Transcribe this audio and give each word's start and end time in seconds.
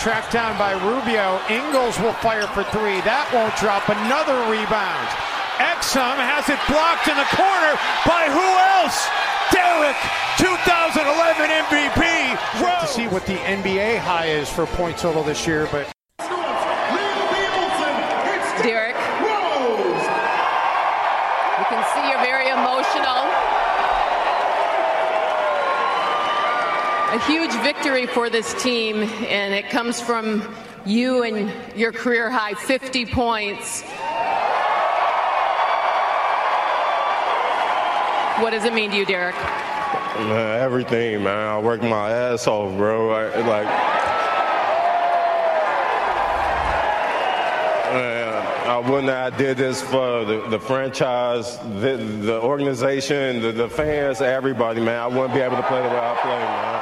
tracked 0.00 0.32
down 0.32 0.56
by 0.56 0.72
Rubio. 0.72 1.38
Ingles 1.52 2.00
will 2.00 2.16
fire 2.24 2.48
for 2.56 2.64
three. 2.72 3.04
That 3.04 3.28
won't 3.36 3.52
drop. 3.60 3.84
Another 3.92 4.32
rebound. 4.48 5.08
Exum 5.60 6.16
has 6.16 6.48
it 6.48 6.56
blocked 6.72 7.04
in 7.04 7.20
the 7.20 7.28
corner 7.36 7.76
by 8.08 8.32
who 8.32 8.48
else? 8.80 8.96
Derrick, 9.52 10.00
2011 10.40 11.52
MVP. 11.52 12.00
Rose. 12.64 12.80
To 12.80 12.88
see 12.88 13.08
what 13.12 13.28
the 13.28 13.36
NBA 13.44 14.00
high 14.00 14.32
is 14.32 14.48
for 14.48 14.64
point 14.72 14.96
total 14.96 15.22
this 15.22 15.46
year, 15.46 15.68
but. 15.70 15.92
Derrick. 18.64 18.96
You 21.60 21.66
can 21.68 21.84
see 21.92 22.08
you're 22.08 22.24
very 22.24 22.48
emotional. 22.48 23.28
A 27.12 27.18
huge 27.18 27.52
victory 27.64 28.06
for 28.06 28.30
this 28.30 28.54
team, 28.62 29.02
and 29.02 29.52
it 29.52 29.68
comes 29.68 30.00
from 30.00 30.54
you 30.86 31.24
and 31.24 31.52
your 31.76 31.90
career 31.90 32.30
high 32.30 32.54
50 32.54 33.06
points. 33.06 33.82
What 38.40 38.50
does 38.50 38.64
it 38.64 38.72
mean 38.72 38.92
to 38.92 38.96
you, 38.96 39.04
Derrick? 39.04 39.34
Man, 39.34 40.60
everything, 40.60 41.24
man. 41.24 41.48
I 41.48 41.58
worked 41.58 41.82
my 41.82 42.12
ass 42.12 42.46
off, 42.46 42.76
bro. 42.76 43.10
I, 43.10 43.36
like, 43.40 43.66
man, 47.92 48.68
I 48.68 48.78
wouldn't 48.78 49.08
have 49.08 49.36
did 49.36 49.56
this 49.56 49.82
for 49.82 50.24
the, 50.24 50.46
the 50.48 50.60
franchise, 50.60 51.58
the, 51.58 51.96
the 51.96 52.40
organization, 52.40 53.42
the, 53.42 53.50
the 53.50 53.68
fans, 53.68 54.20
everybody, 54.20 54.80
man. 54.80 55.00
I 55.00 55.06
wouldn't 55.08 55.34
be 55.34 55.40
able 55.40 55.56
to 55.56 55.64
play 55.64 55.82
the 55.82 55.88
way 55.88 55.98
I 55.98 56.16
play, 56.22 56.38
man. 56.38 56.79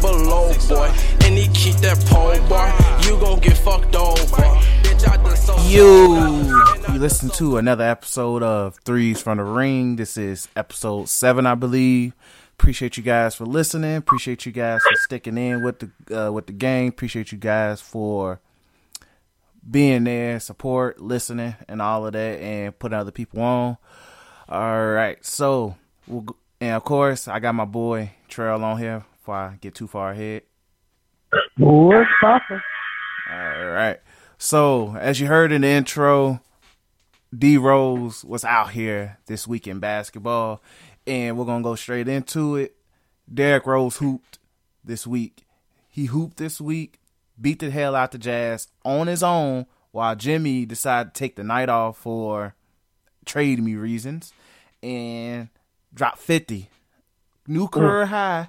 Double 0.00 0.54
boy. 0.68 0.92
And 1.24 1.36
he 1.36 1.46
keep 1.48 1.76
that 1.76 2.02
pole, 2.06 2.32
boy. 2.48 2.72
You 3.06 3.20
gon' 3.20 3.38
get 3.40 3.58
fucked 3.58 3.94
over. 3.94 4.60
You, 5.68 6.16
you 6.92 6.98
listen 6.98 7.28
to 7.30 7.58
another 7.58 7.84
episode 7.84 8.42
of 8.42 8.76
Threes 8.84 9.20
from 9.20 9.36
the 9.38 9.44
Ring. 9.44 9.96
This 9.96 10.16
is 10.16 10.48
episode 10.56 11.10
seven, 11.10 11.44
I 11.46 11.54
believe. 11.54 12.14
Appreciate 12.54 12.96
you 12.96 13.02
guys 13.02 13.34
for 13.34 13.44
listening. 13.44 13.96
Appreciate 13.96 14.46
you 14.46 14.52
guys 14.52 14.80
for 14.82 14.96
sticking 15.02 15.36
in 15.36 15.62
with 15.62 15.80
the 15.80 16.28
uh, 16.28 16.32
with 16.32 16.46
the 16.46 16.54
game. 16.54 16.88
Appreciate 16.88 17.30
you 17.30 17.38
guys 17.38 17.82
for 17.82 18.40
being 19.70 20.04
there, 20.04 20.40
support, 20.40 21.00
listening, 21.00 21.56
and 21.68 21.82
all 21.82 22.06
of 22.06 22.14
that, 22.14 22.40
and 22.40 22.78
putting 22.78 22.98
other 22.98 23.12
people 23.12 23.42
on. 23.42 23.76
All 24.48 24.86
right, 24.86 25.22
so 25.24 25.76
we'll 26.06 26.36
and 26.60 26.74
of 26.76 26.84
course 26.84 27.28
I 27.28 27.38
got 27.38 27.54
my 27.54 27.64
boy 27.64 28.12
Trail 28.28 28.62
on 28.62 28.78
here 28.78 29.04
before 29.20 29.34
I 29.34 29.58
get 29.60 29.74
too 29.74 29.86
far 29.86 30.12
ahead. 30.12 30.42
What's 31.58 32.10
poppin'? 32.20 32.60
All 33.30 33.66
right. 33.66 34.00
So, 34.38 34.96
as 34.96 35.20
you 35.20 35.26
heard 35.26 35.52
in 35.52 35.60
the 35.60 35.68
intro, 35.68 36.40
D 37.36 37.58
Rose 37.58 38.24
was 38.24 38.44
out 38.44 38.70
here 38.70 39.18
this 39.26 39.46
week 39.46 39.68
in 39.68 39.78
basketball, 39.78 40.62
and 41.06 41.36
we're 41.36 41.44
gonna 41.44 41.62
go 41.62 41.74
straight 41.74 42.08
into 42.08 42.56
it. 42.56 42.74
Derrick 43.32 43.66
Rose 43.66 43.98
hooped 43.98 44.38
this 44.82 45.06
week. 45.06 45.44
He 45.88 46.06
hooped 46.06 46.38
this 46.38 46.60
week, 46.60 46.98
beat 47.40 47.58
the 47.58 47.70
hell 47.70 47.94
out 47.94 48.12
the 48.12 48.18
Jazz 48.18 48.68
on 48.84 49.06
his 49.06 49.22
own, 49.22 49.66
while 49.92 50.16
Jimmy 50.16 50.64
decided 50.64 51.14
to 51.14 51.18
take 51.18 51.36
the 51.36 51.44
night 51.44 51.68
off 51.68 51.98
for 51.98 52.54
trade 53.26 53.62
me 53.62 53.76
reasons, 53.76 54.32
and 54.82 55.50
dropped 55.92 56.18
fifty, 56.18 56.70
new 57.46 57.68
career 57.68 58.06
mm. 58.06 58.08
high. 58.08 58.48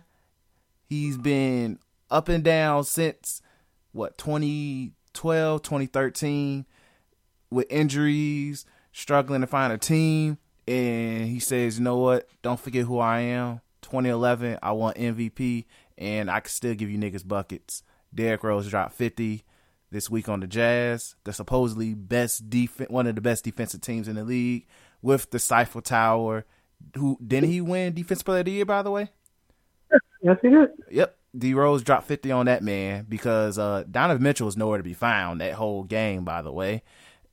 He's 0.92 1.18
been 1.18 1.80
up 2.10 2.28
and 2.28 2.44
down 2.44 2.84
since 2.84 3.42
what 3.94 4.18
twenty 4.18 4.92
2012, 5.14 5.62
2013 5.62 6.66
with 7.50 7.68
injuries, 7.70 8.66
struggling 8.92 9.40
to 9.40 9.48
find 9.48 9.72
a 9.72 9.78
team. 9.78 10.38
And 10.68 11.30
he 11.30 11.40
says, 11.40 11.78
you 11.78 11.84
know 11.86 11.96
what? 11.98 12.28
Don't 12.42 12.60
forget 12.60 12.84
who 12.84 13.00
I 13.00 13.22
am. 13.22 13.62
2011, 13.84 14.60
I 14.62 14.74
won 14.74 14.94
MVP, 14.96 15.64
and 15.98 16.30
I 16.30 16.42
can 16.42 16.50
still 16.50 16.76
give 16.76 16.90
you 16.90 16.98
niggas 16.98 17.26
buckets. 17.26 17.84
Derrick 18.14 18.44
Rose 18.44 18.70
dropped 18.70 18.94
50 18.94 19.46
this 19.92 20.10
week 20.10 20.28
on 20.28 20.42
the 20.42 20.48
Jazz, 20.48 21.16
the 21.24 21.32
supposedly 21.32 21.94
best 21.94 22.50
defense, 22.50 22.90
one 22.90 23.08
of 23.08 23.16
the 23.16 23.22
best 23.22 23.46
defensive 23.46 23.80
teams 23.80 24.10
in 24.10 24.16
the 24.16 24.26
league, 24.26 24.68
with 25.02 25.32
the 25.32 25.46
Eiffel 25.54 25.82
Tower. 25.82 26.46
Who 26.98 27.18
didn't 27.26 27.50
he 27.50 27.62
win 27.62 27.94
Defensive 27.94 28.26
Player 28.26 28.40
of 28.40 28.46
the 28.46 28.52
Year? 28.52 28.66
By 28.66 28.82
the 28.82 28.92
way, 28.92 29.10
yes, 30.22 30.38
he 30.42 30.50
did. 30.50 30.70
Yep, 30.90 31.18
D 31.38 31.54
Rose 31.54 31.84
dropped 31.84 32.08
50 32.08 32.32
on 32.32 32.46
that 32.48 32.64
man 32.64 33.06
because 33.08 33.58
uh, 33.58 33.84
Donovan 33.90 34.24
Mitchell 34.24 34.46
was 34.46 34.58
nowhere 34.58 34.78
to 34.78 34.84
be 34.84 34.94
found 34.94 35.42
that 35.42 35.54
whole 35.54 35.84
game, 35.84 36.24
by 36.24 36.42
the 36.42 36.52
way. 36.52 36.84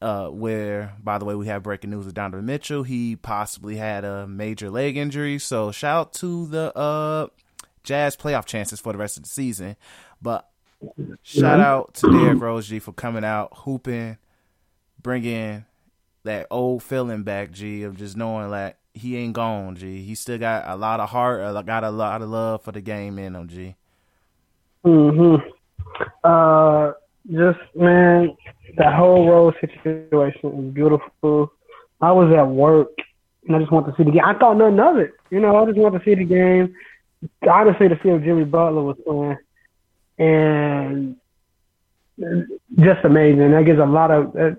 Uh, 0.00 0.28
where, 0.28 0.94
by 1.02 1.18
the 1.18 1.24
way, 1.24 1.34
we 1.34 1.48
have 1.48 1.64
breaking 1.64 1.90
news 1.90 2.06
with 2.06 2.14
Donovan 2.14 2.46
Mitchell. 2.46 2.84
He 2.84 3.16
possibly 3.16 3.76
had 3.76 4.04
a 4.04 4.28
major 4.28 4.70
leg 4.70 4.96
injury. 4.96 5.40
So 5.40 5.72
shout 5.72 5.96
out 5.96 6.12
to 6.14 6.46
the 6.46 6.76
uh, 6.76 7.26
Jazz 7.82 8.16
playoff 8.16 8.44
chances 8.44 8.78
for 8.78 8.92
the 8.92 8.98
rest 8.98 9.16
of 9.16 9.24
the 9.24 9.28
season. 9.28 9.74
But 10.22 10.48
shout 11.22 11.58
out 11.58 11.94
to 11.94 12.12
Derrick 12.12 12.40
Rose 12.40 12.68
G 12.68 12.78
for 12.78 12.92
coming 12.92 13.24
out, 13.24 13.50
hooping, 13.58 14.18
bringing 15.02 15.64
that 16.22 16.46
old 16.50 16.84
feeling 16.84 17.24
back, 17.24 17.50
G, 17.50 17.82
of 17.82 17.96
just 17.96 18.16
knowing 18.16 18.50
like 18.50 18.76
he 18.94 19.16
ain't 19.16 19.34
gone, 19.34 19.76
G. 19.76 20.02
He 20.02 20.14
still 20.14 20.38
got 20.38 20.64
a 20.66 20.76
lot 20.76 21.00
of 21.00 21.10
heart, 21.10 21.40
got 21.66 21.84
a 21.84 21.90
lot 21.90 22.22
of 22.22 22.28
love 22.28 22.62
for 22.62 22.72
the 22.72 22.80
game 22.80 23.18
in 23.18 23.34
him, 23.34 23.48
G. 23.48 23.76
Mhm. 24.84 25.42
Uh, 26.24 26.92
just 27.30 27.58
man, 27.74 28.36
that 28.76 28.94
whole 28.94 29.28
road 29.28 29.54
situation 29.60 30.40
was 30.42 30.72
beautiful. 30.72 31.52
I 32.00 32.12
was 32.12 32.32
at 32.32 32.46
work 32.46 32.90
and 33.46 33.56
I 33.56 33.60
just 33.60 33.72
want 33.72 33.86
to 33.86 33.94
see 33.96 34.04
the 34.04 34.12
game. 34.12 34.24
I 34.24 34.34
thought 34.34 34.56
nothing 34.56 34.80
of 34.80 34.98
it. 34.98 35.12
You 35.30 35.40
know, 35.40 35.56
I 35.56 35.66
just 35.66 35.78
want 35.78 35.94
to 35.94 36.04
see 36.04 36.14
the 36.14 36.24
game. 36.24 36.74
Honestly, 37.48 37.88
to 37.88 37.98
see 38.02 38.10
if 38.10 38.22
Jimmy 38.22 38.44
Butler 38.44 38.82
was 38.82 38.96
playing, 39.04 39.38
and 40.18 41.16
just 42.78 43.04
amazing. 43.04 43.50
That 43.50 43.64
gives 43.64 43.80
a 43.80 43.86
lot 43.86 44.10
of 44.10 44.36
uh, 44.36 44.50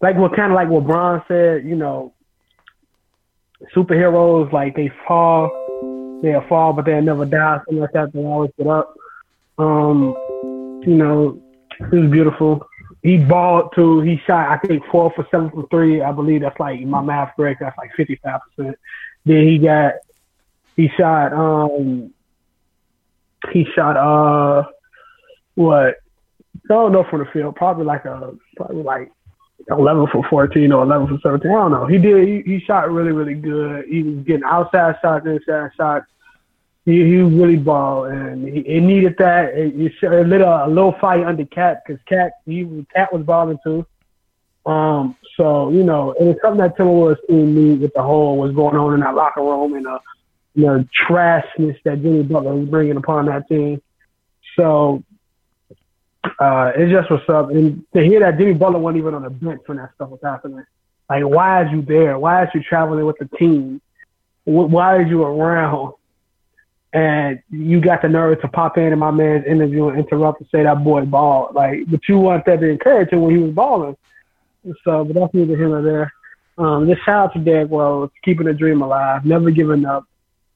like 0.00 0.16
what 0.16 0.36
kind 0.36 0.52
of 0.52 0.56
like 0.56 0.68
what 0.68 0.86
Bron 0.86 1.22
said. 1.28 1.64
You 1.64 1.76
know, 1.76 2.12
superheroes 3.74 4.52
like 4.52 4.74
they 4.76 4.90
fall, 5.06 5.50
they'll 6.22 6.46
fall, 6.48 6.72
but 6.72 6.84
they'll 6.84 7.02
never 7.02 7.24
die. 7.24 7.58
Something 7.58 7.80
like 7.80 7.92
that. 7.92 8.12
They 8.12 8.20
always 8.20 8.50
get 8.58 8.66
up. 8.66 8.94
Um, 9.58 10.14
you 10.86 10.94
know, 10.94 11.42
it 11.80 11.92
was 11.92 12.10
beautiful. 12.10 12.66
He 13.02 13.18
balled 13.18 13.72
too. 13.74 14.00
He 14.00 14.20
shot, 14.26 14.48
I 14.48 14.66
think, 14.66 14.82
four 14.90 15.12
for 15.14 15.26
seven 15.30 15.50
for 15.50 15.66
three. 15.68 16.02
I 16.02 16.10
believe 16.10 16.40
that's 16.40 16.58
like 16.58 16.80
my 16.80 17.02
math 17.02 17.36
correct. 17.36 17.60
That's 17.60 17.76
like 17.76 17.90
fifty 17.96 18.18
five 18.24 18.40
percent. 18.56 18.76
Then 19.26 19.46
he 19.46 19.58
got, 19.58 19.94
he 20.76 20.88
shot, 20.96 21.32
um, 21.32 22.12
he 23.52 23.66
shot, 23.74 23.96
uh, 23.96 24.64
what? 25.54 25.96
I 26.64 26.68
don't 26.68 26.92
know 26.92 27.04
from 27.10 27.20
the 27.20 27.26
field. 27.26 27.56
Probably 27.56 27.84
like 27.84 28.04
a, 28.06 28.32
probably 28.56 28.82
like 28.82 29.12
11 29.70 30.08
for 30.12 30.24
14 30.28 30.72
or 30.72 30.82
11 30.84 31.06
for 31.08 31.18
17. 31.22 31.50
I 31.50 31.54
don't 31.54 31.70
know. 31.70 31.86
He 31.86 31.98
did. 31.98 32.28
He, 32.28 32.42
he 32.42 32.60
shot 32.60 32.90
really, 32.90 33.12
really 33.12 33.34
good. 33.34 33.86
He 33.86 34.02
was 34.02 34.24
getting 34.24 34.44
outside 34.44 34.96
shots, 35.02 35.26
inside 35.26 35.70
shots 35.76 36.06
he, 36.84 36.98
he 36.98 37.16
really 37.16 37.56
balled, 37.56 38.08
and 38.08 38.46
he, 38.46 38.62
he 38.62 38.80
needed 38.80 39.16
that. 39.18 39.54
It, 39.54 39.74
it 39.74 40.26
lit 40.26 40.40
a, 40.42 40.66
a 40.66 40.68
little 40.68 40.94
fire 41.00 41.26
under 41.26 41.46
KAT 41.46 41.82
because 41.86 42.02
KAT 42.06 42.32
he 42.44 42.86
KAT 42.94 43.12
was 43.12 43.24
balling 43.24 43.58
too. 43.64 43.86
Um, 44.66 45.16
so 45.36 45.70
you 45.70 45.82
know, 45.82 46.12
it 46.12 46.24
was 46.24 46.36
something 46.42 46.60
that 46.60 46.76
Timberwolves 46.76 47.26
team 47.26 47.54
knew 47.54 47.76
with 47.76 47.92
the 47.94 48.02
whole 48.02 48.36
was 48.36 48.54
going 48.54 48.76
on 48.76 48.94
in 48.94 49.00
that 49.00 49.14
locker 49.14 49.40
room 49.40 49.74
and 49.74 49.86
uh, 49.86 49.98
you 50.54 50.66
know, 50.66 50.84
trashness 51.08 51.76
that 51.84 52.02
Jimmy 52.02 52.22
Butler 52.22 52.54
was 52.54 52.68
bringing 52.68 52.96
upon 52.96 53.26
that 53.26 53.48
team. 53.48 53.80
So 54.56 55.02
uh, 56.38 56.72
it's 56.76 56.92
just 56.92 57.10
what's 57.10 57.28
up, 57.28 57.50
and 57.50 57.84
to 57.94 58.02
hear 58.02 58.20
that 58.20 58.38
Jimmy 58.38 58.54
Butler 58.54 58.78
wasn't 58.78 58.98
even 58.98 59.14
on 59.14 59.22
the 59.22 59.30
bench 59.30 59.62
when 59.66 59.78
that 59.78 59.90
stuff 59.94 60.10
was 60.10 60.20
happening. 60.22 60.64
Like, 61.08 61.24
why 61.24 61.64
is 61.64 61.72
you 61.72 61.82
there? 61.82 62.18
Why 62.18 62.44
is 62.44 62.50
you 62.54 62.62
traveling 62.62 63.04
with 63.04 63.18
the 63.18 63.28
team? 63.36 63.80
Why 64.44 64.96
are 64.96 65.02
you 65.02 65.22
around? 65.22 65.94
and 66.94 67.42
you 67.50 67.80
got 67.80 68.02
the 68.02 68.08
nerve 68.08 68.40
to 68.40 68.48
pop 68.48 68.78
in 68.78 68.92
in 68.92 68.98
my 69.00 69.10
man's 69.10 69.44
interview 69.46 69.88
and 69.88 69.98
interrupt 69.98 70.40
and 70.40 70.48
say 70.50 70.62
that 70.62 70.84
boy 70.84 71.04
balled. 71.04 71.52
Like, 71.52 71.80
but 71.88 72.08
you 72.08 72.18
want 72.18 72.46
that 72.46 72.60
to 72.60 72.68
encourage 72.68 73.10
him 73.10 73.20
when 73.22 73.34
he 73.34 73.42
was 73.42 73.52
balling. 73.52 73.96
So, 74.84 75.04
but 75.04 75.14
that's 75.14 75.34
neither 75.34 75.56
here 75.56 75.68
nor 75.68 75.82
there. 75.82 76.12
Um, 76.56 76.88
just 76.88 77.04
shout 77.04 77.30
out 77.30 77.32
to 77.34 77.40
Derrick 77.40 77.72
Rose, 77.72 78.10
keeping 78.24 78.46
the 78.46 78.54
dream 78.54 78.80
alive, 78.80 79.24
never 79.24 79.50
giving 79.50 79.84
up, 79.84 80.04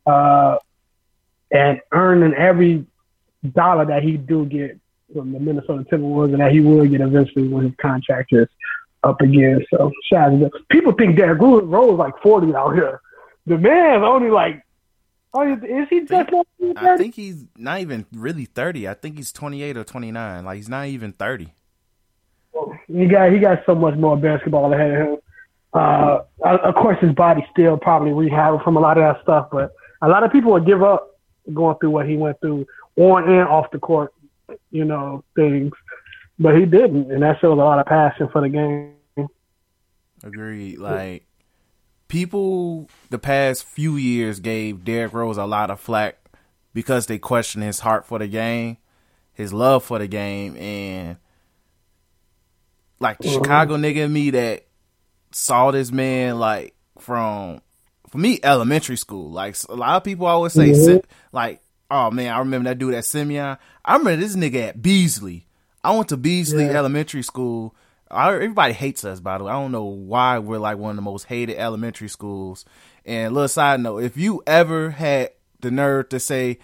uh, 0.06 0.58
and 1.50 1.80
earning 1.90 2.34
every 2.34 2.86
dollar 3.52 3.86
that 3.86 4.04
he 4.04 4.16
do 4.16 4.46
get 4.46 4.78
from 5.12 5.32
the 5.32 5.40
Minnesota 5.40 5.84
Timberwolves 5.90 6.32
and 6.32 6.40
that 6.40 6.52
he 6.52 6.60
will 6.60 6.86
get 6.86 7.00
eventually 7.00 7.48
when 7.48 7.64
his 7.64 7.74
contract 7.80 8.32
is 8.32 8.48
up 9.04 9.20
again. 9.20 9.64
So 9.70 9.92
shout 10.10 10.28
out 10.28 10.30
to 10.30 10.38
them. 10.38 10.50
People 10.70 10.92
think 10.92 11.16
Derrick 11.16 11.40
Rose 11.40 11.92
is 11.92 11.98
like 11.98 12.14
40 12.22 12.54
out 12.54 12.74
here. 12.74 13.00
The 13.46 13.58
man's 13.58 14.02
only 14.04 14.30
like 14.30 14.62
Oh, 15.34 15.42
is 15.42 15.88
he 15.90 16.00
just 16.00 16.32
I 16.76 16.96
think 16.96 17.14
he's 17.14 17.44
not 17.56 17.80
even 17.80 18.06
really 18.12 18.46
thirty. 18.46 18.88
I 18.88 18.94
think 18.94 19.16
he's 19.18 19.30
twenty 19.30 19.62
eight 19.62 19.76
or 19.76 19.84
twenty 19.84 20.10
nine. 20.10 20.44
Like 20.44 20.56
he's 20.56 20.70
not 20.70 20.86
even 20.86 21.12
thirty. 21.12 21.52
He 22.86 23.06
got 23.06 23.30
he 23.30 23.38
got 23.38 23.62
so 23.66 23.74
much 23.74 23.94
more 23.96 24.16
basketball 24.16 24.72
ahead 24.72 24.90
of 24.90 24.96
him. 24.96 25.16
Uh, 25.74 26.20
of 26.42 26.74
course, 26.76 26.98
his 27.00 27.12
body's 27.12 27.44
still 27.50 27.76
probably 27.76 28.10
rehabbing 28.10 28.64
from 28.64 28.78
a 28.78 28.80
lot 28.80 28.96
of 28.96 29.04
that 29.04 29.22
stuff, 29.22 29.48
but 29.52 29.72
a 30.00 30.08
lot 30.08 30.24
of 30.24 30.32
people 30.32 30.52
would 30.52 30.64
give 30.64 30.82
up 30.82 31.18
going 31.52 31.76
through 31.78 31.90
what 31.90 32.08
he 32.08 32.16
went 32.16 32.40
through 32.40 32.66
on 32.96 33.28
and 33.28 33.46
off 33.48 33.70
the 33.70 33.78
court, 33.78 34.12
you 34.70 34.84
know, 34.84 35.24
things. 35.34 35.72
But 36.38 36.56
he 36.56 36.66
didn't, 36.66 37.10
and 37.10 37.22
that 37.22 37.40
shows 37.40 37.52
a 37.52 37.56
lot 37.56 37.80
of 37.80 37.86
passion 37.86 38.28
for 38.32 38.40
the 38.40 38.48
game. 38.48 38.94
Agreed. 40.22 40.78
Like 40.78 41.26
people, 42.08 42.88
the 43.10 43.18
past 43.18 43.64
few 43.64 43.96
years 43.96 44.40
gave 44.40 44.84
Derrick 44.84 45.12
Rose 45.12 45.36
a 45.36 45.46
lot 45.46 45.70
of 45.70 45.80
flack 45.80 46.18
because 46.74 47.06
they 47.06 47.18
questioned 47.18 47.64
his 47.64 47.80
heart 47.80 48.06
for 48.06 48.18
the 48.18 48.28
game, 48.28 48.76
his 49.32 49.52
love 49.52 49.84
for 49.84 49.98
the 49.98 50.08
game, 50.08 50.56
and 50.56 51.16
like 53.00 53.18
the 53.18 53.28
mm-hmm. 53.28 53.42
Chicago 53.42 53.76
nigga 53.76 54.04
in 54.04 54.12
me 54.12 54.30
that 54.30 54.66
saw 55.30 55.70
this 55.70 55.92
man 55.92 56.38
like 56.38 56.74
from 56.98 57.60
for 58.08 58.18
me 58.18 58.40
elementary 58.42 58.96
school. 58.96 59.30
Like 59.30 59.56
a 59.68 59.74
lot 59.74 59.96
of 59.96 60.04
people 60.04 60.26
always 60.26 60.52
say, 60.52 60.70
mm-hmm. 60.70 61.06
like, 61.32 61.60
oh 61.90 62.10
man, 62.10 62.32
I 62.32 62.38
remember 62.38 62.68
that 62.68 62.78
dude 62.78 62.94
at 62.94 63.04
Simeon. 63.04 63.58
I 63.84 63.96
remember 63.96 64.16
this 64.16 64.36
nigga 64.36 64.68
at 64.68 64.82
Beasley. 64.82 65.46
I 65.82 65.94
went 65.96 66.08
to 66.08 66.16
Beasley 66.16 66.66
yeah. 66.66 66.72
Elementary 66.72 67.22
School. 67.22 67.74
I, 68.10 68.32
everybody 68.32 68.72
hates 68.72 69.04
us, 69.04 69.20
by 69.20 69.38
the 69.38 69.44
way. 69.44 69.52
I 69.52 69.60
don't 69.60 69.72
know 69.72 69.84
why 69.84 70.38
we're 70.38 70.58
like 70.58 70.78
one 70.78 70.90
of 70.90 70.96
the 70.96 71.02
most 71.02 71.24
hated 71.24 71.56
elementary 71.56 72.08
schools. 72.08 72.64
And 73.04 73.34
little 73.34 73.48
side 73.48 73.80
note, 73.80 74.02
if 74.02 74.16
you 74.16 74.42
ever 74.46 74.90
had 74.90 75.30
the 75.60 75.70
nerve 75.70 76.08
to 76.10 76.20
say, 76.20 76.58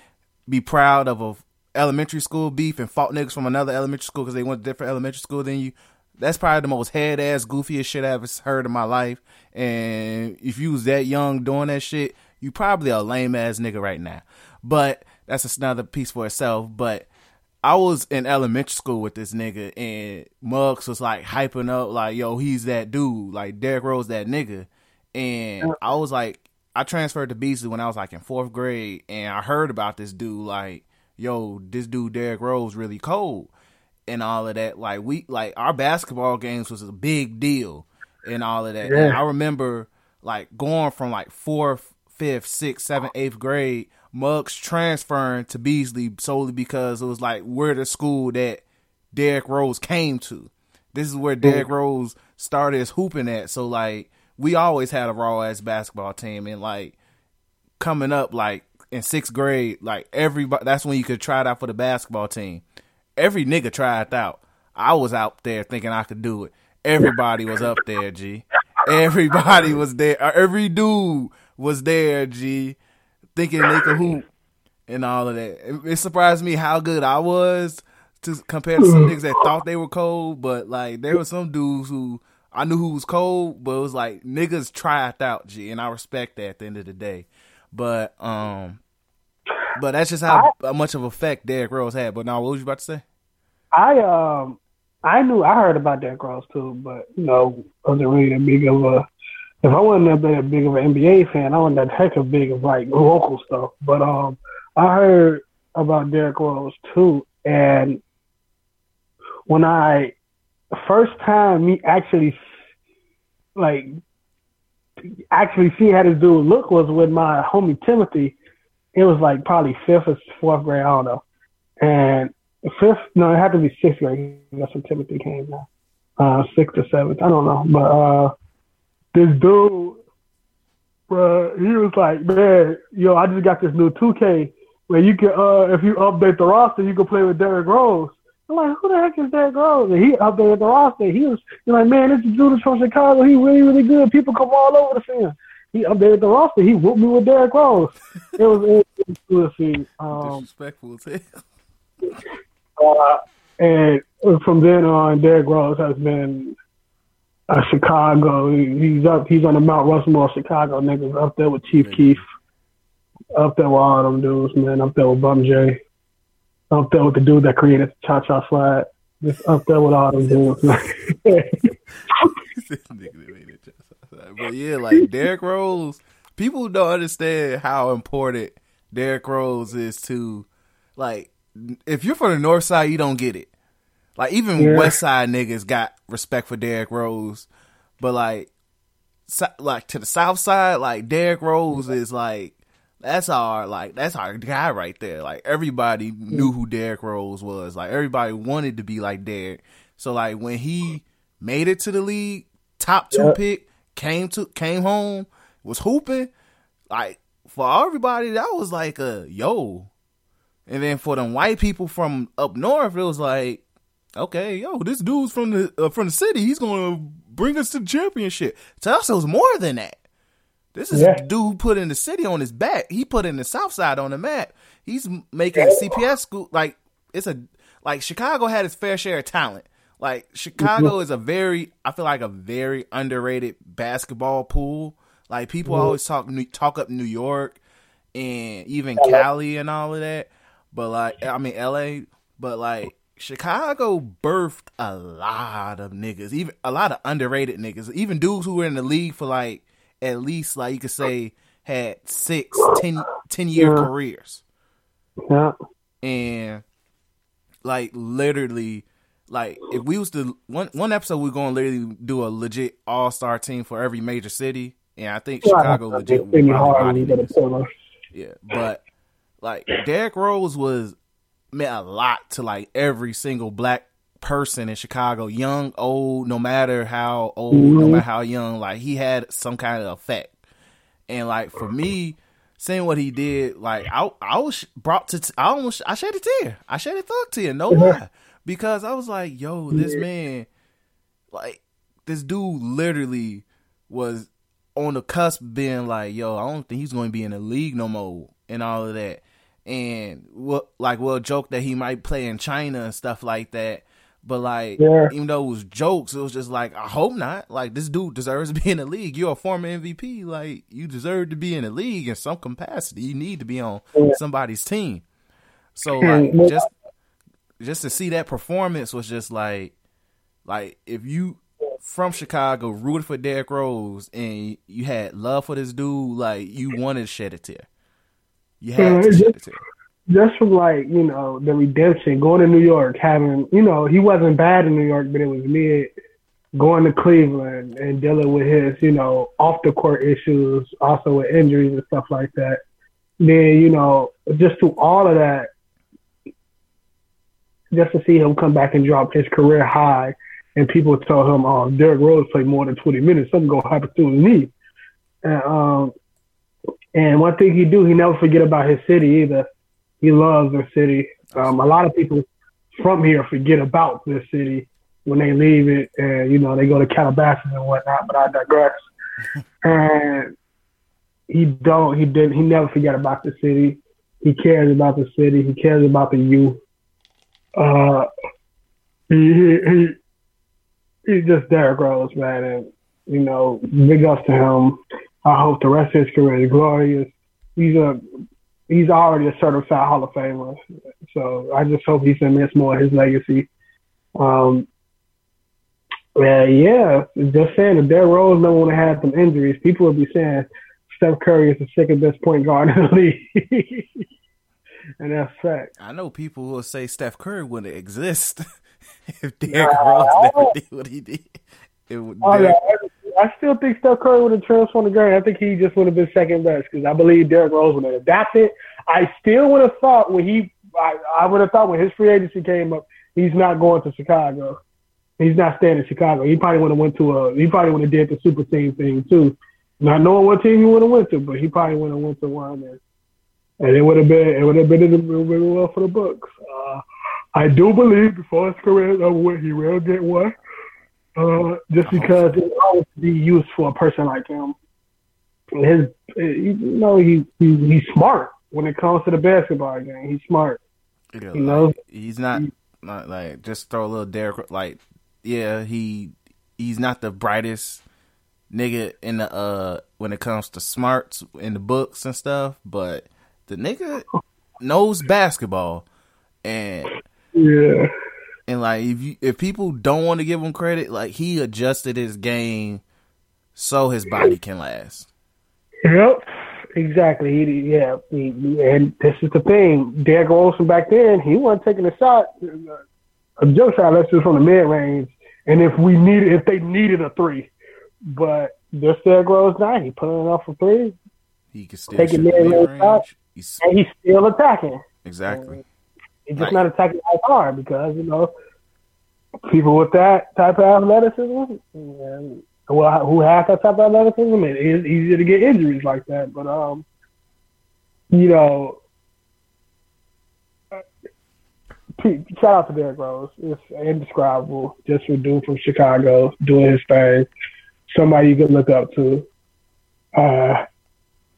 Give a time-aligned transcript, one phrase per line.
[0.48, 1.36] be proud of a
[1.74, 4.90] elementary school beef and fought niggas from another elementary school because they went to different
[4.90, 5.72] elementary school than you,
[6.18, 9.20] that's probably the most head ass goofiest shit I ever heard in my life.
[9.52, 13.80] And if you was that young doing that shit, you probably a lame ass nigga
[13.80, 14.22] right now.
[14.62, 16.68] But that's another piece for itself.
[16.74, 17.08] But
[17.62, 22.16] I was in elementary school with this nigga, and Muggs was like hyping up, like,
[22.16, 24.66] yo, he's that dude, like Derrick Rose, that nigga.
[25.14, 26.40] And I was like,
[26.76, 29.96] I transferred to Beasley when I was like in fourth grade, and I heard about
[29.96, 30.84] this dude, like,
[31.16, 33.48] yo, this dude Derrick Rose really cold,
[34.06, 34.78] and all of that.
[34.78, 37.86] Like we, like our basketball games was a big deal,
[38.26, 38.90] and all of that.
[38.90, 39.18] Yeah.
[39.18, 39.88] I remember
[40.20, 46.52] like going from like fourth, fifth, sixth, seventh, eighth grade Muggs transferring to Beasley solely
[46.52, 48.60] because it was like we're the school that
[49.12, 50.50] Derrick Rose came to.
[50.92, 53.50] This is where Derrick Rose started his hooping at.
[53.50, 56.94] So like we always had a raw ass basketball team and like
[57.80, 58.62] coming up like
[58.92, 62.28] in sixth grade, like everybody that's when you could try it out for the basketball
[62.28, 62.62] team.
[63.16, 64.40] Every nigga tried out.
[64.76, 66.52] I was out there thinking I could do it.
[66.84, 68.44] Everybody was up there, G.
[68.88, 70.22] Everybody was there.
[70.22, 72.76] Every dude was there, G
[73.36, 74.24] thinking they could hoop
[74.88, 75.68] and all of that.
[75.68, 77.82] It, it surprised me how good I was
[78.22, 81.50] to compare to some niggas that thought they were cold, but like there were some
[81.50, 82.20] dudes who
[82.52, 85.88] I knew who was cold, but it was like niggas tried out, G, and I
[85.88, 87.26] respect that at the end of the day.
[87.72, 88.80] But um
[89.80, 92.14] but that's just how, I, much of effect Derrick Rose had.
[92.14, 93.02] But now what was you about to say?
[93.72, 94.58] I um
[95.02, 98.66] I knew I heard about Derrick Rose too, but you know, wasn't really that big
[98.66, 99.06] of a
[99.64, 102.52] if I wasn't that big of an NBA fan, I wasn't that heck of big
[102.52, 103.70] of like local stuff.
[103.80, 104.36] But um,
[104.76, 105.40] I heard
[105.74, 108.02] about Derrick Rose too, and
[109.46, 110.12] when I
[110.86, 112.38] first time me actually
[113.54, 113.86] like
[115.30, 118.36] actually see how this dude look was with my homie Timothy.
[118.92, 121.24] It was like probably fifth or fourth grade, I don't know.
[121.80, 122.34] And
[122.78, 124.40] fifth, no, it had to be sixth grade.
[124.52, 125.68] That's when Timothy came now.
[126.18, 127.64] Uh, sixth or seventh, I don't know.
[127.66, 128.34] But uh,
[129.14, 129.96] this dude,
[131.08, 134.52] bro, he was like, man, yo, I just got this new 2K
[134.88, 138.10] where you can, uh, if you update the roster, you can play with Derrick Rose.
[138.48, 139.90] I'm like, who the heck is Derrick Rose?
[139.90, 141.10] And he updated the roster.
[141.10, 143.22] He was you're like, man, this dude is from Chicago.
[143.22, 144.10] He really, really good.
[144.10, 145.32] People come all over to see him.
[145.72, 146.62] He updated the roster.
[146.62, 147.90] He whooped me with Derrick Rose.
[148.38, 149.86] It was, it was see.
[149.98, 151.20] Um, Disrespectful as
[152.82, 153.18] uh,
[153.58, 154.02] and
[154.42, 156.56] from then on, Derrick Rose has been
[157.48, 158.54] uh, Chicago.
[158.56, 159.28] He's up.
[159.28, 161.96] He's on the Mount Rushmore, Chicago niggas up there with Chief yeah.
[161.96, 162.18] Keef,
[163.36, 164.80] up there with all them dudes, man.
[164.80, 165.80] Up there with Bump J,
[166.70, 168.84] up there with the dude that created the Cha Cha Slide.
[169.22, 170.62] Just up there with all them dudes.
[170.62, 170.80] Man.
[174.36, 176.00] But yeah, like Derrick Rose,
[176.36, 178.52] people don't understand how important
[178.92, 180.46] Derrick Rose is to,
[180.96, 181.30] like,
[181.86, 183.48] if you're from the North Side, you don't get it.
[184.16, 184.78] Like even yeah.
[184.78, 187.48] West Side niggas got respect for Derrick Rose,
[188.00, 188.50] but like,
[189.26, 192.54] so, like to the South Side, like Derrick Rose is like
[193.00, 195.22] that's our like that's our guy right there.
[195.22, 197.76] Like everybody knew who Derrick Rose was.
[197.76, 199.62] Like everybody wanted to be like Derrick.
[199.96, 201.04] So like when he
[201.40, 202.46] made it to the league,
[202.78, 203.36] top two yep.
[203.36, 205.26] pick, came to came home,
[205.62, 206.30] was hooping,
[206.88, 209.90] like for everybody that was like a yo.
[210.66, 213.63] And then for them white people from up north, it was like,
[214.16, 216.40] okay, yo, this dude's from the uh, from the city.
[216.40, 218.56] He's gonna bring us to the championship.
[218.82, 219.98] To us, it was more than that.
[220.74, 221.16] This is yeah.
[221.16, 222.90] a dude who put in the city on his back.
[222.90, 224.52] He put in the South Side on the map.
[224.82, 226.76] He's making CPS school like
[227.12, 227.40] it's a
[227.84, 229.66] like Chicago had its fair share of talent.
[230.00, 234.98] Like Chicago is a very, I feel like a very underrated basketball pool.
[235.28, 235.84] Like people mm-hmm.
[235.84, 237.60] always talk talk up New York,
[238.14, 240.28] and even Cali and all of that.
[240.72, 242.00] But like, I mean, LA,
[242.38, 248.18] but like Chicago birthed a lot of niggas, even a lot of underrated niggas, even
[248.18, 249.64] dudes who were in the league for like
[250.02, 253.74] at least like you could say had six, ten, ten year yeah.
[253.74, 254.42] careers.
[255.30, 255.52] Yeah.
[256.02, 256.62] And
[257.62, 258.84] like literally
[259.28, 263.10] like if we was to one one episode we're gonna literally do a legit all
[263.10, 264.76] star team for every major city.
[264.96, 266.96] And I think Chicago legit would hard
[268.12, 268.34] Yeah.
[268.42, 268.84] But
[269.40, 270.94] like Derrick Rose was
[271.54, 273.86] meant a lot to like every single black
[274.20, 277.80] person in Chicago, young, old, no matter how old, mm-hmm.
[277.80, 280.34] no matter how young, like he had some kind of effect.
[281.08, 282.16] And like for me,
[282.58, 286.20] seeing what he did, like I I was brought to I almost I shed a
[286.20, 286.58] tear.
[286.68, 288.10] I shed a thug tear, no lie.
[288.46, 290.46] Because I was like, yo, this man
[291.30, 291.62] like
[292.06, 293.44] this dude literally
[293.88, 294.30] was
[294.74, 297.38] on the cusp being like, yo, I don't think he's going to be in the
[297.38, 299.22] league no more and all of that
[299.66, 303.84] and what like we'll joke that he might play in China and stuff like that.
[304.26, 305.08] But like, yeah.
[305.12, 307.50] even though it was jokes, it was just like, I hope not.
[307.50, 309.18] Like, this dude deserves to be in the league.
[309.18, 310.24] You're a former MVP.
[310.24, 313.02] Like, you deserve to be in the league in some capacity.
[313.02, 314.12] You need to be on yeah.
[314.16, 315.02] somebody's team.
[315.74, 316.38] So hmm.
[316.38, 316.66] like, just
[317.60, 319.74] just to see that performance was just like,
[320.44, 321.38] like if you
[321.80, 326.76] from Chicago rooted for Derrick Rose and you had love for this dude, like you
[326.76, 327.68] wanted to shed a tear.
[328.60, 329.48] You had to just,
[330.08, 333.98] just from like you know the redemption, going to New York, having you know he
[333.98, 335.88] wasn't bad in New York, but it was mid.
[336.56, 341.34] Going to Cleveland and dealing with his you know off the court issues, also with
[341.34, 342.60] injuries and stuff like that.
[343.18, 345.48] Then you know just through all of that,
[347.72, 350.14] just to see him come back and drop his career high,
[350.54, 353.32] and people tell him, "Oh, Derrick Rose played more than 20 minutes.
[353.32, 354.52] Something gonna happen to me."
[355.24, 355.92] And um,
[356.94, 359.46] and one thing he do, he never forget about his city either.
[360.00, 361.08] He loves the city.
[361.34, 362.22] Um, a lot of people
[362.82, 364.68] from here forget about this city
[365.04, 368.06] when they leave it, and you know they go to Calabasas and whatnot.
[368.06, 368.72] But I digress.
[369.64, 370.36] and
[371.26, 371.98] he don't.
[371.98, 372.32] He didn't.
[372.32, 373.78] He never forget about the city.
[374.22, 375.42] He cares about the city.
[375.42, 376.56] He cares about the youth.
[377.56, 378.06] Uh,
[379.08, 379.88] he, he, he
[381.06, 382.72] he's just Derrick Rose, man, and
[383.06, 384.78] you know, big ups to him.
[385.24, 387.08] I hope the rest of his career is glorious.
[387.56, 388.00] He's a
[388.68, 390.56] he's already a certified Hall of Famer.
[391.12, 393.48] So I just hope he cements more of his legacy.
[394.18, 394.68] Um,
[396.16, 400.06] uh, yeah, just saying if Derrick Rose want to have some injuries, people would be
[400.12, 400.44] saying
[400.96, 404.08] Steph Curry is the second best point guard in the league.
[404.98, 405.76] and that's fact.
[405.80, 408.42] I know people will say Steph Curry wouldn't exist
[409.22, 411.40] if Derrick Rose never did what he did.
[411.88, 415.14] It would, oh, Derrick, yeah, I still think Steph Curry would have transformed the game.
[415.14, 417.84] I think he just would have been second best because I believe Derrick Rose would
[417.84, 418.50] have adapted.
[418.88, 422.10] I still would have thought when he, I, I would have thought when his free
[422.10, 424.60] agency came up, he's not going to Chicago.
[425.18, 426.24] He's not staying in Chicago.
[426.24, 427.34] He probably would have went to a.
[427.34, 429.36] He probably would have did the super team thing too.
[429.78, 432.20] Not knowing what team he would have went to, but he probably would have went
[432.20, 432.80] to one, and,
[433.60, 436.28] and it would have been it would have been really well for the books.
[436.40, 436.80] Uh,
[437.34, 440.34] I do believe before his career is over he will get one.
[441.16, 444.54] Uh, just because it always be used for a person like him.
[445.52, 450.08] His, you know, he, he he's smart when it comes to the basketball game.
[450.10, 450.60] He's smart.
[451.12, 452.42] Yeah, you know, he's not,
[452.82, 454.50] not like just throw a little Derrick.
[454.50, 454.78] Like,
[455.22, 456.10] yeah, he
[456.58, 457.82] he's not the brightest
[458.52, 463.06] nigga in the uh when it comes to smarts in the books and stuff, but
[463.46, 464.02] the nigga
[464.60, 465.84] knows basketball
[466.44, 466.88] and
[467.32, 467.86] yeah
[468.46, 471.96] and like if you, if people don't want to give him credit, like he adjusted
[471.96, 472.80] his game
[473.54, 475.10] so his body can last.
[475.84, 476.26] Yep,
[476.76, 477.44] exactly.
[477.44, 480.02] He, yeah, he, and this is the thing.
[480.02, 482.76] Derrick Rose back then, he wasn't taking a shot, uh,
[483.38, 485.08] a jump shot, let's just from the mid range.
[485.46, 487.50] And if we needed, if they needed a three,
[488.00, 490.94] but this Derrick Rose now, he putting it off for three.
[491.52, 493.16] He can still taking mid range,
[493.62, 494.80] and he's still attacking.
[495.04, 495.56] Exactly.
[495.58, 495.64] And,
[496.26, 498.32] He's just not attacking as hard because you know
[499.50, 504.56] people with that type of athleticism, and, well, who have that type of athleticism, it
[504.56, 506.32] is easier to get injuries like that.
[506.32, 506.84] But um,
[508.10, 508.80] you know,
[512.02, 513.30] shout out to Derrick Rose.
[513.42, 517.26] It's indescribable just for dude from Chicago doing his thing.
[517.96, 519.26] Somebody you can look up to.
[520.16, 520.64] Uh,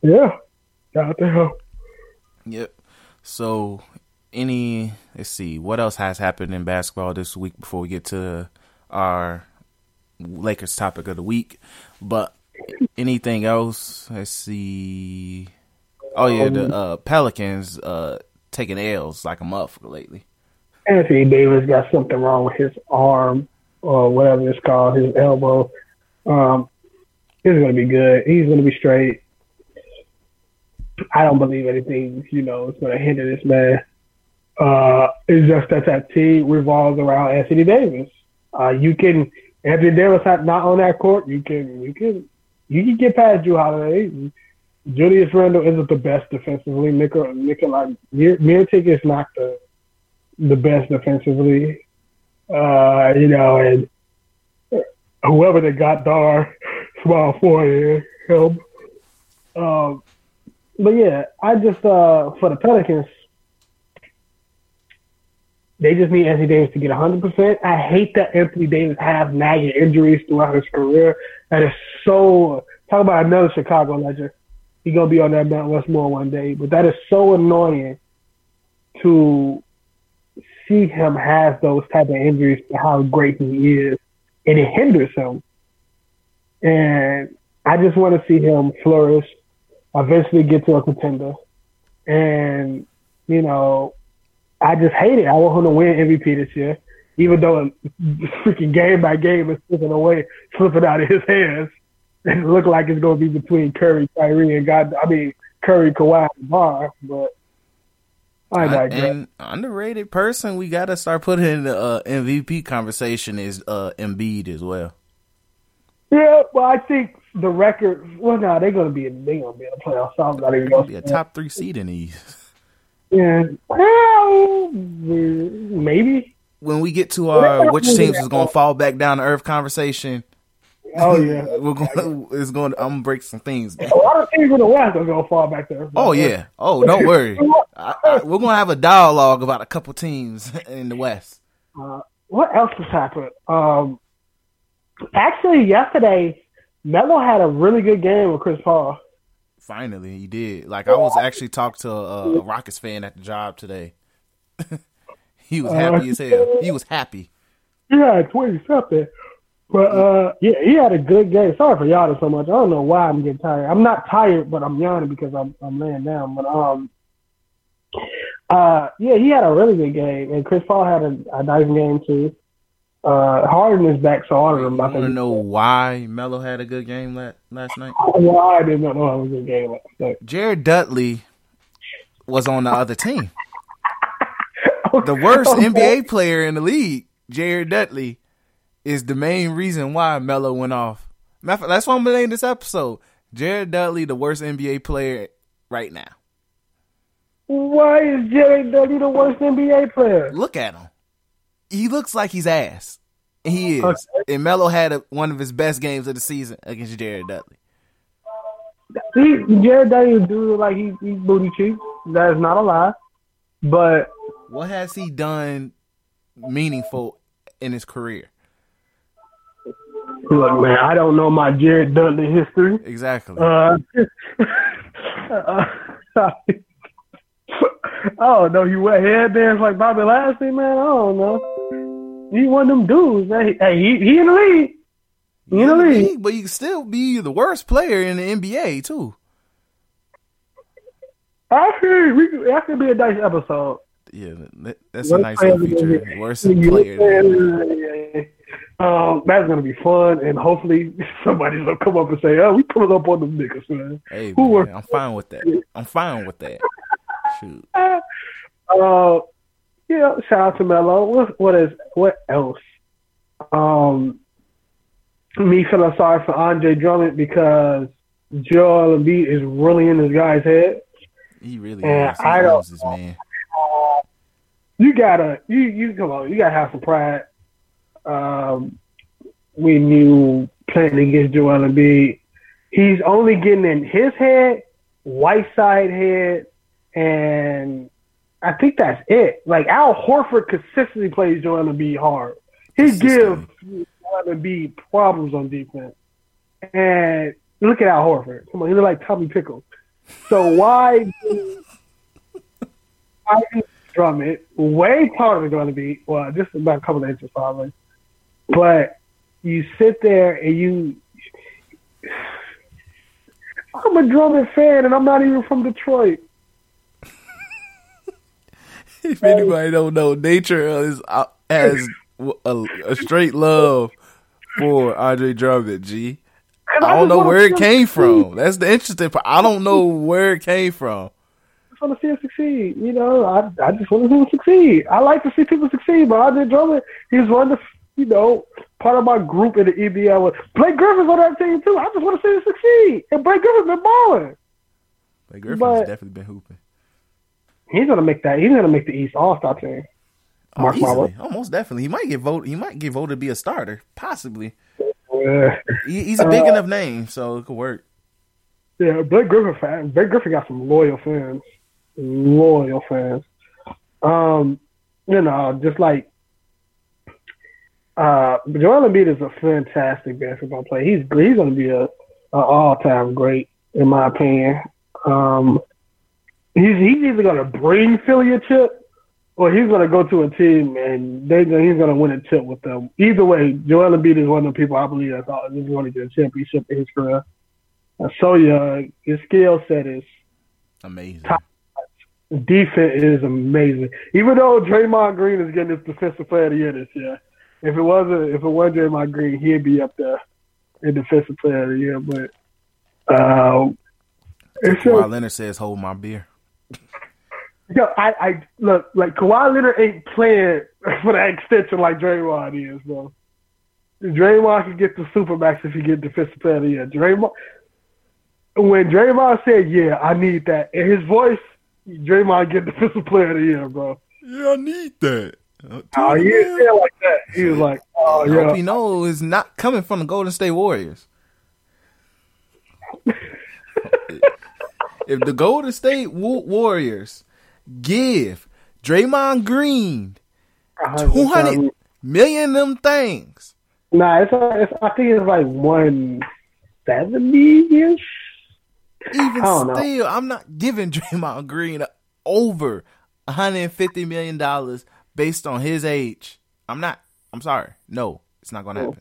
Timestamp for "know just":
365.22-365.78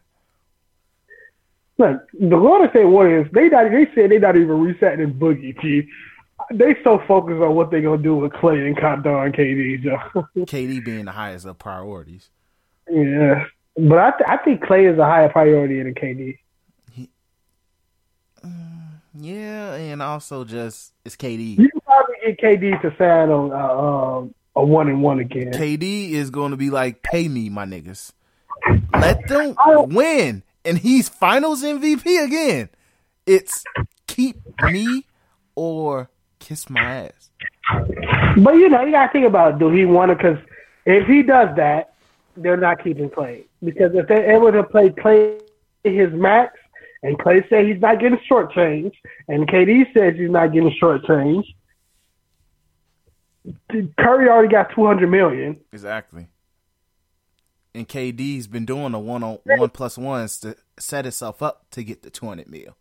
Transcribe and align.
Like 1.78 1.98
the 2.14 2.30
Golden 2.30 2.70
State 2.70 2.86
Warriors, 2.86 3.28
they 3.34 3.50
not 3.50 3.70
they 3.72 3.88
said 3.94 4.12
they 4.12 4.20
not 4.20 4.38
even 4.38 4.62
resetting 4.62 5.02
in 5.02 5.14
Boogie. 5.14 5.60
G. 5.62 5.88
They 6.54 6.76
so 6.84 7.02
focused 7.08 7.42
on 7.42 7.56
what 7.56 7.72
they 7.72 7.82
gonna 7.82 8.02
do 8.02 8.16
with 8.16 8.34
Clay 8.34 8.66
and 8.66 8.78
Condor 8.78 9.26
and 9.26 9.34
KD. 9.34 9.84
Joe. 9.84 10.28
KD 10.38 10.86
being 10.86 11.06
the 11.06 11.12
highest 11.12 11.46
of 11.46 11.60
priorities. 11.60 12.30
yeah, 12.90 13.46
but 13.76 13.98
I 13.98 14.12
th- 14.12 14.30
I 14.30 14.38
think 14.38 14.62
Clay 14.64 14.86
is 14.86 14.98
a 14.98 15.06
higher 15.06 15.30
priority 15.30 15.82
than 15.82 15.94
KD. 15.96 16.38
Yeah, 19.18 19.76
and 19.76 20.02
also 20.02 20.44
just 20.44 20.92
it's 21.06 21.16
KD. 21.16 21.58
You 21.58 21.70
can 21.70 21.82
probably 21.82 22.16
get 22.26 22.42
KD 22.42 22.82
to 22.82 22.96
sign 22.98 23.30
on 23.30 23.52
uh, 23.52 24.18
um, 24.18 24.36
a 24.56 24.66
one 24.66 24.90
and 24.90 25.02
one 25.02 25.20
again. 25.20 25.54
KD 25.54 26.12
is 26.12 26.30
going 26.30 26.52
to 26.52 26.58
be 26.58 26.70
like, 26.70 27.02
pay 27.02 27.28
me, 27.28 27.50
my 27.50 27.66
niggas. 27.66 28.12
Let 28.94 29.28
them 29.28 29.56
win, 29.90 30.44
and 30.66 30.78
he's 30.78 31.10
Finals 31.10 31.64
MVP 31.64 32.24
again. 32.24 32.70
It's 33.26 33.64
keep 34.08 34.38
me 34.64 35.06
or 35.56 36.10
kiss 36.40 36.70
my 36.70 36.82
ass. 36.82 37.30
But 38.38 38.56
you 38.56 38.70
know, 38.70 38.84
you 38.86 38.92
gotta 38.92 39.12
think 39.12 39.26
about 39.26 39.60
do 39.60 39.72
he 39.72 39.86
want 39.86 40.10
to? 40.10 40.16
Because 40.16 40.38
if 40.86 41.08
he 41.08 41.24
does 41.24 41.56
that, 41.56 41.94
they're 42.38 42.58
not 42.58 42.84
keeping 42.84 43.10
Clay. 43.10 43.46
Because 43.64 43.96
if 43.96 44.08
they're 44.08 44.36
able 44.36 44.52
to 44.52 44.64
play 44.64 44.90
Clay 44.90 45.40
his 45.84 46.12
max, 46.14 46.60
and 47.04 47.18
Clay 47.20 47.46
said 47.50 47.66
he's 47.66 47.82
not 47.82 48.00
getting 48.00 48.20
shortchanged, 48.30 48.96
and 49.28 49.48
KD 49.48 49.94
says 49.94 50.16
he's 50.18 50.30
not 50.30 50.52
getting 50.52 50.76
shortchanged, 50.82 51.54
Curry 54.00 54.30
already 54.30 54.48
got 54.48 54.74
two 54.74 54.86
hundred 54.86 55.10
million. 55.10 55.58
Exactly. 55.72 56.28
And 57.76 57.88
KD's 57.88 58.48
been 58.48 58.66
doing 58.66 58.94
the 58.94 59.00
one 59.00 59.22
on 59.22 59.40
one 59.44 59.70
plus 59.70 59.98
ones 59.98 60.40
to 60.40 60.56
set 60.80 61.06
itself 61.06 61.44
up 61.44 61.66
to 61.72 61.84
get 61.84 62.04
the 62.04 62.10
two 62.10 62.26
hundred 62.28 62.50
mil. 62.50 62.78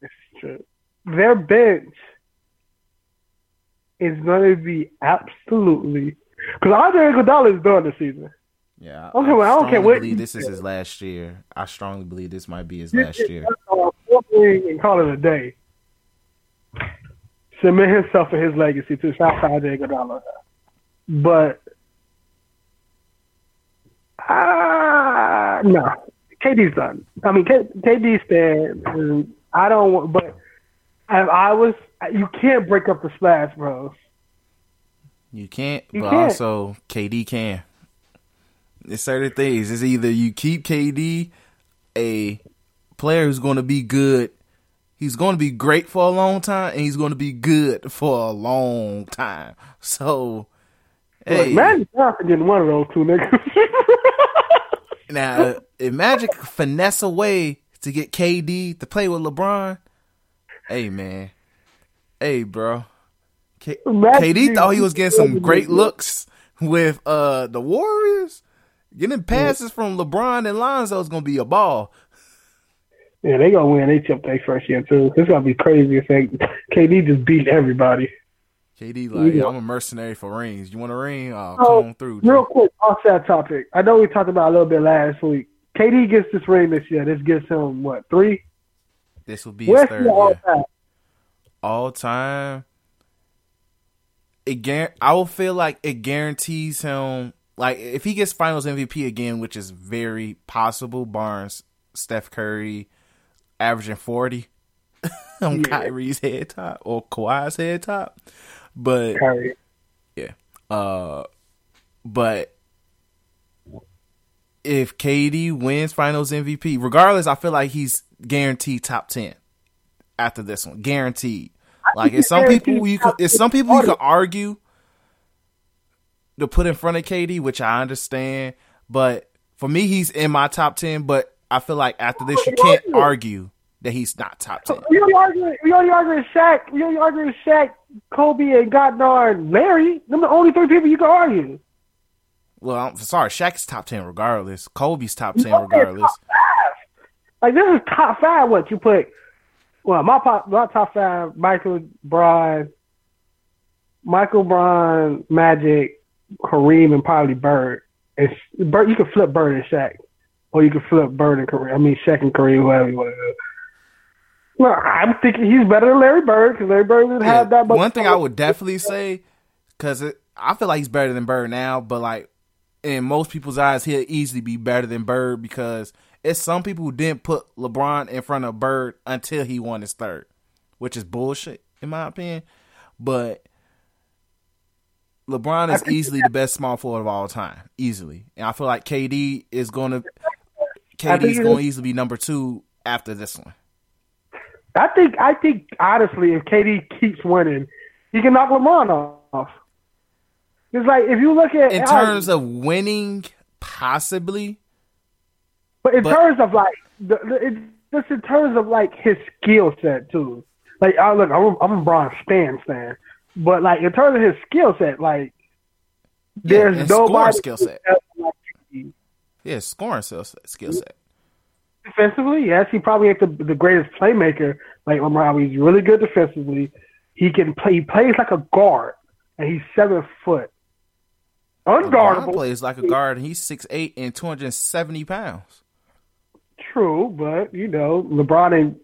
It's 0.00 0.12
true. 0.40 0.64
Their 1.04 1.34
bench 1.34 1.94
is 3.98 4.16
going 4.24 4.56
to 4.56 4.62
be 4.62 4.90
absolutely 5.02 6.16
because 6.60 6.72
Andre 6.74 7.12
Iguodala 7.12 7.56
is 7.56 7.62
done 7.62 7.84
this 7.84 7.94
season. 7.98 8.30
Yeah, 8.78 9.10
Okay, 9.14 9.32
well, 9.32 9.58
I 9.58 9.60
don't 9.60 9.70
care 9.70 9.80
what 9.80 10.00
believe 10.00 10.18
this 10.18 10.34
is 10.34 10.46
his 10.46 10.62
last 10.62 11.00
year. 11.00 11.42
I 11.56 11.64
strongly 11.64 12.04
believe 12.04 12.28
this 12.30 12.46
might 12.46 12.68
be 12.68 12.80
his 12.80 12.92
last 12.92 13.18
year. 13.28 13.46
And 13.70 14.80
call 14.80 15.00
it 15.00 15.12
a 15.12 15.16
day. 15.16 15.56
Cement 17.62 17.90
himself 17.90 18.28
and 18.32 18.44
his 18.44 18.54
legacy 18.54 18.98
to 18.98 19.14
South 19.16 19.42
Andre 19.42 19.78
Iguodala. 19.78 20.20
But 21.08 21.62
ah, 24.28 25.60
no, 25.64 25.88
KD's 26.42 26.74
done. 26.74 27.04
I 27.24 27.32
mean, 27.32 27.44
K, 27.44 27.60
KD's 27.80 28.24
stand. 28.26 28.82
and 28.86 29.32
I 29.52 29.68
don't. 29.68 29.92
want 29.92 30.12
But 30.12 30.24
if 31.10 31.28
I 31.28 31.52
was, 31.52 31.74
you 32.12 32.28
can't 32.40 32.68
break 32.68 32.88
up 32.88 33.02
the 33.02 33.10
splash, 33.16 33.54
bro. 33.56 33.94
You 35.32 35.48
can't, 35.48 35.84
You 35.92 36.02
but 36.02 36.10
can't. 36.10 36.22
also 36.24 36.76
KD 36.88 37.26
can. 37.26 37.62
It's 38.88 39.02
certain 39.02 39.32
things. 39.32 39.70
It's 39.70 39.82
either 39.82 40.10
you 40.10 40.32
keep 40.32 40.64
KD 40.64 41.30
a 41.96 42.40
player 42.96 43.24
who's 43.26 43.38
going 43.40 43.56
to 43.56 43.62
be 43.62 43.82
good. 43.82 44.30
He's 44.98 45.16
going 45.16 45.34
to 45.34 45.38
be 45.38 45.50
great 45.50 45.88
for 45.90 46.04
a 46.04 46.10
long 46.10 46.40
time, 46.40 46.72
and 46.72 46.80
he's 46.80 46.96
going 46.96 47.10
to 47.10 47.16
be 47.16 47.32
good 47.32 47.92
for 47.92 48.28
a 48.28 48.30
long 48.30 49.04
time. 49.06 49.54
So, 49.80 50.46
hey, 51.26 51.46
Like, 51.46 51.54
Magic 51.54 51.88
Johnson 51.94 52.26
getting 52.28 52.46
one 52.46 52.62
of 52.62 52.66
those 52.68 52.86
two 52.94 53.00
niggas. 53.04 53.40
now 55.10 55.54
if 55.78 55.92
Magic 55.92 56.32
finesse 56.34 57.02
a 57.02 57.08
way 57.08 57.60
to 57.82 57.92
get 57.92 58.12
KD 58.12 58.78
to 58.80 58.86
play 58.86 59.08
with 59.08 59.22
LeBron, 59.22 59.78
hey 60.68 60.90
man, 60.90 61.30
hey 62.20 62.42
bro, 62.42 62.84
K- 63.60 63.78
KD 63.86 64.54
thought 64.54 64.70
he 64.70 64.80
was 64.80 64.94
getting 64.94 65.16
some 65.16 65.38
great 65.40 65.68
looks 65.68 66.26
with 66.60 67.00
uh 67.06 67.46
the 67.46 67.60
Warriors. 67.60 68.42
Getting 68.96 69.22
passes 69.24 69.70
from 69.70 69.98
LeBron 69.98 70.48
and 70.48 70.58
Lonzo 70.58 70.98
is 71.00 71.08
gonna 71.08 71.22
be 71.22 71.36
a 71.36 71.44
ball. 71.44 71.92
Yeah, 73.22 73.36
they 73.38 73.50
gonna 73.50 73.66
win. 73.66 73.88
They 73.88 74.00
chip 74.00 74.22
their 74.22 74.40
first 74.46 74.68
year 74.68 74.82
too. 74.82 75.12
It's 75.16 75.28
gonna 75.28 75.44
be 75.44 75.54
crazy 75.54 75.98
if 75.98 76.06
they 76.08 76.28
KD 76.72 77.06
just 77.06 77.24
beat 77.24 77.46
everybody. 77.48 78.08
KD 78.80 79.10
like, 79.10 79.32
Yeah. 79.34 79.46
I'm 79.46 79.56
a 79.56 79.60
mercenary 79.60 80.14
for 80.14 80.36
rings. 80.38 80.72
You 80.72 80.78
want 80.78 80.92
a 80.92 80.96
ring? 80.96 81.32
Uh, 81.32 81.36
oh, 81.36 81.56
Oh, 81.58 81.80
come 81.80 81.88
on 81.88 81.94
through. 81.94 82.20
Real 82.22 82.44
quick, 82.44 82.70
off 82.80 82.98
that 83.04 83.26
topic. 83.26 83.68
I 83.72 83.82
know 83.82 83.98
we 83.98 84.06
talked 84.06 84.28
about 84.28 84.46
it 84.46 84.48
a 84.48 84.50
little 84.52 84.66
bit 84.66 84.82
last 84.82 85.22
week. 85.22 85.48
KD 85.78 86.10
gets 86.10 86.28
this 86.32 86.46
ring 86.48 86.70
this 86.70 86.90
year. 86.90 87.04
This 87.04 87.20
gets 87.22 87.46
him 87.48 87.82
what 87.82 88.08
three? 88.10 88.42
This 89.26 89.44
will 89.44 89.52
be 89.52 89.66
his 89.66 89.82
third 89.88 90.06
all. 90.06 90.34
Time? 90.34 90.62
All 91.62 91.90
time. 91.92 92.64
It 94.44 94.56
gar- 94.62 94.94
I 95.00 95.12
will 95.14 95.26
feel 95.26 95.54
like 95.54 95.78
it 95.82 95.94
guarantees 96.02 96.82
him 96.82 97.32
like 97.56 97.78
if 97.78 98.04
he 98.04 98.14
gets 98.14 98.32
Finals 98.32 98.64
MVP 98.66 99.06
again, 99.06 99.40
which 99.40 99.56
is 99.56 99.70
very 99.70 100.36
possible. 100.46 101.04
Barnes, 101.04 101.62
Steph 101.94 102.30
Curry, 102.30 102.88
averaging 103.58 103.96
forty 103.96 104.46
on 105.42 105.58
yeah. 105.58 105.64
Kyrie's 105.64 106.20
head 106.20 106.50
top 106.50 106.78
or 106.82 107.04
Kawhi's 107.06 107.56
head 107.56 107.82
top, 107.82 108.20
but 108.76 109.18
Kyrie. 109.18 109.56
yeah, 110.14 110.32
uh, 110.70 111.24
but 112.04 112.54
if 114.62 114.98
KD 114.98 115.58
wins 115.58 115.92
Finals 115.92 116.30
MVP, 116.30 116.82
regardless, 116.82 117.26
I 117.26 117.34
feel 117.34 117.52
like 117.52 117.70
he's 117.70 118.02
guaranteed 118.26 118.84
top 118.84 119.08
ten 119.08 119.34
after 120.18 120.42
this 120.42 120.66
one, 120.66 120.82
guaranteed. 120.82 121.52
Like, 121.94 122.12
it's 122.12 122.28
some 122.28 122.46
people 122.46 122.86
you 122.86 122.98
could, 122.98 123.14
it's 123.18 123.34
some 123.34 123.50
people 123.50 123.76
you 123.76 123.82
could 123.82 123.96
argue 124.00 124.56
to 126.38 126.48
put 126.48 126.66
in 126.66 126.74
front 126.74 126.96
of 126.96 127.04
KD, 127.04 127.40
which 127.40 127.60
I 127.60 127.80
understand. 127.80 128.54
But 128.90 129.30
for 129.56 129.68
me, 129.68 129.86
he's 129.86 130.10
in 130.10 130.30
my 130.30 130.48
top 130.48 130.76
ten. 130.76 131.02
But 131.02 131.34
I 131.50 131.60
feel 131.60 131.76
like 131.76 131.96
after 131.98 132.24
this, 132.24 132.44
you 132.46 132.52
can't 132.52 132.82
argue 132.94 133.50
that 133.82 133.92
he's 133.92 134.18
not 134.18 134.40
top 134.40 134.64
ten. 134.64 134.78
We 134.90 135.00
only 135.00 135.14
argue. 135.14 135.56
We 135.62 135.72
argue 135.72 136.24
Shaq. 136.34 136.72
We 136.72 136.82
only 136.82 136.98
argue 136.98 137.32
Shaq, 137.44 137.70
Kobe, 138.10 138.50
and 138.50 138.70
Goddard, 138.70 139.50
Larry. 139.50 140.00
Them 140.08 140.20
the 140.20 140.28
only 140.28 140.52
three 140.52 140.68
people 140.68 140.88
you 140.88 140.98
can 140.98 141.06
argue. 141.06 141.58
Well, 142.60 142.76
I'm 142.76 142.96
sorry. 142.96 143.30
Shaq's 143.30 143.66
top 143.66 143.86
ten 143.86 144.04
regardless. 144.04 144.68
Kobe's 144.68 145.14
top 145.14 145.36
ten 145.36 145.52
regardless. 145.52 146.02
Top 146.02 146.36
like 147.42 147.54
this 147.54 147.64
is 147.74 147.80
top 147.88 148.20
five. 148.20 148.48
What 148.48 148.70
you 148.70 148.78
put? 148.78 149.08
Well, 149.84 150.02
my 150.02 150.18
pop, 150.18 150.48
my 150.48 150.66
top 150.66 150.94
five: 150.94 151.36
Michael 151.36 151.80
Bron, 152.02 152.70
Michael 154.02 154.42
Bron, 154.42 155.24
Magic, 155.28 156.02
Kareem, 156.42 156.92
and 156.94 157.04
probably 157.04 157.34
Bird. 157.34 157.82
And 158.16 158.30
Bird, 158.70 158.88
you 158.88 158.96
can 158.96 159.10
flip 159.12 159.32
Bird 159.32 159.54
and 159.56 159.64
Shaq, 159.64 159.96
or 160.50 160.64
you 160.64 160.70
can 160.70 160.82
flip 160.88 161.10
Bird 161.10 161.38
and 161.38 161.46
Kareem. 161.46 161.74
I 161.74 161.78
mean 161.78 161.96
Shaq 162.04 162.22
and 162.22 162.32
Kareem, 162.32 162.62
whoever 162.62 162.88
you 162.88 162.96
want 162.96 163.10
to 163.10 163.14
do. 163.14 163.34
Well, 164.58 164.74
I'm 164.74 165.14
thinking 165.20 165.44
he's 165.44 165.68
better 165.68 165.88
than 165.88 166.00
Larry 166.00 166.22
Bird 166.22 166.52
because 166.52 166.68
Larry 166.68 166.84
Bird 166.84 167.08
didn't 167.08 167.22
yeah, 167.22 167.34
have 167.34 167.50
that 167.50 167.66
much. 167.66 167.76
One 167.76 167.90
thing 167.90 168.06
I 168.06 168.16
would 168.16 168.36
definitely 168.36 168.78
say, 168.78 169.22
because 169.76 170.02
I 170.36 170.54
feel 170.54 170.68
like 170.68 170.78
he's 170.78 170.88
better 170.88 171.12
than 171.12 171.26
Bird 171.26 171.50
now, 171.50 171.80
but 171.80 172.00
like 172.00 172.30
in 172.82 173.04
most 173.04 173.30
people's 173.30 173.58
eyes, 173.58 173.84
he'll 173.84 174.04
easily 174.08 174.40
be 174.40 174.56
better 174.56 174.86
than 174.86 175.04
Bird 175.04 175.42
because 175.42 175.92
it's 176.24 176.40
some 176.40 176.62
people 176.62 176.84
who 176.84 176.92
didn't 176.92 177.22
put 177.22 177.44
LeBron 177.56 178.08
in 178.08 178.22
front 178.22 178.44
of 178.44 178.58
Bird 178.58 178.94
until 179.06 179.44
he 179.44 179.58
won 179.58 179.82
his 179.82 179.92
third, 179.92 180.26
which 180.78 180.96
is 180.96 181.04
bullshit 181.04 181.62
in 181.82 181.90
my 181.90 182.06
opinion. 182.06 182.42
But 182.98 183.46
LeBron 185.28 185.74
is 185.74 185.86
easily 185.88 186.20
the 186.22 186.30
best 186.30 186.54
small 186.54 186.76
forward 186.76 187.00
of 187.00 187.06
all 187.06 187.28
time, 187.28 187.58
easily, 187.76 188.26
and 188.36 188.46
I 188.46 188.52
feel 188.52 188.66
like 188.66 188.84
KD 188.84 189.46
is 189.50 189.70
going 189.70 189.92
to 189.92 190.04
KD 190.98 191.24
is 191.24 191.38
going 191.38 191.58
to 191.58 191.62
easily 191.62 191.90
be 191.90 191.92
number 191.92 192.16
two 192.16 192.62
after 192.84 193.12
this 193.12 193.36
one. 193.36 193.52
I 194.76 194.88
think 194.88 195.14
I 195.18 195.34
think 195.34 195.68
honestly, 195.80 196.34
if 196.34 196.44
KD 196.44 197.00
keeps 197.00 197.24
winning, 197.24 197.66
he 198.12 198.22
can 198.22 198.32
knock 198.32 198.50
LeBron 198.50 199.16
off. 199.32 199.48
It's 200.72 200.86
like 200.86 201.04
if 201.04 201.20
you 201.20 201.34
look 201.34 201.54
at 201.54 201.72
in 201.72 201.84
terms 201.84 202.28
of 202.28 202.42
winning, 202.42 203.24
possibly. 203.60 204.58
But 205.82 205.94
in 205.94 206.02
but, 206.02 206.14
terms 206.14 206.40
of 206.40 206.52
like, 206.52 206.74
the, 206.98 207.16
the, 207.16 207.62
just 207.92 208.10
in 208.10 208.20
terms 208.22 208.56
of 208.56 208.66
like 208.66 208.92
his 208.94 209.16
skill 209.40 209.74
set 209.80 210.10
too. 210.10 210.44
Like, 210.80 210.98
I 210.98 211.14
look, 211.14 211.30
I'm, 211.30 211.56
I'm 211.60 211.78
a 211.78 211.82
Bron 211.82 212.10
Stan 212.22 212.58
fan, 212.66 212.96
but 213.36 213.62
like 213.62 213.80
in 213.80 213.92
terms 213.92 214.16
of 214.16 214.22
his 214.22 214.34
skill 214.46 214.74
set, 214.78 215.00
like 215.00 215.32
yeah, 216.42 216.58
there's 216.58 216.88
nobody 216.88 217.32
skill 217.32 217.56
set. 217.56 217.80
yeah, 219.44 219.58
scoring 219.60 220.02
skill 220.02 220.24
set. 220.24 220.48
Skill 220.48 220.70
mm-hmm. 220.70 220.78
set. 220.78 220.96
Defensively, 221.86 222.44
yes, 222.44 222.66
he 222.72 222.80
probably 222.80 223.08
ain't 223.08 223.20
the, 223.20 223.26
the 223.44 223.54
greatest 223.54 223.94
playmaker. 223.94 224.58
Like 224.86 225.00
Lamar, 225.00 225.38
he's 225.38 225.56
really 225.56 225.82
good 225.82 226.00
defensively. 226.00 226.72
He 227.14 227.30
can 227.30 227.54
play. 227.54 227.74
He 227.74 227.80
plays 227.80 228.14
like 228.18 228.32
a 228.32 228.44
guard, 228.52 228.94
and 229.38 229.50
he's 229.50 229.62
seven 229.76 230.06
foot. 230.24 230.50
Unguardable. 231.66 232.26
LeBron 232.26 232.32
plays 232.32 232.62
like 232.62 232.78
a 232.78 232.86
guard, 232.86 233.18
and 233.18 233.26
he's 233.26 233.40
six 233.40 233.66
eight 233.70 233.94
and 233.96 234.14
two 234.14 234.26
hundred 234.26 234.46
and 234.46 234.54
seventy 234.54 235.04
pounds. 235.04 235.62
True, 236.72 237.14
but 237.16 237.54
you 237.54 237.68
know, 237.68 238.02
LeBron 238.02 238.58
ain't 238.58 238.78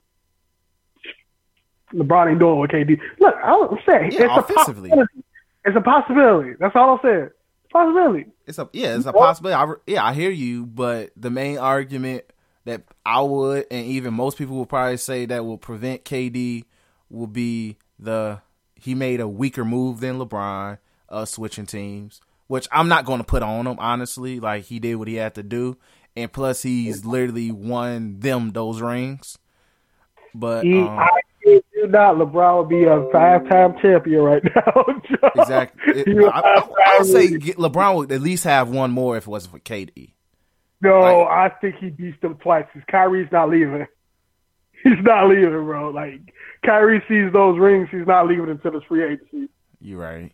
LeBron 1.92 2.30
ain't 2.30 2.38
doing 2.38 2.58
what 2.58 2.70
KD. 2.70 3.00
Look, 3.18 3.34
I'm 3.42 3.78
saying 3.86 4.12
yeah, 4.12 4.38
it's 4.38 4.50
offensively. 4.50 4.90
a 4.90 4.96
possibility. 4.96 5.24
It's 5.64 5.76
a 5.76 5.80
possibility. 5.80 6.50
That's 6.58 6.76
all 6.76 6.94
I'm 6.94 6.98
saying. 7.02 7.30
Possibility. 7.72 8.26
It's 8.46 8.58
a 8.58 8.68
yeah, 8.72 8.96
it's 8.96 9.06
a 9.06 9.12
possibility. 9.12 9.54
I, 9.54 9.74
yeah, 9.86 10.04
I 10.04 10.14
hear 10.14 10.30
you, 10.30 10.66
but 10.66 11.10
the 11.16 11.30
main 11.30 11.58
argument 11.58 12.24
that 12.64 12.82
I 13.04 13.20
would 13.20 13.66
and 13.70 13.86
even 13.86 14.14
most 14.14 14.38
people 14.38 14.56
would 14.56 14.68
probably 14.68 14.96
say 14.96 15.26
that 15.26 15.44
will 15.44 15.58
prevent 15.58 16.04
KD 16.04 16.64
will 17.10 17.26
be 17.26 17.76
the 17.98 18.40
he 18.74 18.94
made 18.94 19.20
a 19.20 19.28
weaker 19.28 19.64
move 19.64 20.00
than 20.00 20.18
LeBron, 20.18 20.78
uh, 21.08 21.24
switching 21.24 21.66
teams, 21.66 22.20
which 22.48 22.66
I'm 22.72 22.88
not 22.88 23.04
going 23.04 23.18
to 23.18 23.24
put 23.24 23.42
on 23.42 23.66
him 23.66 23.78
honestly. 23.78 24.40
Like 24.40 24.64
he 24.64 24.78
did 24.78 24.96
what 24.96 25.08
he 25.08 25.14
had 25.14 25.34
to 25.36 25.42
do, 25.42 25.76
and 26.16 26.32
plus 26.32 26.62
he's 26.62 27.04
literally 27.04 27.50
won 27.50 28.20
them 28.20 28.50
those 28.50 28.80
rings. 28.80 29.38
But 30.34 30.64
he, 30.64 30.80
um, 30.80 30.88
I 30.88 31.20
kid 31.44 31.64
you 31.74 31.88
not, 31.88 32.16
LeBron 32.16 32.58
would 32.58 32.68
be 32.68 32.84
a 32.84 33.06
five-time 33.12 33.78
champion 33.80 34.22
right 34.22 34.42
now. 34.56 34.84
exactly. 35.34 36.00
It, 36.00 36.32
I, 36.32 36.40
I, 36.40 36.68
I, 36.86 36.98
would 36.98 37.06
say 37.06 37.28
LeBron 37.28 37.96
would 37.96 38.12
at 38.12 38.20
least 38.20 38.44
have 38.44 38.70
one 38.70 38.90
more 38.90 39.16
if 39.16 39.26
it 39.26 39.30
wasn't 39.30 39.52
for 39.52 39.60
KD. 39.60 40.12
No, 40.82 41.00
like, 41.00 41.28
I 41.28 41.48
think 41.60 41.76
he 41.76 41.90
beats 41.90 42.20
them 42.20 42.34
twice. 42.36 42.66
Cause 42.72 42.82
Kyrie's 42.90 43.30
not 43.30 43.48
leaving. 43.48 43.86
He's 44.82 45.02
not 45.02 45.28
leaving, 45.28 45.50
bro. 45.50 45.90
Like 45.90 46.34
Kyrie 46.66 47.02
sees 47.08 47.32
those 47.32 47.56
rings, 47.56 47.88
he's 47.92 48.06
not 48.06 48.26
leaving 48.26 48.50
until 48.50 48.76
it's 48.76 48.86
free 48.86 49.04
agency. 49.04 49.48
You're 49.80 50.00
right. 50.00 50.32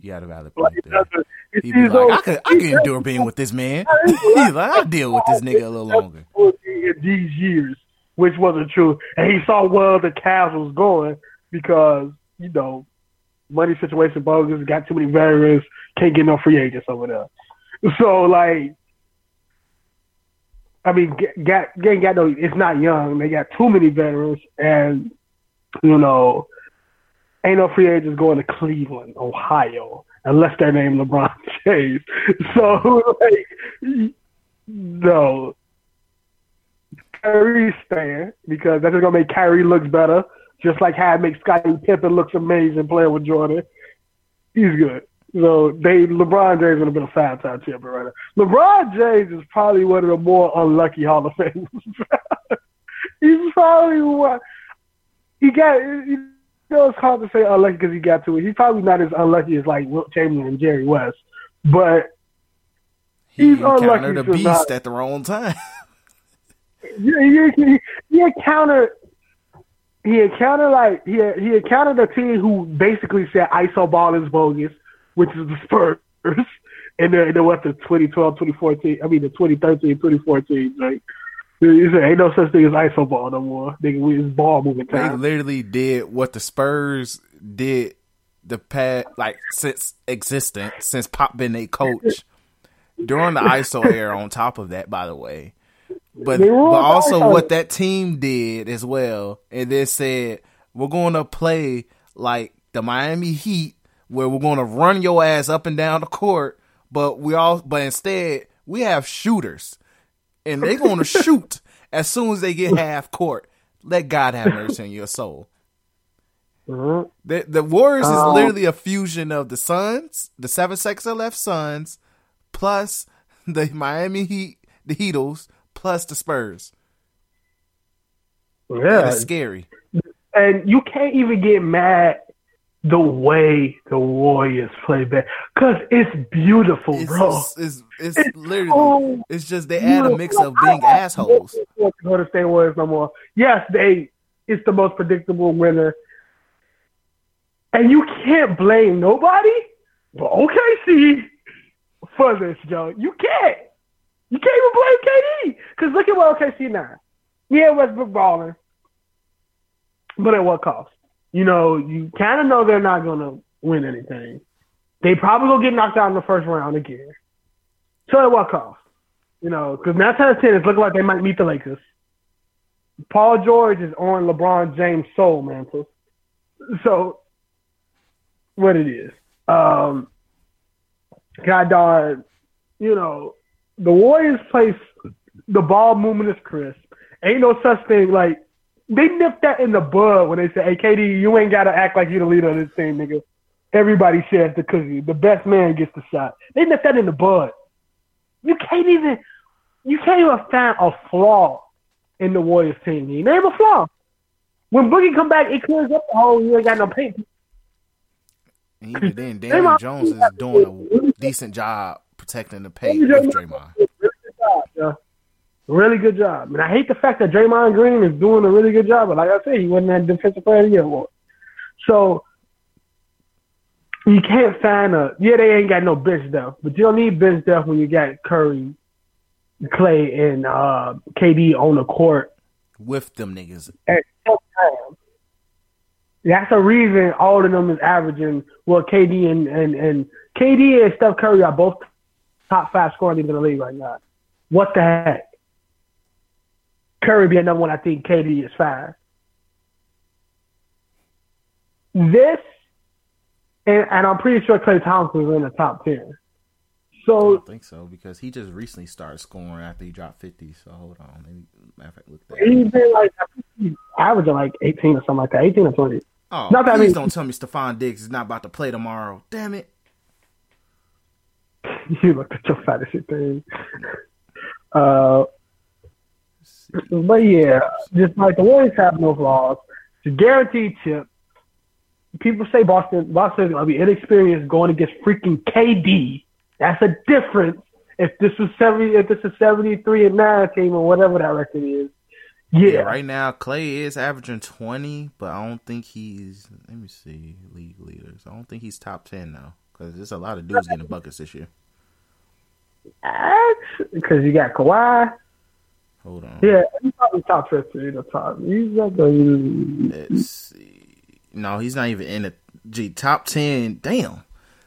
You 0.00 0.12
got 0.12 0.22
a 0.22 0.26
valid 0.26 0.54
point 0.54 0.74
like, 0.86 1.10
there. 1.10 1.24
He'd 1.62 1.72
be 1.72 1.88
like, 1.88 2.18
I 2.18 2.20
could, 2.20 2.40
I 2.44 2.50
can 2.50 2.78
endure 2.78 3.00
being 3.00 3.24
with 3.24 3.34
this 3.34 3.52
man. 3.52 3.86
He's 4.06 4.52
like, 4.52 4.70
I'll 4.70 4.84
deal 4.84 5.12
with 5.12 5.24
this 5.26 5.40
nigga 5.40 5.64
a 5.64 5.68
little 5.68 5.86
longer. 5.86 6.24
In 6.36 6.94
these 7.02 7.32
years, 7.32 7.76
which 8.14 8.34
wasn't 8.38 8.70
true. 8.70 8.98
And 9.16 9.32
he 9.32 9.38
saw 9.46 9.66
where 9.66 9.98
the 9.98 10.10
Cavs 10.10 10.54
was 10.54 10.72
going 10.74 11.16
because, 11.50 12.12
you 12.38 12.50
know, 12.50 12.86
money 13.50 13.74
situation 13.80 14.22
bogus, 14.22 14.64
got 14.66 14.86
too 14.86 14.94
many 14.94 15.10
veterans, 15.10 15.64
can't 15.96 16.14
get 16.14 16.26
no 16.26 16.38
free 16.42 16.60
agents 16.60 16.86
over 16.88 17.06
there. 17.06 17.26
So, 18.00 18.22
like, 18.22 18.74
I 20.84 20.92
mean, 20.92 21.14
got, 21.42 21.68
ain't 21.84 22.02
got 22.02 22.16
no, 22.16 22.34
it's 22.36 22.56
not 22.56 22.80
young. 22.80 23.18
They 23.18 23.28
got 23.28 23.46
too 23.56 23.68
many 23.68 23.88
veterans, 23.88 24.38
and, 24.58 25.10
you 25.82 25.98
know, 25.98 26.46
ain't 27.44 27.58
no 27.58 27.68
free 27.74 27.88
agents 27.88 28.18
going 28.18 28.38
to 28.38 28.44
Cleveland, 28.44 29.14
Ohio, 29.16 30.04
unless 30.24 30.54
they're 30.58 30.72
named 30.72 31.00
LeBron 31.00 31.34
James. 31.66 32.00
So, 32.54 33.16
like, 33.20 34.14
no, 34.66 35.56
Kyrie 37.22 37.74
staying 37.86 38.32
because 38.46 38.82
that's 38.82 38.92
just 38.92 39.02
gonna 39.02 39.18
make 39.18 39.28
Kyrie 39.28 39.64
look 39.64 39.90
better, 39.90 40.24
just 40.62 40.80
like 40.80 40.94
how 40.94 41.14
it 41.14 41.20
makes 41.20 41.40
Scottie 41.40 41.76
Pippen 41.82 42.14
looks 42.14 42.34
amazing 42.34 42.88
playing 42.88 43.12
with 43.12 43.24
Jordan. 43.24 43.62
He's 44.54 44.76
good. 44.76 45.06
So 45.34 45.72
they 45.72 46.06
LeBron 46.06 46.58
James 46.60 46.78
would 46.78 46.86
have 46.86 46.94
been 46.94 47.02
a 47.02 47.08
five 47.08 47.42
time 47.42 47.60
champion 47.60 47.82
right 47.82 48.06
now. 48.06 48.44
LeBron 48.44 48.96
James 48.96 49.40
is 49.40 49.46
probably 49.50 49.84
one 49.84 50.04
of 50.04 50.10
the 50.10 50.16
more 50.16 50.50
unlucky 50.56 51.04
Hall 51.04 51.26
of 51.26 51.32
Famers. 51.34 51.68
He's 53.20 53.52
probably 53.52 54.00
one. 54.00 54.40
He 55.40 55.50
got. 55.50 55.76
You 55.76 56.30
know, 56.70 56.90
it's 56.90 56.98
hard 56.98 57.20
to 57.20 57.30
say 57.32 57.44
unlucky 57.44 57.76
because 57.76 57.92
he 57.92 57.98
got 57.98 58.24
to 58.24 58.38
it. 58.38 58.44
He's 58.44 58.54
probably 58.54 58.82
not 58.82 59.02
as 59.02 59.10
unlucky 59.16 59.56
as 59.56 59.66
like 59.66 59.86
Wilt 59.88 60.12
Chamberlain 60.12 60.46
and 60.46 60.58
Jerry 60.58 60.84
West, 60.84 61.16
but 61.64 62.10
he 63.28 63.50
he's 63.50 63.58
unlucky. 63.58 64.12
the 64.12 64.24
beast 64.24 64.44
not. 64.44 64.70
at 64.70 64.84
the 64.84 64.90
wrong 64.90 65.22
time. 65.22 65.54
he, 66.98 67.50
he, 67.56 67.80
he 68.10 68.20
encountered 68.20 68.90
he 70.04 70.20
encountered 70.20 70.70
like 70.70 71.04
he 71.04 71.14
he 71.14 71.56
encountered 71.56 71.98
a 71.98 72.12
team 72.14 72.40
who 72.40 72.64
basically 72.64 73.28
said 73.32 73.48
iso 73.50 73.90
ball 73.90 74.14
is 74.14 74.28
bogus, 74.30 74.72
which 75.18 75.30
is 75.30 75.48
the 75.48 75.56
Spurs. 75.64 75.98
And 77.00 77.14
then, 77.14 77.32
then 77.32 77.44
what 77.44 77.62
the 77.62 77.74
2012, 77.74 78.40
2014, 78.40 78.98
I 79.04 79.06
mean 79.06 79.22
the 79.22 79.28
2013, 79.28 79.98
2014, 79.98 80.74
like 80.80 81.00
he 81.60 81.86
said, 81.92 82.02
ain't 82.02 82.18
no 82.18 82.32
such 82.34 82.50
thing 82.50 82.64
as 82.64 82.72
iso 82.72 83.08
ball 83.08 83.30
no 83.30 83.40
more. 83.40 83.76
Nigga, 83.80 84.00
we 84.00 84.20
ball 84.22 84.62
moving 84.62 84.84
time. 84.84 85.20
They 85.20 85.28
literally 85.30 85.62
did 85.62 86.12
what 86.12 86.32
the 86.32 86.40
Spurs 86.40 87.20
did 87.54 87.94
the 88.42 88.58
past 88.58 89.06
like 89.16 89.38
since 89.50 89.94
existence, 90.08 90.86
since 90.86 91.06
Pop 91.06 91.36
been 91.36 91.54
a 91.54 91.68
coach 91.68 92.24
during 93.04 93.34
the 93.34 93.40
ISO 93.42 93.84
era. 93.92 94.18
On 94.18 94.28
top 94.28 94.58
of 94.58 94.70
that, 94.70 94.90
by 94.90 95.06
the 95.06 95.14
way, 95.14 95.54
but 96.16 96.40
but 96.40 96.48
also 96.48 97.30
what 97.30 97.50
that 97.50 97.70
team 97.70 98.18
did 98.18 98.68
as 98.68 98.84
well, 98.84 99.40
and 99.52 99.70
they 99.70 99.84
said 99.84 100.40
we're 100.74 100.88
going 100.88 101.14
to 101.14 101.24
play 101.24 101.86
like 102.16 102.54
the 102.72 102.82
Miami 102.82 103.32
Heat, 103.32 103.76
where 104.08 104.28
we're 104.28 104.38
going 104.38 104.58
to 104.58 104.64
run 104.64 105.02
your 105.02 105.22
ass 105.22 105.48
up 105.48 105.66
and 105.66 105.76
down 105.76 106.00
the 106.00 106.06
court, 106.06 106.58
but 106.90 107.20
we 107.20 107.34
all 107.34 107.60
but 107.60 107.82
instead 107.82 108.46
we 108.66 108.80
have 108.80 109.06
shooters, 109.06 109.78
and 110.44 110.62
they're 110.62 110.78
going 110.78 110.98
to 110.98 111.04
shoot 111.04 111.60
as 111.92 112.08
soon 112.08 112.32
as 112.32 112.40
they 112.40 112.54
get 112.54 112.76
half 112.76 113.10
court. 113.10 113.48
Let 113.82 114.08
God 114.08 114.34
have 114.34 114.52
mercy 114.52 114.82
on 114.82 114.90
your 114.90 115.06
soul. 115.06 115.48
Mm-hmm. 116.68 117.08
The 117.24 117.44
the 117.48 117.62
Warriors 117.62 118.06
um, 118.06 118.14
is 118.14 118.34
literally 118.34 118.64
a 118.66 118.72
fusion 118.72 119.32
of 119.32 119.48
the 119.48 119.56
Suns, 119.56 120.30
the 120.38 120.48
seven 120.48 120.76
seconds 120.76 121.06
left 121.06 121.36
Suns, 121.36 121.98
plus 122.52 123.06
the 123.46 123.70
Miami 123.72 124.24
Heat, 124.24 124.58
the 124.84 124.94
Heatles, 124.94 125.48
plus 125.74 126.04
the 126.04 126.14
Spurs. 126.14 126.72
Yeah, 128.68 129.08
it's 129.08 129.20
scary. 129.20 129.66
And 130.34 130.68
you 130.68 130.82
can't 130.82 131.14
even 131.14 131.40
get 131.40 131.62
mad 131.62 132.20
the 132.84 132.98
way 132.98 133.76
the 133.90 133.98
Warriors 133.98 134.70
play 134.86 135.04
back 135.04 135.26
because 135.54 135.76
it's 135.90 136.30
beautiful, 136.30 136.94
it's, 136.94 137.06
bro. 137.06 137.38
It's, 137.38 137.58
it's, 137.58 137.82
it's, 137.98 138.18
it's 138.18 138.36
literally 138.36 138.70
so 138.70 139.22
it's 139.28 139.44
just 139.44 139.68
they 139.68 139.80
add 139.80 140.06
a 140.06 140.16
mix 140.16 140.36
of 140.38 140.54
being 140.62 140.82
assholes. 140.84 141.56
Golden 142.02 142.28
State 142.28 142.44
Warriors 142.44 142.76
no 142.76 142.86
more. 142.86 143.10
Yes, 143.34 143.66
they 143.72 144.10
it's 144.46 144.64
the 144.64 144.72
most 144.72 144.96
predictable 144.96 145.52
winner, 145.52 145.94
and 147.72 147.90
you 147.90 148.06
can't 148.24 148.56
blame 148.56 149.00
nobody 149.00 149.50
but 150.14 150.30
OKC 150.30 151.28
for 152.16 152.38
this, 152.38 152.56
Joe. 152.68 152.92
You 152.96 153.12
can't. 153.12 153.58
You 154.30 154.38
can't 154.38 154.58
even 154.58 154.70
blame 154.74 154.98
KD 155.04 155.56
because 155.70 155.94
look 155.94 156.08
at 156.08 156.16
what 156.16 156.38
OKC 156.38 156.70
now. 156.70 156.96
Yeah, 157.48 157.70
Westbrook 157.70 158.12
balling, 158.12 158.54
but 160.18 160.34
at 160.34 160.44
what 160.44 160.62
cost? 160.62 160.90
You 161.32 161.44
know, 161.44 161.76
you 161.76 162.10
kind 162.16 162.40
of 162.40 162.46
know 162.46 162.64
they're 162.64 162.80
not 162.80 163.04
going 163.04 163.18
to 163.20 163.42
win 163.60 163.84
anything. 163.84 164.40
They 165.02 165.14
probably 165.14 165.48
will 165.48 165.62
get 165.62 165.74
knocked 165.74 165.96
out 165.96 166.08
in 166.08 166.14
the 166.14 166.22
first 166.22 166.46
round 166.46 166.76
again. 166.76 167.12
So 168.10 168.20
at 168.20 168.30
what 168.30 168.50
cost? 168.50 168.80
You 169.40 169.50
know, 169.50 169.76
because 169.76 169.96
now 169.96 170.12
ten 170.12 170.40
ten, 170.40 170.54
it's 170.54 170.66
looking 170.66 170.80
like 170.80 170.94
they 170.94 171.02
might 171.02 171.22
meet 171.22 171.38
the 171.38 171.44
Lakers. 171.44 171.78
Paul 173.12 173.44
George 173.44 173.78
is 173.80 173.94
on 173.96 174.24
LeBron 174.24 174.76
James' 174.76 175.06
soul 175.14 175.42
mantle. 175.42 175.88
So, 176.82 177.20
what 178.56 178.74
it 178.74 178.88
is. 178.88 179.12
Um, 179.46 180.08
God 181.46 181.70
dog, 181.70 182.24
you 182.80 182.96
know, 182.96 183.34
the 183.78 183.92
Warriors 183.92 184.40
place 184.50 184.74
the 185.46 185.62
ball 185.62 185.94
movement 185.94 186.30
is 186.30 186.36
crisp. 186.42 186.78
Ain't 187.24 187.40
no 187.40 187.58
such 187.62 187.86
thing 187.86 188.10
like 188.10 188.38
they 188.88 189.08
nipped 189.08 189.42
that 189.42 189.60
in 189.60 189.72
the 189.72 189.80
bud 189.80 190.28
when 190.28 190.38
they 190.38 190.48
said, 190.54 190.64
"Hey, 190.64 190.76
KD, 190.76 191.20
you 191.20 191.36
ain't 191.38 191.50
gotta 191.50 191.70
act 191.70 191.96
like 191.96 192.08
you 192.08 192.18
the 192.18 192.26
leader 192.26 192.48
of 192.48 192.56
this 192.56 192.74
team, 192.76 192.98
nigga. 192.98 193.22
Everybody 193.72 194.24
shares 194.30 194.54
the 194.56 194.62
cookie. 194.62 195.00
The 195.00 195.14
best 195.14 195.46
man 195.46 195.74
gets 195.74 195.94
the 195.94 196.02
shot." 196.10 196.36
They 196.54 196.64
nipped 196.64 196.84
that 196.84 196.96
in 196.96 197.06
the 197.06 197.12
bud. 197.12 197.50
You 198.42 198.56
can't 198.56 198.88
even, 198.88 199.18
you 199.84 199.98
can't 199.98 200.20
even 200.20 200.38
find 200.50 200.76
a 200.80 200.92
flaw 201.10 201.64
in 202.18 202.32
the 202.32 202.40
Warriors 202.40 202.76
team. 202.84 203.08
You 203.10 203.22
name 203.22 203.44
a 203.44 203.56
flaw. 203.56 203.86
When 204.70 204.90
Boogie 204.90 205.14
come 205.14 205.28
back, 205.28 205.50
it 205.50 205.62
clears 205.62 205.90
up 205.90 206.04
the 206.10 206.18
hole. 206.18 206.42
You 206.42 206.56
ain't 206.56 206.66
got 206.66 206.78
no 206.78 206.86
paint. 206.86 207.26
Even 208.80 209.14
then, 209.14 209.38
Damian 209.40 209.78
Jones 209.78 210.12
is 210.12 210.22
doing 210.36 210.88
a 210.92 211.20
decent 211.20 211.54
job 211.54 212.00
protecting 212.16 212.62
the 212.62 212.70
paint 212.70 213.00
with 213.00 213.34
Draymond. 213.34 213.72
Really 215.68 215.98
good 215.98 216.16
job. 216.16 216.50
And 216.52 216.62
I 216.62 216.68
hate 216.68 216.88
the 216.88 216.94
fact 216.94 217.20
that 217.20 217.30
Draymond 217.30 217.74
Green 217.74 218.02
is 218.02 218.18
doing 218.18 218.44
a 218.44 218.50
really 218.50 218.72
good 218.72 218.88
job. 218.88 219.08
But 219.08 219.18
like 219.18 219.28
I 219.28 219.44
said, 219.44 219.60
he 219.60 219.66
wasn't 219.66 219.88
that 219.88 220.06
defensive 220.06 220.42
player 220.42 220.60
of 220.60 220.64
the 220.64 220.70
year 220.70 220.82
award. 220.82 221.10
So 221.86 222.24
you 224.06 224.22
can't 224.22 224.60
find 224.62 224.94
a 224.94 225.14
yeah, 225.20 225.36
they 225.36 225.56
ain't 225.56 225.68
got 225.68 225.84
no 225.84 225.94
bench 225.94 226.32
depth, 226.32 226.60
but 226.62 226.76
you 226.78 226.84
don't 226.84 226.96
need 226.96 227.18
bench 227.18 227.44
depth 227.44 227.66
when 227.66 227.78
you 227.78 227.86
got 227.86 228.14
Curry, 228.24 228.74
Klay, 229.62 230.32
and 230.32 230.46
uh, 230.46 230.94
KD 231.18 231.54
on 231.54 231.74
the 231.76 231.84
court 231.84 232.32
with 232.78 233.14
them 233.14 233.34
niggas. 233.34 233.70
That's 236.24 236.50
a 236.50 236.60
reason 236.60 237.12
all 237.12 237.44
of 237.44 237.52
them 237.52 237.70
is 237.70 237.78
averaging. 237.82 238.44
Well, 238.64 238.82
KD 238.82 239.30
and 239.30 239.46
and 239.46 239.74
and 239.74 240.06
KD 240.38 240.84
and 240.84 240.94
Steph 240.96 241.18
Curry 241.18 241.42
are 241.42 241.52
both 241.52 241.76
top 242.48 242.72
five 242.72 242.92
scoring 242.94 243.18
in 243.18 243.26
the 243.26 243.38
league 243.38 243.60
right 243.60 243.74
now. 243.74 243.98
What 244.48 244.72
the 244.74 244.80
heck? 244.80 245.27
Curry 247.02 247.28
be 247.28 247.36
another 247.36 247.58
one. 247.58 247.70
I 247.70 247.76
think 247.76 248.06
KD 248.06 248.44
is 248.44 248.50
fine. 248.56 248.94
This, 251.94 252.38
and, 253.66 253.86
and 253.90 254.06
I'm 254.06 254.18
pretty 254.18 254.44
sure 254.46 254.58
Klay 254.58 254.82
Thompson 254.82 255.22
is 255.22 255.36
in 255.36 255.42
the 255.42 255.50
top 255.50 255.84
ten. 255.84 256.12
So 257.08 257.16
I 257.16 257.20
don't 257.20 257.46
think 257.46 257.64
so 257.64 257.86
because 257.86 258.18
he 258.18 258.30
just 258.30 258.52
recently 258.52 258.86
started 258.86 259.18
scoring 259.18 259.64
after 259.64 259.84
he 259.84 259.90
dropped 259.90 260.20
50. 260.20 260.54
So 260.62 260.70
hold 260.72 260.96
on, 261.00 261.24
maybe 261.26 261.46
matter 261.78 261.88
of 261.88 261.94
fact, 261.94 262.08
look 262.10 262.28
that. 262.28 262.38
He's 262.38 262.70
been 262.70 262.92
like 262.92 263.10
he's 263.58 263.72
averaging 263.98 264.34
like 264.34 264.52
18 264.60 264.96
or 264.96 265.00
something 265.06 265.16
like 265.16 265.30
that, 265.30 265.42
18 265.42 265.66
or 265.68 265.72
20. 265.72 266.00
Oh, 266.30 266.48
not 266.50 266.66
that 266.66 266.76
please 266.76 266.80
I 266.80 266.84
mean, 266.84 266.92
don't 266.92 267.10
tell 267.10 267.24
me 267.24 267.32
Stefon 267.32 267.78
Diggs 267.78 268.02
is 268.02 268.10
not 268.10 268.26
about 268.26 268.42
to 268.42 268.50
play 268.50 268.70
tomorrow. 268.70 269.22
Damn 269.30 269.54
it! 269.54 269.70
you 272.02 272.12
looked 272.12 272.32
at 272.32 272.44
your 272.46 272.62
fantasy 272.64 273.00
thing. 273.08 273.42
Uh, 274.72 275.24
but 276.90 277.16
yeah, 277.16 277.60
just 277.94 278.16
like 278.16 278.36
the 278.36 278.42
Warriors 278.42 278.76
have 278.76 279.00
no 279.00 279.14
flaws. 279.14 279.56
It's 280.04 280.14
a 280.14 280.16
guaranteed 280.16 280.76
chip. 280.84 281.06
People 282.20 282.46
say 282.52 282.62
Boston 282.62 283.12
Boston 283.12 283.52
will 283.52 283.66
be 283.66 283.76
inexperienced 283.76 284.48
going 284.48 284.70
against 284.70 284.94
freaking 285.04 285.42
KD. 285.44 286.24
That's 286.58 286.80
a 286.82 286.96
difference. 287.06 287.60
If 287.98 288.12
this 288.18 288.32
was 288.38 288.50
seventy, 288.58 288.94
if 288.94 289.08
this 289.08 289.18
is 289.24 289.32
seventy 289.38 289.76
three 289.76 290.06
and 290.06 290.16
nine 290.16 290.48
team 290.54 290.74
or 290.74 290.86
whatever 290.86 291.18
that 291.18 291.26
record 291.26 291.64
is, 291.64 291.90
yeah. 292.50 292.68
yeah. 292.68 292.80
Right 292.80 293.04
now, 293.04 293.32
Klay 293.32 293.78
is 293.78 293.96
averaging 293.96 294.40
twenty, 294.40 295.10
but 295.18 295.30
I 295.30 295.46
don't 295.46 295.64
think 295.64 295.84
he's. 295.84 296.48
Let 296.68 296.78
me 296.78 296.88
see 296.88 297.36
league 297.52 297.78
leaders. 297.78 298.22
I 298.26 298.30
don't 298.30 298.48
think 298.48 298.62
he's 298.62 298.78
top 298.78 299.08
ten 299.08 299.32
now 299.32 299.54
because 299.72 299.94
there's 299.94 300.12
a 300.12 300.18
lot 300.18 300.38
of 300.38 300.48
dudes 300.48 300.66
getting 300.66 300.86
buckets 300.86 301.18
this 301.18 301.34
year. 301.34 301.48
Because 303.92 304.24
you 304.24 304.32
got 304.32 304.54
Kawhi, 304.54 305.12
Hold 306.08 306.24
on. 306.24 306.38
Yeah, 306.42 306.62
he's 306.82 306.92
probably 306.96 307.22
top 307.22 307.50
fifty. 307.50 307.90
The 307.90 308.02
top. 308.04 308.38
He's 308.40 308.70
like 308.70 308.96
a. 308.98 309.04
Let's 309.04 310.30
see. 310.30 310.96
No, 311.34 311.58
he's 311.58 311.76
not 311.76 311.88
even 311.88 312.06
in 312.06 312.22
the 312.22 312.34
G 312.70 312.88
top 312.88 313.26
ten. 313.26 313.78
Damn. 313.82 314.24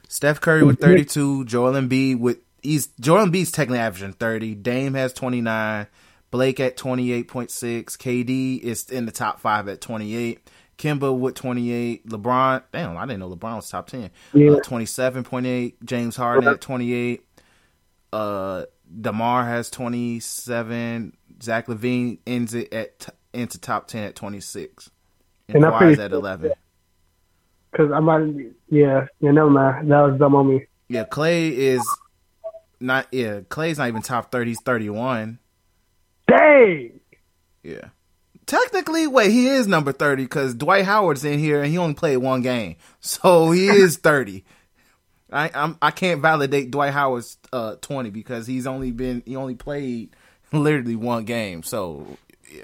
Steph 0.07 0.39
Curry 0.39 0.63
with 0.63 0.79
thirty 0.79 1.03
two. 1.03 1.43
Joel 1.45 1.73
Embiid 1.73 2.19
with 2.19 2.37
he's 2.61 2.87
Joel 2.99 3.25
Embiid's 3.25 3.51
technically 3.51 3.79
averaging 3.79 4.13
thirty. 4.13 4.53
Dame 4.53 4.93
has 4.93 5.13
twenty 5.13 5.41
nine. 5.41 5.87
Blake 6.29 6.59
at 6.59 6.77
twenty 6.77 7.11
eight 7.11 7.27
point 7.27 7.49
six. 7.49 7.97
KD 7.97 8.59
is 8.61 8.89
in 8.91 9.07
the 9.07 9.11
top 9.11 9.39
five 9.39 9.67
at 9.67 9.81
twenty 9.81 10.15
eight. 10.15 10.47
Kemba 10.77 11.15
with 11.15 11.35
28. 11.35 12.07
LeBron, 12.07 12.63
damn, 12.71 12.97
I 12.97 13.05
didn't 13.05 13.19
know 13.19 13.29
LeBron 13.29 13.57
was 13.57 13.69
top 13.69 13.87
10. 13.87 14.09
Yeah. 14.33 14.53
Uh, 14.53 14.59
27.8. 14.61 15.73
James 15.85 16.15
Harden 16.15 16.47
at 16.47 16.59
28. 16.59 17.23
Uh, 18.11 18.65
DeMar 18.99 19.45
has 19.45 19.69
27. 19.69 21.15
Zach 21.41 21.67
LaVine 21.67 22.19
ends 22.25 22.53
it 22.53 22.73
at 22.73 23.09
into 23.33 23.59
top 23.59 23.87
ten 23.87 24.03
at 24.03 24.15
twenty 24.15 24.39
six, 24.39 24.89
and, 25.47 25.63
and 25.63 25.65
Kawhi's 25.65 25.99
at 25.99 26.11
eleven. 26.11 26.51
Because 27.71 27.91
I'm 27.91 28.07
about 28.07 28.35
yeah, 28.69 29.07
yeah, 29.19 29.31
never 29.31 29.49
mind. 29.49 29.91
That 29.91 30.01
was 30.01 30.19
dumb 30.19 30.35
on 30.35 30.49
me. 30.49 30.65
Yeah, 30.87 31.05
Klay 31.05 31.51
is 31.51 31.87
not. 32.79 33.07
Yeah, 33.11 33.41
Klay's 33.41 33.77
not 33.77 33.87
even 33.87 34.01
top 34.01 34.31
thirty. 34.31 34.51
He's 34.51 34.61
thirty 34.61 34.89
one. 34.89 35.39
Dang. 36.27 36.99
Yeah. 37.63 37.89
Technically, 38.45 39.07
wait, 39.07 39.31
he 39.31 39.47
is 39.47 39.67
number 39.67 39.91
thirty 39.91 40.23
because 40.23 40.55
Dwight 40.55 40.83
Howard's 40.83 41.23
in 41.23 41.39
here 41.39 41.61
and 41.61 41.71
he 41.71 41.77
only 41.77 41.93
played 41.93 42.17
one 42.17 42.41
game, 42.41 42.75
so 42.99 43.51
he 43.51 43.67
is 43.69 43.97
thirty. 43.97 44.43
I 45.31 45.49
I'm 45.53 45.77
I 45.81 45.91
can't 45.91 46.21
validate 46.21 46.71
Dwight 46.71 46.91
Howard's 46.91 47.37
uh, 47.53 47.75
twenty 47.79 48.09
because 48.09 48.47
he's 48.47 48.67
only 48.67 48.91
been 48.91 49.23
he 49.25 49.35
only 49.35 49.55
played 49.55 50.13
literally 50.59 50.95
one 50.95 51.25
game. 51.25 51.63
So 51.63 52.17
yeah. 52.51 52.63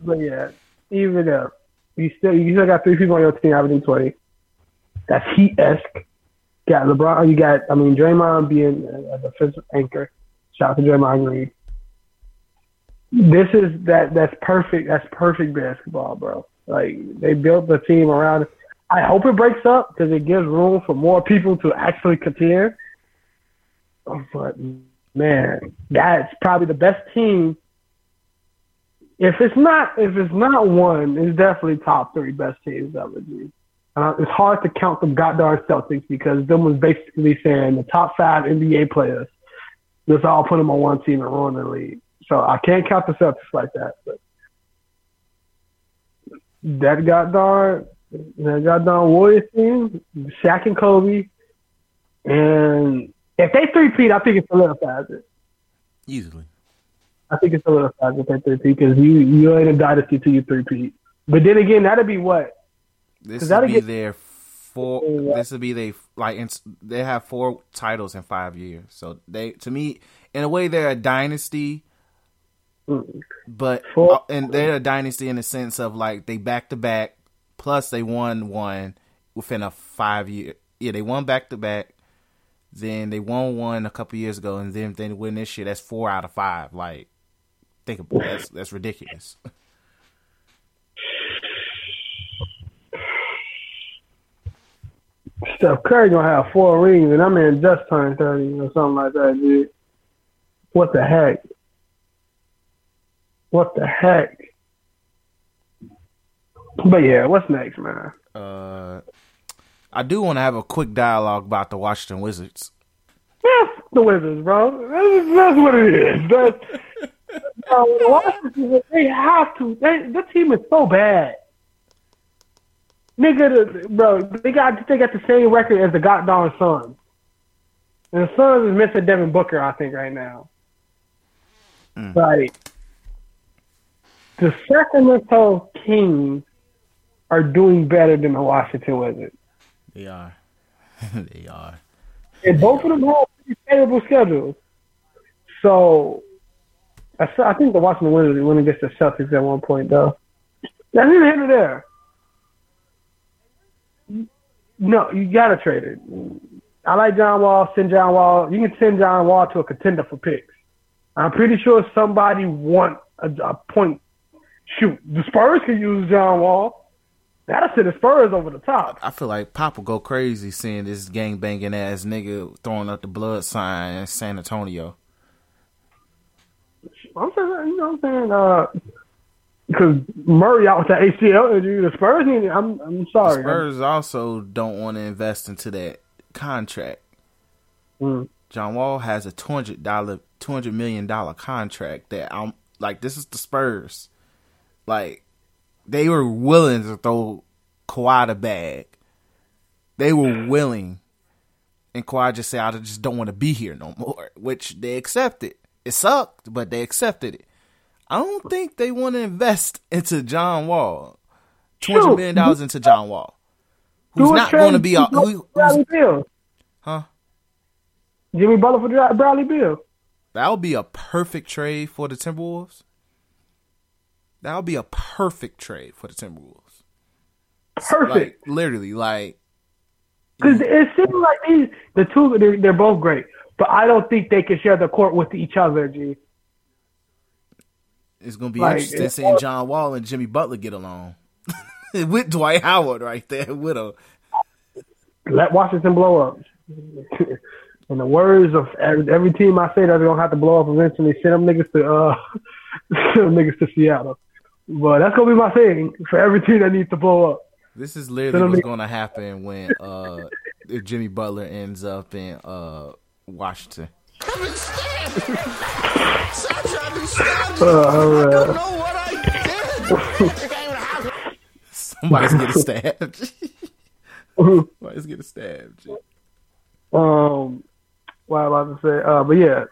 But 0.00 0.18
yeah, 0.18 0.50
even 0.90 1.28
if 1.28 1.50
you 1.96 2.10
still 2.18 2.34
you 2.34 2.54
still 2.54 2.66
got 2.66 2.84
three 2.84 2.96
people 2.96 3.14
on 3.14 3.20
your 3.20 3.32
team 3.32 3.52
averaging 3.52 3.82
twenty. 3.82 4.14
That's 5.08 5.24
Heat 5.36 5.58
esque. 5.58 6.04
Got 6.68 6.86
LeBron. 6.86 7.28
You 7.28 7.36
got 7.36 7.60
I 7.70 7.74
mean 7.74 7.94
Draymond 7.96 8.48
being 8.48 8.86
uh, 8.86 9.14
a 9.14 9.18
defensive 9.18 9.64
anchor. 9.74 10.10
Shout 10.52 10.70
out 10.70 10.76
to 10.76 10.82
Draymond 10.82 11.24
Green. 11.24 11.50
This 13.12 13.48
is 13.52 13.72
that 13.84 14.14
that's 14.14 14.34
perfect. 14.42 14.88
That's 14.88 15.06
perfect 15.12 15.54
basketball, 15.54 16.16
bro. 16.16 16.46
Like 16.66 16.98
they 17.20 17.34
built 17.34 17.68
the 17.68 17.78
team 17.78 18.10
around. 18.10 18.46
I 18.90 19.02
hope 19.02 19.26
it 19.26 19.36
breaks 19.36 19.64
up 19.64 19.94
because 19.94 20.12
it 20.12 20.26
gives 20.26 20.46
room 20.46 20.82
for 20.86 20.94
more 20.94 21.22
people 21.22 21.56
to 21.58 21.72
actually 21.74 22.16
contend. 22.16 22.74
Oh, 24.06 24.24
but 24.32 24.56
man, 25.16 25.74
that's 25.90 26.32
probably 26.40 26.66
the 26.66 26.74
best 26.74 27.02
team 27.14 27.56
if 29.18 29.34
it's 29.40 29.56
not 29.56 29.92
if 29.98 30.16
it's 30.16 30.32
not 30.34 30.68
one, 30.68 31.16
it's 31.16 31.36
definitely 31.36 31.78
top 31.78 32.12
three 32.14 32.32
best 32.32 32.62
teams 32.64 32.94
ever. 32.94 33.20
G. 33.20 33.50
Uh, 33.96 34.14
it's 34.18 34.30
hard 34.30 34.62
to 34.62 34.68
count 34.68 35.00
the 35.00 35.06
goddamn 35.06 35.56
Celtics 35.68 36.06
because 36.06 36.46
them 36.46 36.64
was 36.64 36.76
basically 36.76 37.38
saying 37.42 37.76
the 37.76 37.82
top 37.84 38.14
five 38.16 38.44
NBA 38.44 38.90
players. 38.90 39.26
Let's 40.06 40.24
all 40.24 40.44
put 40.44 40.58
them 40.58 40.70
on 40.70 40.80
one 40.80 41.02
team 41.02 41.22
and 41.22 41.32
run 41.32 41.54
the 41.54 41.64
league. 41.64 42.00
So 42.28 42.40
I 42.40 42.58
can't 42.62 42.86
count 42.86 43.06
the 43.06 43.14
Celtics 43.14 43.36
like 43.54 43.72
that. 43.74 43.94
But 44.04 44.18
that 46.64 47.06
goddamn 47.06 47.86
that 48.12 48.64
goddamn 48.64 49.08
Warriors 49.08 49.48
team, 49.54 50.04
Shaq 50.44 50.66
and 50.66 50.76
Kobe, 50.76 51.28
and 52.26 53.14
if 53.38 53.52
they 53.52 53.66
three 53.72 53.90
peat, 53.90 54.10
I 54.10 54.18
think 54.20 54.38
it 54.38 54.46
solidifies 54.48 55.06
it. 55.10 55.26
Easily. 56.06 56.44
I 57.30 57.36
think 57.38 57.54
it 57.54 57.62
solidifies 57.64 58.14
if 58.18 58.26
they 58.26 58.40
three 58.40 58.56
peat 58.58 58.76
because 58.76 58.98
you 58.98 59.18
you 59.18 59.58
ain't 59.58 59.68
a 59.68 59.72
dynasty 59.72 60.18
till 60.18 60.32
you 60.32 60.42
three 60.42 60.64
peat. 60.64 60.94
But 61.28 61.44
then 61.44 61.58
again, 61.58 61.82
that'd 61.82 62.06
be 62.06 62.18
what 62.18 62.56
this 63.22 63.48
would 63.48 63.66
be 63.66 63.72
get, 63.74 63.86
their 63.86 64.12
four. 64.12 65.02
This 65.34 65.50
would 65.50 65.60
be 65.60 65.72
they 65.72 65.94
like 66.14 66.38
they 66.82 67.02
have 67.02 67.24
four 67.24 67.62
titles 67.72 68.14
in 68.14 68.22
five 68.22 68.56
years. 68.56 68.84
So 68.90 69.18
they, 69.26 69.52
to 69.52 69.70
me, 69.70 70.00
in 70.32 70.44
a 70.44 70.48
way, 70.48 70.68
they're 70.68 70.90
a 70.90 70.94
dynasty. 70.94 71.84
Mm. 72.88 73.22
But 73.48 73.82
four. 73.94 74.14
Uh, 74.14 74.18
and 74.28 74.52
they're 74.52 74.76
a 74.76 74.80
dynasty 74.80 75.28
in 75.28 75.36
the 75.36 75.42
sense 75.42 75.80
of 75.80 75.96
like 75.96 76.26
they 76.26 76.36
back 76.36 76.68
to 76.70 76.76
back, 76.76 77.16
plus 77.56 77.90
they 77.90 78.02
won 78.02 78.48
one 78.48 78.96
within 79.34 79.62
a 79.62 79.70
five 79.70 80.28
year. 80.28 80.54
Yeah, 80.78 80.92
they 80.92 81.02
won 81.02 81.24
back 81.24 81.50
to 81.50 81.56
back. 81.56 81.94
Then 82.78 83.08
they 83.08 83.20
won 83.20 83.56
one 83.56 83.86
a 83.86 83.90
couple 83.90 84.18
years 84.18 84.36
ago, 84.36 84.58
and 84.58 84.74
then 84.74 84.92
they 84.92 85.10
win 85.10 85.36
this 85.36 85.56
year. 85.56 85.64
That's 85.64 85.80
four 85.80 86.10
out 86.10 86.26
of 86.26 86.32
five. 86.32 86.74
Like, 86.74 87.08
think 87.86 88.00
about 88.00 88.20
that. 88.20 88.30
that's 88.30 88.48
that's 88.50 88.72
ridiculous. 88.72 89.38
Steph 95.56 95.82
Curry 95.84 96.10
gonna 96.10 96.28
have 96.28 96.52
four 96.52 96.78
rings, 96.80 97.10
and 97.12 97.22
I'm 97.22 97.38
in 97.38 97.62
just 97.62 97.88
turned 97.88 98.18
thirty 98.18 98.60
or 98.60 98.70
something 98.72 98.94
like 98.94 99.12
that, 99.14 99.38
dude. 99.40 99.70
What 100.72 100.92
the 100.92 101.02
heck? 101.02 101.42
What 103.50 103.74
the 103.74 103.86
heck? 103.86 104.38
But 106.84 106.98
yeah, 106.98 107.24
what's 107.24 107.48
next, 107.48 107.78
man? 107.78 108.12
Uh, 108.34 109.00
I 109.96 110.02
do 110.02 110.20
want 110.20 110.36
to 110.36 110.42
have 110.42 110.54
a 110.54 110.62
quick 110.62 110.92
dialogue 110.92 111.46
about 111.46 111.70
the 111.70 111.78
Washington 111.78 112.20
Wizards. 112.20 112.70
The 113.92 114.02
Wizards, 114.02 114.42
bro. 114.42 114.70
That's, 114.90 115.34
that's 115.34 115.56
what 115.56 115.74
it 115.74 115.94
is. 115.94 116.30
That's, 116.30 117.42
bro, 117.66 117.84
Washington, 118.10 118.82
they 118.92 119.06
have 119.06 119.56
to. 119.56 119.74
They, 119.80 120.02
the 120.12 120.22
team 120.34 120.52
is 120.52 120.60
so 120.68 120.84
bad. 120.84 121.36
Nigga, 123.18 123.88
bro, 123.88 124.20
they 124.20 124.52
got 124.52 124.86
they 124.86 124.98
got 124.98 125.14
the 125.14 125.22
same 125.26 125.48
record 125.48 125.80
as 125.80 125.92
the 125.94 125.98
goddamn 125.98 126.52
Suns. 126.58 126.94
And 128.12 128.28
the 128.28 128.36
Suns 128.36 128.70
is 128.70 128.76
missing 128.76 129.06
Devin 129.06 129.32
Booker, 129.32 129.58
I 129.58 129.72
think, 129.72 129.94
right 129.94 130.12
now. 130.12 130.50
Mm. 131.96 132.14
Like 132.14 132.54
the 134.36 134.54
Sacramento 134.70 135.70
Kings 135.86 136.42
are 137.30 137.42
doing 137.42 137.88
better 137.88 138.18
than 138.18 138.34
the 138.34 138.42
Washington 138.42 138.98
Wizards. 138.98 139.36
They 139.96 140.06
are. 140.06 140.36
they 141.14 141.48
are. 141.48 141.80
And 142.44 142.60
both 142.60 142.84
of 142.84 142.90
them 142.90 143.02
have 143.04 143.24
pretty 143.42 143.60
favorable 143.66 144.02
schedules. 144.04 144.54
So 145.62 146.22
I 147.18 147.54
think 147.54 147.72
the 147.72 147.78
Washington 147.78 148.12
Wizards 148.12 148.44
went 148.44 148.60
against 148.60 148.82
the 148.82 148.88
Celtics 148.88 149.32
at 149.32 149.42
one 149.42 149.62
point, 149.62 149.88
though. 149.88 150.18
That's 150.92 151.08
neither 151.08 151.24
here 151.24 151.36
nor 151.36 151.48
there. 151.48 151.84
No, 154.78 155.10
you 155.12 155.32
gotta 155.32 155.56
trade 155.56 155.84
it. 155.84 155.98
I 156.84 156.94
like 156.94 157.16
John 157.16 157.40
Wall. 157.40 157.72
Send 157.74 157.88
John 157.88 158.12
Wall. 158.12 158.52
You 158.52 158.68
can 158.68 158.76
send 158.78 158.98
John 158.98 159.26
Wall 159.26 159.46
to 159.46 159.60
a 159.60 159.64
contender 159.64 160.04
for 160.04 160.18
picks. 160.18 160.52
I'm 161.16 161.32
pretty 161.32 161.56
sure 161.56 161.86
somebody 161.94 162.44
want 162.44 162.98
a, 163.20 163.30
a 163.30 163.54
point. 163.72 164.02
Shoot, 164.78 164.98
the 165.10 165.24
Spurs 165.26 165.62
can 165.64 165.80
use 165.80 166.10
John 166.10 166.40
Wall. 166.40 166.85
That'll 167.46 167.68
send 167.74 167.86
the 167.86 167.94
Spurs 167.96 168.32
over 168.32 168.50
the 168.50 168.58
top. 168.58 168.98
I 169.02 169.10
feel 169.10 169.28
like 169.28 169.52
Pop 169.52 169.76
will 169.76 169.84
go 169.84 170.00
crazy 170.00 170.50
seeing 170.50 170.84
this 170.84 171.08
gang 171.08 171.38
banging 171.38 171.74
ass 171.74 172.04
nigga 172.04 172.56
throwing 172.64 172.88
up 172.88 173.02
the 173.02 173.08
blood 173.08 173.44
sign 173.44 173.94
in 173.94 174.06
San 174.06 174.38
Antonio. 174.38 174.96
I'm 177.16 177.30
saying, 177.34 177.48
you 177.68 177.76
know 177.76 177.92
what 177.92 177.92
I'm 177.92 178.00
saying? 178.00 178.32
Uh, 178.32 178.66
because 179.68 179.96
Murray 180.24 180.68
out 180.68 180.78
with 180.78 180.88
that 180.88 181.00
ACL 181.00 181.56
injury. 181.56 181.82
The 181.82 181.96
Spurs 181.96 182.26
need. 182.26 182.48
I'm 182.48 182.80
I'm 182.80 183.06
sorry. 183.12 183.36
The 183.36 183.42
Spurs 183.42 183.80
also 183.80 184.40
don't 184.40 184.80
want 184.80 184.96
to 184.96 185.02
invest 185.02 185.48
into 185.48 185.70
that 185.72 186.00
contract. 186.32 187.00
Mm. 188.00 188.28
John 188.48 188.74
Wall 188.74 189.00
has 189.00 189.26
a 189.26 189.32
two 189.32 189.52
hundred 189.52 189.82
dollar, 189.82 190.20
two 190.38 190.52
hundred 190.52 190.74
million 190.74 191.06
dollar 191.06 191.34
contract 191.34 192.10
that 192.10 192.32
I'm 192.32 192.54
like. 192.78 193.00
This 193.00 193.16
is 193.16 193.26
the 193.26 193.38
Spurs. 193.38 194.08
Like 194.86 195.24
they 195.88 196.08
were 196.08 196.26
willing 196.26 196.82
to 196.82 196.96
throw 196.96 197.44
Kawhi 197.88 198.26
the 198.26 198.34
bag. 198.34 198.86
They 199.96 200.12
were 200.12 200.28
mm. 200.28 200.48
willing, 200.48 201.00
and 201.94 202.06
Kawhi 202.06 202.34
just 202.34 202.50
said, 202.50 202.60
"I 202.60 202.72
just 202.78 203.02
don't 203.02 203.16
want 203.16 203.28
to 203.28 203.32
be 203.32 203.52
here 203.52 203.74
no 203.74 203.94
more," 203.96 204.30
which 204.36 204.80
they 204.80 204.96
accepted. 204.96 205.54
It 205.84 205.92
sucked, 205.92 206.52
but 206.52 206.70
they 206.70 206.82
accepted 206.82 207.36
it. 207.36 207.46
I 208.08 208.18
don't 208.18 208.48
think 208.50 208.76
they 208.76 208.90
want 208.90 209.14
to 209.14 209.20
invest 209.20 209.80
into 209.90 210.22
John 210.22 210.66
Wall. 210.66 211.18
Hundred 211.82 212.16
million 212.16 212.34
dollars 212.34 212.60
into 212.60 212.80
John 212.80 213.08
Wall, 213.08 213.38
who's 214.14 214.30
not 214.30 214.50
going 214.50 214.72
to 214.72 214.78
be 214.78 214.94
a 214.94 215.04
who, 215.04 215.46
Bradley 215.54 215.84
Beal. 215.88 216.26
Huh? 216.80 217.02
Jimmy 218.34 218.56
Butler 218.56 218.80
for 218.80 219.14
Bradley 219.14 219.44
Beal. 219.44 219.76
That 220.32 220.50
would 220.50 220.60
be 220.60 220.74
a 220.74 220.82
perfect 220.82 221.48
trade 221.48 221.90
for 221.90 222.08
the 222.08 222.16
Timberwolves. 222.16 222.82
That 224.46 224.54
would 224.54 224.64
be 224.64 224.76
a 224.76 224.84
perfect 224.84 225.58
trade 225.58 225.96
for 225.96 226.06
the 226.06 226.14
Timberwolves. 226.14 226.84
Perfect. 227.74 228.10
Like, 228.10 228.38
literally, 228.46 228.94
like 228.94 229.40
because 230.38 230.60
it 230.60 230.88
seems 230.94 231.12
like 231.12 231.38
these 231.48 231.68
the 231.96 232.04
two 232.04 232.38
they're, 232.38 232.56
they're 232.56 232.72
both 232.72 233.00
great, 233.00 233.26
but 233.58 233.68
I 233.68 233.88
don't 233.88 234.08
think 234.08 234.30
they 234.30 234.44
can 234.44 234.60
share 234.60 234.76
the 234.76 234.86
court 234.86 235.16
with 235.16 235.34
each 235.34 235.56
other. 235.56 235.88
G. 235.88 236.16
It's 238.20 238.36
gonna 238.36 238.52
be 238.52 238.60
like, 238.60 238.82
interesting 238.82 239.08
seeing 239.08 239.36
John 239.40 239.66
Wall 239.66 239.94
and 239.94 240.06
Jimmy 240.06 240.26
Butler 240.26 240.58
get 240.58 240.74
along 240.74 241.16
with 241.94 242.30
Dwight 242.30 242.62
Howard 242.62 243.02
right 243.02 243.28
there 243.28 243.52
with 243.52 243.76
him. 243.76 243.94
Let 245.28 245.50
Washington 245.50 245.96
blow 245.96 246.20
up. 246.20 246.38
In 247.88 247.98
the 247.98 248.06
words 248.06 248.54
of 248.54 248.68
every, 248.80 249.12
every 249.12 249.32
team 249.32 249.58
I 249.58 249.74
say, 249.74 249.80
that 249.80 249.98
they're 249.98 250.06
gonna 250.06 250.22
have 250.22 250.30
to 250.30 250.36
blow 250.36 250.60
up 250.60 250.68
eventually. 250.68 251.16
Send 251.20 251.34
them 251.34 251.46
niggas 251.46 251.72
to 251.72 251.92
uh, 251.92 252.14
send 253.12 253.26
them 253.26 253.34
niggas 253.34 253.58
to 253.58 253.66
Seattle. 253.74 254.20
But 254.68 254.98
that's 254.98 255.14
gonna 255.14 255.30
be 255.30 255.36
my 255.36 255.50
thing 255.50 255.92
for 256.10 256.18
every 256.18 256.40
team 256.40 256.60
that 256.60 256.72
needs 256.72 256.90
to 256.90 256.96
blow 256.96 257.32
up. 257.32 257.42
This 257.76 257.94
is 257.94 258.10
literally 258.10 258.48
what's 258.48 258.62
gonna 258.62 258.88
happen 258.88 259.44
when 259.44 259.70
uh, 259.78 260.24
if 260.68 260.82
Jimmy 260.82 261.08
Butler 261.08 261.44
ends 261.44 261.84
up 261.84 262.14
in 262.14 262.40
uh, 262.44 262.92
Washington. 263.26 263.88
Somebody's 271.70 272.34
getting 272.34 272.52
stabbed. 272.52 273.32
Somebody's 274.36 275.06
getting 275.06 275.22
stabbed. 275.22 275.88
Um, 276.92 277.62
what 278.26 278.40
I 278.40 278.46
about 278.46 278.80
to 278.80 278.86
say? 278.86 279.02
Uh, 279.04 279.24
but 279.24 279.34
yeah, 279.34 279.64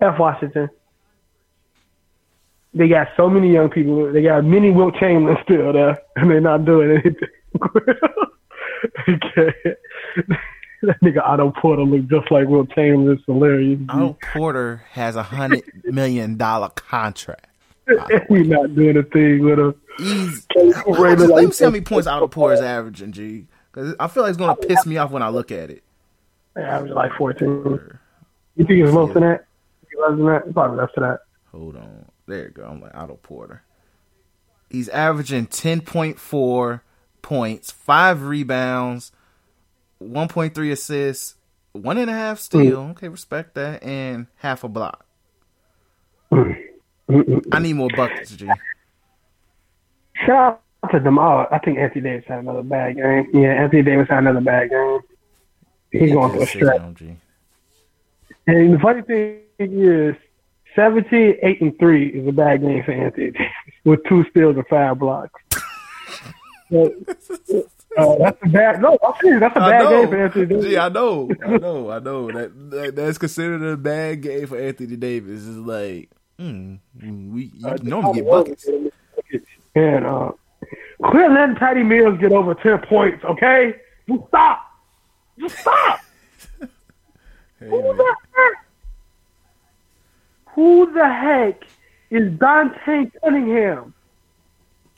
F 0.00 0.18
Washington. 0.18 0.68
They 2.78 2.86
got 2.86 3.08
so 3.16 3.28
many 3.28 3.52
young 3.52 3.70
people. 3.70 4.12
They 4.12 4.22
got 4.22 4.44
many 4.44 4.70
Wilt 4.70 4.94
Chamberlain 5.00 5.36
still 5.42 5.72
there, 5.72 6.00
and 6.14 6.30
they're 6.30 6.40
not 6.40 6.64
doing 6.64 6.92
anything. 6.92 7.28
okay. 9.08 9.52
that 10.82 11.00
nigga 11.02 11.20
Otto 11.24 11.50
Porter 11.60 11.82
look 11.82 12.06
just 12.06 12.30
like 12.30 12.46
Wilt 12.46 12.70
Chamberlain. 12.70 13.16
It's 13.16 13.24
hilarious. 13.26 13.80
Otto 13.88 14.16
Porter 14.32 14.84
has 14.92 15.16
a 15.16 15.24
hundred 15.24 15.64
million 15.86 16.36
dollar 16.36 16.68
contract. 16.68 17.46
we 18.30 18.44
not 18.44 18.72
doing 18.76 18.96
a 18.96 19.02
thing 19.02 19.44
with 19.44 19.58
him. 19.58 19.74
He's, 19.98 20.46
let, 20.54 21.18
me 21.18 21.50
see 21.50 21.64
how 21.64 21.70
many 21.70 21.80
points 21.80 22.06
Otto 22.06 22.28
Porter 22.28 22.54
is 22.54 22.60
averaging, 22.60 23.10
G. 23.10 23.48
Because 23.72 23.96
I 23.98 24.06
feel 24.06 24.22
like 24.22 24.30
it's 24.30 24.38
gonna 24.38 24.54
piss 24.54 24.86
me 24.86 24.98
off 24.98 25.10
when 25.10 25.24
I 25.24 25.30
look 25.30 25.50
at 25.50 25.70
it. 25.70 25.82
Yeah, 26.56 26.76
average 26.76 26.92
like 26.92 27.10
fourteen. 27.18 27.48
You 28.54 28.64
think 28.64 28.84
it's 28.84 28.92
less 28.92 29.12
than 29.14 29.24
that? 29.24 29.46
Less 29.98 30.10
than 30.10 30.26
that? 30.26 30.54
Probably 30.54 30.76
less 30.76 30.90
than 30.94 31.02
that. 31.02 31.20
Hold 31.50 31.74
on. 31.74 32.04
There 32.28 32.44
you 32.44 32.50
go. 32.50 32.64
I'm 32.64 32.80
like 32.80 32.94
Otto 32.94 33.16
Porter. 33.16 33.62
He's 34.70 34.88
averaging 34.90 35.46
ten 35.46 35.80
point 35.80 36.18
four 36.18 36.84
points, 37.22 37.70
five 37.70 38.22
rebounds, 38.22 39.12
1.3 40.02 40.72
assists, 40.72 41.34
one 41.72 41.98
and 41.98 42.10
a 42.10 42.12
half 42.12 42.38
steal. 42.38 42.84
Mm. 42.84 42.90
Okay, 42.92 43.08
respect 43.08 43.54
that, 43.54 43.82
and 43.82 44.26
half 44.36 44.64
a 44.64 44.68
block. 44.68 45.04
I 46.30 47.58
need 47.60 47.74
more 47.74 47.88
buckets, 47.96 48.36
G. 48.36 48.48
Shout 50.26 50.60
out 50.84 50.90
to 50.92 51.00
them 51.00 51.18
all. 51.18 51.46
I 51.50 51.58
think 51.58 51.78
Anthony 51.78 52.02
Davis 52.02 52.24
had 52.28 52.40
another 52.40 52.62
bad 52.62 52.96
game. 52.96 53.28
Yeah, 53.32 53.62
Anthony 53.62 53.82
Davis 53.82 54.08
had 54.08 54.18
another 54.18 54.40
bad 54.40 54.70
game. 54.70 55.00
He's 55.90 56.12
going 56.12 56.32
through 56.32 56.42
a 56.42 56.46
stretch. 56.46 57.02
And 58.46 58.74
the 58.74 58.78
funny 58.78 59.02
thing 59.02 59.40
is, 59.58 60.14
17, 60.74 61.36
8, 61.42 61.60
and 61.60 61.78
3 61.78 62.08
is 62.08 62.28
a 62.28 62.32
bad 62.32 62.62
game 62.62 62.82
for 62.84 62.92
Anthony 62.92 63.30
Davis 63.30 63.46
with 63.84 64.00
two 64.08 64.24
steals 64.30 64.56
and 64.56 64.66
five 64.68 64.98
blocks. 64.98 65.40
but, 66.70 66.92
uh, 67.96 68.16
that's 68.18 68.38
a 68.42 68.48
bad. 68.48 68.80
No, 68.80 68.98
serious. 69.20 69.40
That's 69.40 69.56
a 69.56 69.60
bad 69.60 69.88
game 69.88 70.08
for 70.08 70.24
Anthony 70.24 70.46
Davis. 70.46 70.64
Gee, 70.64 70.78
I 70.78 70.88
know, 70.88 71.30
I 71.44 71.56
know, 71.56 71.90
I 71.90 71.98
know. 71.98 72.30
That, 72.30 72.70
that 72.70 72.96
that's 72.96 73.18
considered 73.18 73.62
a 73.62 73.76
bad 73.76 74.22
game 74.22 74.46
for 74.46 74.58
Anthony 74.58 74.96
Davis. 74.96 75.42
Is 75.42 75.56
like, 75.56 76.10
mm, 76.38 76.78
we 77.00 77.50
you 77.54 77.66
uh, 77.66 77.76
normally 77.82 78.20
get 78.20 78.30
buckets. 78.30 78.68
And 79.74 80.06
uh, 80.06 80.32
quit 81.02 81.30
letting 81.30 81.56
Patty 81.56 81.82
Mills 81.82 82.18
get 82.20 82.32
over 82.32 82.54
ten 82.54 82.78
points. 82.88 83.24
Okay, 83.24 83.74
just 84.08 84.28
stop. 84.28 84.60
Just 85.38 85.58
stop. 85.58 86.00
hey, 86.60 86.68
Who 87.68 87.82
the 87.82 88.16
heck? 88.36 88.67
Who 90.58 90.92
the 90.92 91.08
heck 91.08 91.62
is 92.10 92.36
Dante 92.36 93.12
Cunningham? 93.22 93.94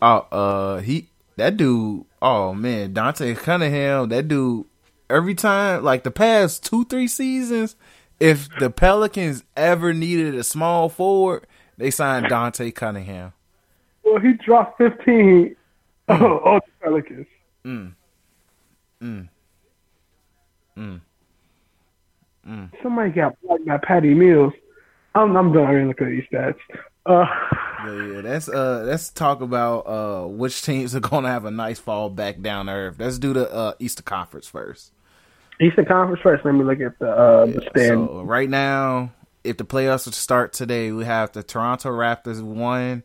Oh, 0.00 0.26
uh, 0.32 0.78
he 0.78 1.10
that 1.36 1.58
dude 1.58 2.06
oh 2.22 2.54
man, 2.54 2.94
Dante 2.94 3.34
Cunningham, 3.34 4.08
that 4.08 4.26
dude, 4.26 4.64
every 5.10 5.34
time, 5.34 5.84
like 5.84 6.02
the 6.02 6.10
past 6.10 6.64
two, 6.64 6.86
three 6.86 7.08
seasons, 7.08 7.76
if 8.18 8.48
the 8.58 8.70
Pelicans 8.70 9.44
ever 9.54 9.92
needed 9.92 10.34
a 10.34 10.44
small 10.44 10.88
forward, 10.88 11.46
they 11.76 11.90
signed 11.90 12.28
Dante 12.30 12.70
Cunningham. 12.70 13.34
Well, 14.02 14.18
he 14.18 14.32
dropped 14.32 14.78
15 14.78 15.04
mm. 15.06 15.56
on 16.08 16.60
the 16.64 16.72
Pelicans. 16.82 17.26
Mm. 17.66 17.92
Mm. 19.02 19.28
Mm. 20.78 21.00
Mm. 22.48 22.70
Somebody 22.82 23.10
got 23.10 23.38
blocked 23.42 23.66
by 23.66 23.76
Patty 23.78 24.14
Mills. 24.14 24.54
I'm, 25.14 25.36
I'm 25.36 25.52
done 25.52 25.88
looking 25.88 26.06
at 26.06 26.10
these 26.10 26.24
stats. 26.32 26.58
Uh, 27.06 27.26
yeah, 27.86 28.12
yeah, 28.12 28.20
that's 28.20 28.48
uh, 28.48 28.82
let's 28.86 29.08
talk 29.10 29.40
about 29.40 29.80
uh, 29.80 30.26
which 30.26 30.62
teams 30.62 30.94
are 30.94 31.00
going 31.00 31.24
to 31.24 31.30
have 31.30 31.46
a 31.46 31.50
nice 31.50 31.78
fall 31.78 32.10
back 32.10 32.40
down 32.42 32.66
to 32.66 32.72
earth. 32.72 32.96
Let's 32.98 33.18
do 33.18 33.32
the 33.32 33.50
uh, 33.50 33.72
Eastern 33.78 34.04
Conference 34.04 34.46
first. 34.46 34.92
Eastern 35.60 35.86
Conference 35.86 36.20
first. 36.22 36.44
Let 36.44 36.52
me 36.54 36.62
look 36.62 36.80
at 36.80 36.98
the 36.98 37.10
uh, 37.10 37.44
yeah, 37.46 37.54
the 37.54 37.60
stand. 37.70 38.08
So 38.08 38.22
right 38.22 38.48
now, 38.48 39.12
if 39.42 39.56
the 39.56 39.64
playoffs 39.64 40.04
would 40.04 40.14
start 40.14 40.52
today, 40.52 40.92
we 40.92 41.04
have 41.06 41.32
the 41.32 41.42
Toronto 41.42 41.88
Raptors 41.90 42.42
one, 42.42 43.02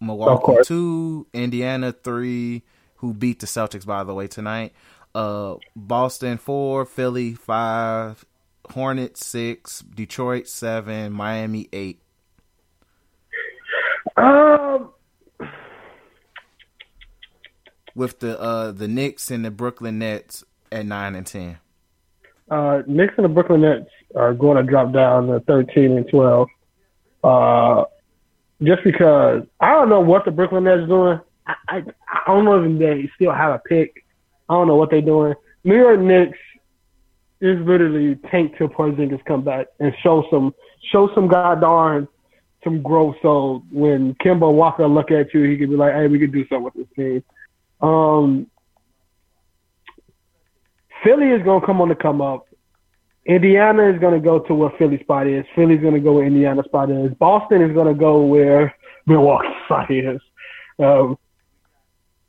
Milwaukee 0.00 0.62
two, 0.64 1.26
Indiana 1.32 1.92
three, 1.92 2.62
who 2.96 3.12
beat 3.12 3.40
the 3.40 3.46
Celtics 3.46 3.86
by 3.86 4.04
the 4.04 4.14
way 4.14 4.26
tonight. 4.26 4.72
Uh, 5.14 5.56
Boston 5.76 6.38
four, 6.38 6.86
Philly 6.86 7.34
five, 7.34 8.24
Hornets 8.70 9.24
six, 9.24 9.80
Detroit 9.80 10.48
seven, 10.48 11.12
Miami 11.12 11.68
eight. 11.72 12.00
Um, 14.16 14.90
with 17.94 18.20
the 18.20 18.40
uh 18.40 18.72
the 18.72 18.88
Knicks 18.88 19.30
and 19.30 19.44
the 19.44 19.50
Brooklyn 19.50 19.98
Nets 19.98 20.44
at 20.72 20.86
nine 20.86 21.14
and 21.14 21.26
ten. 21.26 21.58
Uh, 22.50 22.82
Knicks 22.86 23.14
and 23.16 23.24
the 23.24 23.28
Brooklyn 23.28 23.62
Nets 23.62 23.90
are 24.14 24.34
going 24.34 24.56
to 24.56 24.62
drop 24.62 24.92
down 24.92 25.28
to 25.28 25.40
thirteen 25.40 25.96
and 25.96 26.08
twelve. 26.08 26.48
Uh, 27.22 27.84
just 28.62 28.84
because 28.84 29.42
I 29.60 29.72
don't 29.72 29.88
know 29.88 30.00
what 30.00 30.24
the 30.24 30.30
Brooklyn 30.30 30.64
Nets 30.64 30.82
are 30.82 30.86
doing. 30.86 31.20
I, 31.46 31.54
I 31.68 31.76
I 32.08 32.22
don't 32.26 32.44
know 32.44 32.62
if 32.62 32.78
they 32.78 33.10
still 33.16 33.32
have 33.32 33.54
a 33.54 33.58
pick. 33.58 34.04
I 34.48 34.54
don't 34.54 34.68
know 34.68 34.76
what 34.76 34.90
they're 34.90 35.00
doing. 35.00 35.34
New 35.64 35.76
York 35.76 36.00
Knicks 36.00 36.38
is 37.40 37.58
literally 37.66 38.16
tank 38.30 38.54
till 38.56 38.68
Porzingis 38.68 39.24
come 39.24 39.42
back 39.42 39.66
and 39.80 39.92
show 40.02 40.24
some 40.30 40.54
show 40.92 41.10
some 41.14 41.28
goddamn 41.28 42.08
some 42.62 42.82
growth. 42.82 43.16
So 43.22 43.62
when 43.70 44.14
Kemba 44.14 44.52
Walker 44.52 44.88
look 44.88 45.10
at 45.10 45.32
you, 45.34 45.42
he 45.42 45.56
could 45.56 45.70
be 45.70 45.76
like, 45.76 45.94
"Hey, 45.94 46.06
we 46.08 46.18
could 46.18 46.32
do 46.32 46.46
something 46.48 46.64
with 46.64 46.74
this 46.74 46.86
team." 46.96 47.22
Um, 47.80 48.46
Philly 51.02 51.30
is 51.30 51.42
gonna 51.42 51.64
come 51.64 51.80
on 51.80 51.88
the 51.88 51.94
come 51.94 52.22
up. 52.22 52.46
Indiana 53.26 53.90
is 53.90 53.98
gonna 54.00 54.20
go 54.20 54.38
to 54.38 54.54
where 54.54 54.70
Philly 54.78 54.98
spot 55.00 55.26
is. 55.26 55.44
Philly's 55.54 55.82
gonna 55.82 56.00
go 56.00 56.14
where 56.14 56.26
Indiana 56.26 56.62
spot 56.64 56.90
is. 56.90 57.12
Boston 57.14 57.62
is 57.62 57.74
gonna 57.74 57.94
go 57.94 58.22
where 58.22 58.74
Milwaukee 59.06 59.48
spot 59.66 59.90
is. 59.90 60.20
Um, 60.78 61.18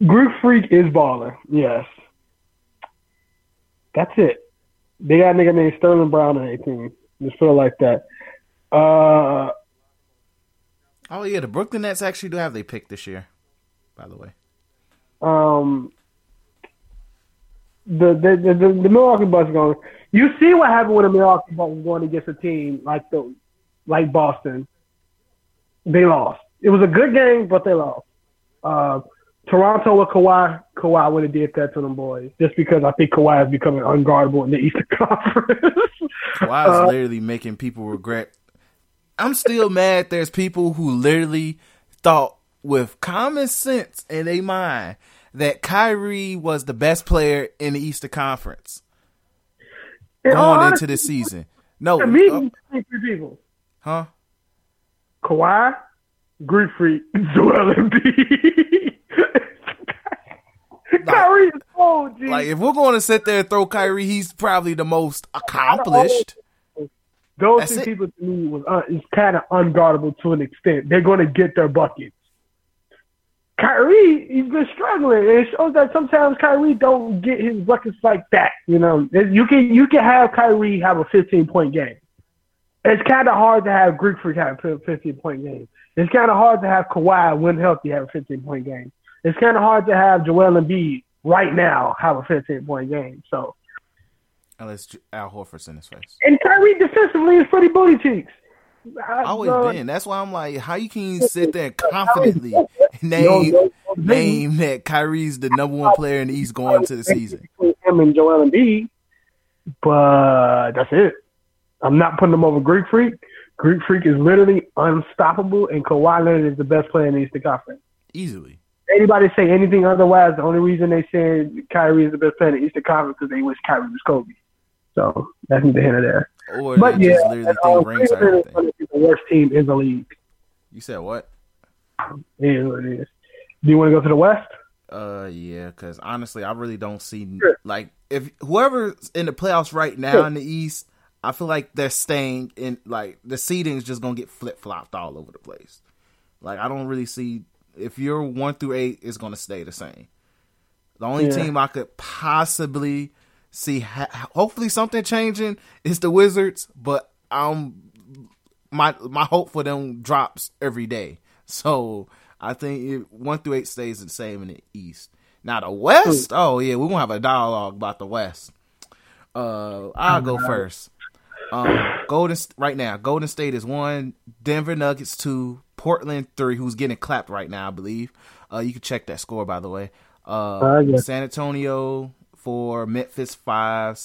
Greek 0.06 0.30
Freak 0.42 0.72
is 0.72 0.86
baller. 0.86 1.38
Yes. 1.50 1.86
That's 3.94 4.12
it. 4.18 4.45
They 5.00 5.20
got 5.20 5.36
a 5.36 5.38
nigga 5.38 5.54
named 5.54 5.74
Sterling 5.78 6.10
Brown 6.10 6.38
on 6.38 6.46
their 6.46 6.58
team. 6.58 6.92
Just 7.22 7.38
feel 7.38 7.54
like 7.54 7.74
that. 7.80 8.06
Uh, 8.72 9.52
Oh 11.10 11.24
yeah, 11.24 11.40
the 11.40 11.48
Brooklyn 11.48 11.84
Nets 11.84 12.02
actually 12.02 12.30
do 12.30 12.38
have 12.38 12.54
they 12.54 12.64
pick 12.64 12.88
this 12.88 13.06
year. 13.06 13.28
By 13.96 14.08
the 14.08 14.18
way. 14.18 14.34
Um. 15.22 15.92
The 17.88 18.14
the 18.14 18.42
the, 18.42 18.54
the, 18.54 18.82
the 18.82 18.90
Milwaukee 18.90 19.26
Bucks 19.26 19.52
going. 19.52 19.76
You 20.12 20.30
see 20.40 20.54
what 20.56 20.70
happened 20.70 20.96
when 20.96 21.04
the 21.04 21.12
Milwaukee 21.12 21.54
Bucks 21.54 21.74
going 21.84 22.04
against 22.04 22.28
a 22.28 22.34
team 22.34 22.82
like 22.84 23.08
the 23.12 23.34
like 23.86 24.12
Boston. 24.12 24.68
They 25.86 26.06
lost. 26.06 26.42
It 26.62 26.70
was 26.70 26.82
a 26.82 26.88
good 26.88 27.14
game, 27.14 27.48
but 27.48 27.64
they 27.64 27.74
lost. 27.74 28.08
Uh, 28.64 29.02
Toronto 29.50 30.00
with 30.00 30.10
Kawhi, 30.10 30.64
Kawhi 30.76 31.12
would 31.12 31.24
have 31.24 31.34
did 31.34 31.52
that 31.56 31.74
to 31.74 31.82
them 31.82 31.96
boys. 31.96 32.32
Just 32.40 32.56
because 32.56 32.84
I 32.84 32.92
think 32.94 33.12
Kawhi 33.12 33.46
is 33.46 33.52
becoming 33.52 33.82
unguardable 33.82 34.44
in 34.46 34.52
the 34.52 34.58
Eastern 34.58 34.88
Conference. 34.98 35.76
Kawhi 36.38 36.66
is 36.66 36.76
uh, 36.76 36.88
literally 36.88 37.20
making 37.20 37.58
people 37.58 37.86
regret 37.86 38.36
I'm 39.18 39.34
still 39.34 39.70
mad 39.70 40.10
there's 40.10 40.30
people 40.30 40.74
who 40.74 40.92
literally 40.92 41.60
thought 42.02 42.38
with 42.64 43.00
common 43.00 43.48
sense 43.48 44.06
in 44.10 44.26
their 44.26 44.44
mind 44.44 44.98
that 45.34 45.62
Kyrie 45.62 46.36
was 46.36 46.66
the 46.66 46.74
best 46.74 47.06
player 47.06 47.50
in 47.60 47.74
the 47.74 47.80
Eastern 47.80 48.10
Conference 48.10 48.82
going 50.24 50.38
honestly, 50.38 50.74
into 50.74 50.88
the 50.88 50.98
season. 50.98 51.46
No, 51.80 52.02
uh, 52.02 52.06
three 52.08 52.52
people. 53.02 53.40
Huh? 53.80 54.06
Kawhi, 55.24 55.76
Greek 56.46 56.70
Freak, 56.78 57.04
Joel 57.34 57.74
Embiid. 57.76 58.98
Kyrie 61.08 61.48
is 61.48 61.62
old, 61.76 62.18
G. 62.18 62.28
Like 62.28 62.48
if 62.48 62.60
we're 62.60 62.74
going 62.74 62.96
to 62.96 63.02
sit 63.02 63.26
there 63.26 63.40
and 63.40 63.50
throw 63.50 63.66
Kyrie, 63.66 64.06
he's 64.06 64.34
probably 64.34 64.74
the 64.74 64.86
most 64.86 65.28
accomplished. 65.34 66.36
Those 67.38 67.60
That's 67.60 67.74
two 67.74 67.80
it. 67.80 67.86
people 67.86 68.08
to 68.08 68.24
me 68.24 68.48
was 68.48 68.64
uh, 68.68 68.82
is 68.90 69.02
kind 69.14 69.36
of 69.36 69.44
unguardable 69.52 70.18
to 70.20 70.34
an 70.34 70.42
extent. 70.42 70.90
They're 70.90 71.02
going 71.02 71.20
to 71.20 71.26
get 71.26 71.56
their 71.56 71.68
buckets. 71.68 72.16
Kyrie, 73.60 74.28
he's 74.30 74.52
been 74.52 74.68
struggling. 74.74 75.24
It 75.24 75.48
shows 75.56 75.74
that 75.74 75.92
sometimes 75.94 76.38
Kyrie 76.40 76.74
don't 76.74 77.22
get 77.22 77.40
his 77.40 77.62
buckets 77.62 77.98
like 78.04 78.24
that. 78.32 78.52
You 78.68 78.80
know, 78.80 79.08
you 79.12 79.48
can 79.48 79.74
you 79.74 79.88
can 79.88 80.04
have 80.04 80.32
Kyrie 80.34 80.80
have 80.80 80.98
a 80.98 81.06
15 81.06 81.48
point 81.48 81.74
game. 81.74 81.98
It's 82.86 83.02
kind 83.10 83.28
of 83.28 83.34
hard 83.34 83.66
to 83.66 83.72
have 83.72 83.98
Greek 83.98 84.18
Freak 84.22 84.38
have 84.38 84.64
a 84.64 84.80
15 84.80 85.14
point 85.16 85.44
game. 85.44 85.68
It's 85.98 86.12
kind 86.12 86.30
of 86.30 86.38
hard 86.38 86.62
to 86.62 86.68
have 86.68 86.86
Kawhi 86.86 87.38
when 87.38 87.58
healthy 87.58 87.90
have 87.90 88.04
a 88.04 88.08
15 88.08 88.42
point 88.42 88.66
game. 88.66 88.92
It's 89.24 89.38
kind 89.40 89.58
of 89.58 89.64
hard 89.64 89.88
to 89.88 89.96
have 89.96 90.26
Joel 90.26 90.62
Embiid 90.62 91.04
right 91.24 91.54
now 91.54 91.96
have 92.00 92.18
a 92.18 92.24
15 92.24 92.66
point 92.66 92.92
game. 92.92 93.24
So 93.30 93.56
Unless 94.60 94.96
Al 95.12 95.30
Horford's 95.30 95.68
in 95.68 95.76
his 95.76 95.88
face. 95.88 96.18
And 96.24 96.40
Kyrie 96.42 96.80
defensively 96.80 97.38
is 97.38 97.48
pretty 97.50 97.68
booty 97.68 97.98
cheeks. 97.98 98.32
I, 99.06 99.24
Always 99.24 99.50
uh, 99.50 99.72
been. 99.72 99.88
That's 99.88 100.06
why 100.06 100.20
I'm 100.20 100.32
like, 100.32 100.58
how 100.58 100.76
you 100.76 100.90
can 100.90 101.20
sit 101.22 101.52
there 101.54 101.72
confidently 101.72 102.54
name 103.02 103.72
name 103.98 104.58
that 104.58 104.86
Kyrie's 104.86 105.40
the 105.40 105.50
number 105.50 105.76
one 105.76 105.94
player 105.96 106.22
in 106.22 106.28
the 106.28 106.36
East 106.36 106.54
going 106.54 106.78
into 106.78 106.96
the 106.96 107.04
season. 107.04 107.50
Him 107.60 108.00
and 108.00 108.16
Joel 108.16 108.50
Embiid, 108.50 108.90
but 109.82 110.72
that's 110.74 110.90
it. 110.92 111.16
I'm 111.82 111.98
not 111.98 112.18
putting 112.18 112.34
him 112.34 112.44
over 112.44 112.60
Greek 112.60 112.86
Freak. 112.90 113.14
Greek 113.58 113.82
Freak 113.88 114.06
is 114.06 114.18
literally 114.18 114.64
unstoppable, 114.78 115.68
and 115.70 115.84
Kawhi 115.86 116.26
Leonard 116.26 116.52
is 116.52 116.58
the 116.58 116.64
best 116.64 116.90
player 116.90 117.08
in 117.08 117.16
the 117.16 117.22
Eastern 117.22 117.42
Conference. 117.42 117.82
Easily. 118.14 118.60
Anybody 118.94 119.28
say 119.36 119.50
anything 119.50 119.86
otherwise? 119.86 120.34
The 120.36 120.44
only 120.44 120.60
reason 120.60 120.90
they 120.90 121.04
say 121.12 121.50
Kyrie 121.72 122.06
is 122.06 122.12
the 122.12 122.18
best 122.18 122.38
player 122.38 122.56
in 122.56 122.62
the 122.62 122.68
Eastern 122.68 122.84
Conference 122.84 123.18
because 123.20 123.36
they 123.36 123.42
wish 123.42 123.58
Kyrie 123.66 123.90
was 123.90 124.02
Kobe. 124.06 124.34
So 124.94 125.30
that's 125.48 125.64
neither 125.64 125.82
here 125.82 125.92
nor 125.92 126.02
there. 126.02 126.30
Or 126.60 126.78
but 126.78 127.00
yeah, 127.00 127.18
literally 127.28 127.58
uh, 127.64 127.80
rings 127.82 128.10
the 128.10 128.88
worst 128.94 129.24
team 129.30 129.52
in 129.54 129.66
the 129.66 129.76
league. 129.76 130.06
You 130.72 130.82
said 130.82 131.00
what? 131.00 131.30
It 132.40 132.48
is 132.48 132.68
what 132.68 132.86
it 132.86 133.02
is. 133.02 133.08
Do 133.64 133.72
you 133.72 133.78
want 133.78 133.90
to 133.90 133.96
go 133.96 134.02
to 134.02 134.10
the 134.10 134.16
West? 134.16 134.48
Uh, 134.90 135.30
yeah, 135.32 135.68
because 135.68 135.98
honestly, 136.00 136.44
I 136.44 136.52
really 136.52 136.78
don't 136.78 137.02
see 137.02 137.40
sure. 137.40 137.58
like 137.64 137.90
if 138.10 138.30
whoever's 138.40 139.12
in 139.16 139.26
the 139.26 139.34
playoffs 139.34 139.74
right 139.74 139.98
now 139.98 140.12
sure. 140.12 140.28
in 140.28 140.36
the 140.36 140.44
East, 140.44 140.88
I 141.28 141.32
feel 141.32 141.48
like 141.48 141.72
they're 141.74 141.90
staying 141.90 142.52
in 142.56 142.78
like 142.86 143.20
the 143.24 143.38
seeding 143.38 143.78
is 143.78 143.84
just 143.84 144.02
gonna 144.02 144.16
get 144.16 144.30
flip 144.30 144.60
flopped 144.60 144.94
all 144.96 145.18
over 145.18 145.32
the 145.32 145.40
place. 145.40 145.82
Like 146.42 146.60
I 146.60 146.68
don't 146.68 146.88
really 146.88 147.06
see 147.06 147.44
if 147.78 147.98
you're 148.00 148.22
one 148.22 148.54
through 148.56 148.74
eight, 148.74 149.00
it's 149.02 149.18
gonna 149.18 149.36
stay 149.36 149.64
the 149.64 149.72
same. 149.72 150.08
The 151.00 151.06
only 151.06 151.26
Yeah. 151.26 151.44
team 151.44 151.58
I 151.58 151.68
could 151.68 151.96
possibly 151.98 153.12
see, 153.52 153.80
ha- 153.82 154.30
hopefully 154.34 154.70
something 154.70 155.04
changing, 155.04 155.58
is 155.84 156.00
the 156.00 156.10
Wizards. 156.12 156.68
But 156.76 157.12
um, 157.32 157.92
my 158.72 158.96
my 159.02 159.26
hope 159.26 159.50
for 159.50 159.64
them 159.64 160.02
drops 160.02 160.52
every 160.62 160.88
day. 160.88 161.20
So 161.48 162.08
I 162.42 162.54
think 162.56 162.90
it, 162.90 163.12
one 163.14 163.38
through 163.38 163.54
eight 163.54 163.68
stays 163.68 164.04
the 164.04 164.10
same 164.10 164.42
in 164.42 164.48
the 164.48 164.64
East. 164.74 165.12
Now 165.44 165.60
the 165.60 165.70
West, 165.70 166.32
oh 166.34 166.58
yeah, 166.58 166.74
we're 166.76 166.88
gonna 166.88 167.00
have 167.02 167.12
a 167.12 167.20
dialogue 167.20 167.76
about 167.76 168.00
the 168.00 168.08
West. 168.08 168.52
Uh, 169.36 169.90
I'll 169.96 170.22
go 170.22 170.38
first. 170.40 170.90
Um, 171.56 172.00
Golden 172.10 172.36
right 172.58 172.76
now, 172.76 172.98
Golden 172.98 173.28
State 173.28 173.54
is 173.54 173.66
one, 173.66 174.14
Denver 174.44 174.76
Nuggets 174.76 175.16
two, 175.16 175.62
Portland 175.78 176.28
three, 176.36 176.58
who's 176.58 176.76
getting 176.76 176.98
clapped 176.98 177.30
right 177.30 177.50
now, 177.50 177.70
I 177.70 177.72
believe. 177.72 178.12
Uh, 178.52 178.60
you 178.60 178.74
can 178.74 178.82
check 178.82 179.06
that 179.08 179.20
score 179.20 179.46
by 179.46 179.60
the 179.60 179.70
way. 179.70 179.92
Uh, 180.28 180.60
Uh, 180.60 180.80
yeah. 180.80 180.98
San 180.98 181.24
Antonio 181.24 182.14
four, 182.36 182.86
Memphis 182.86 183.36
five, 183.36 184.00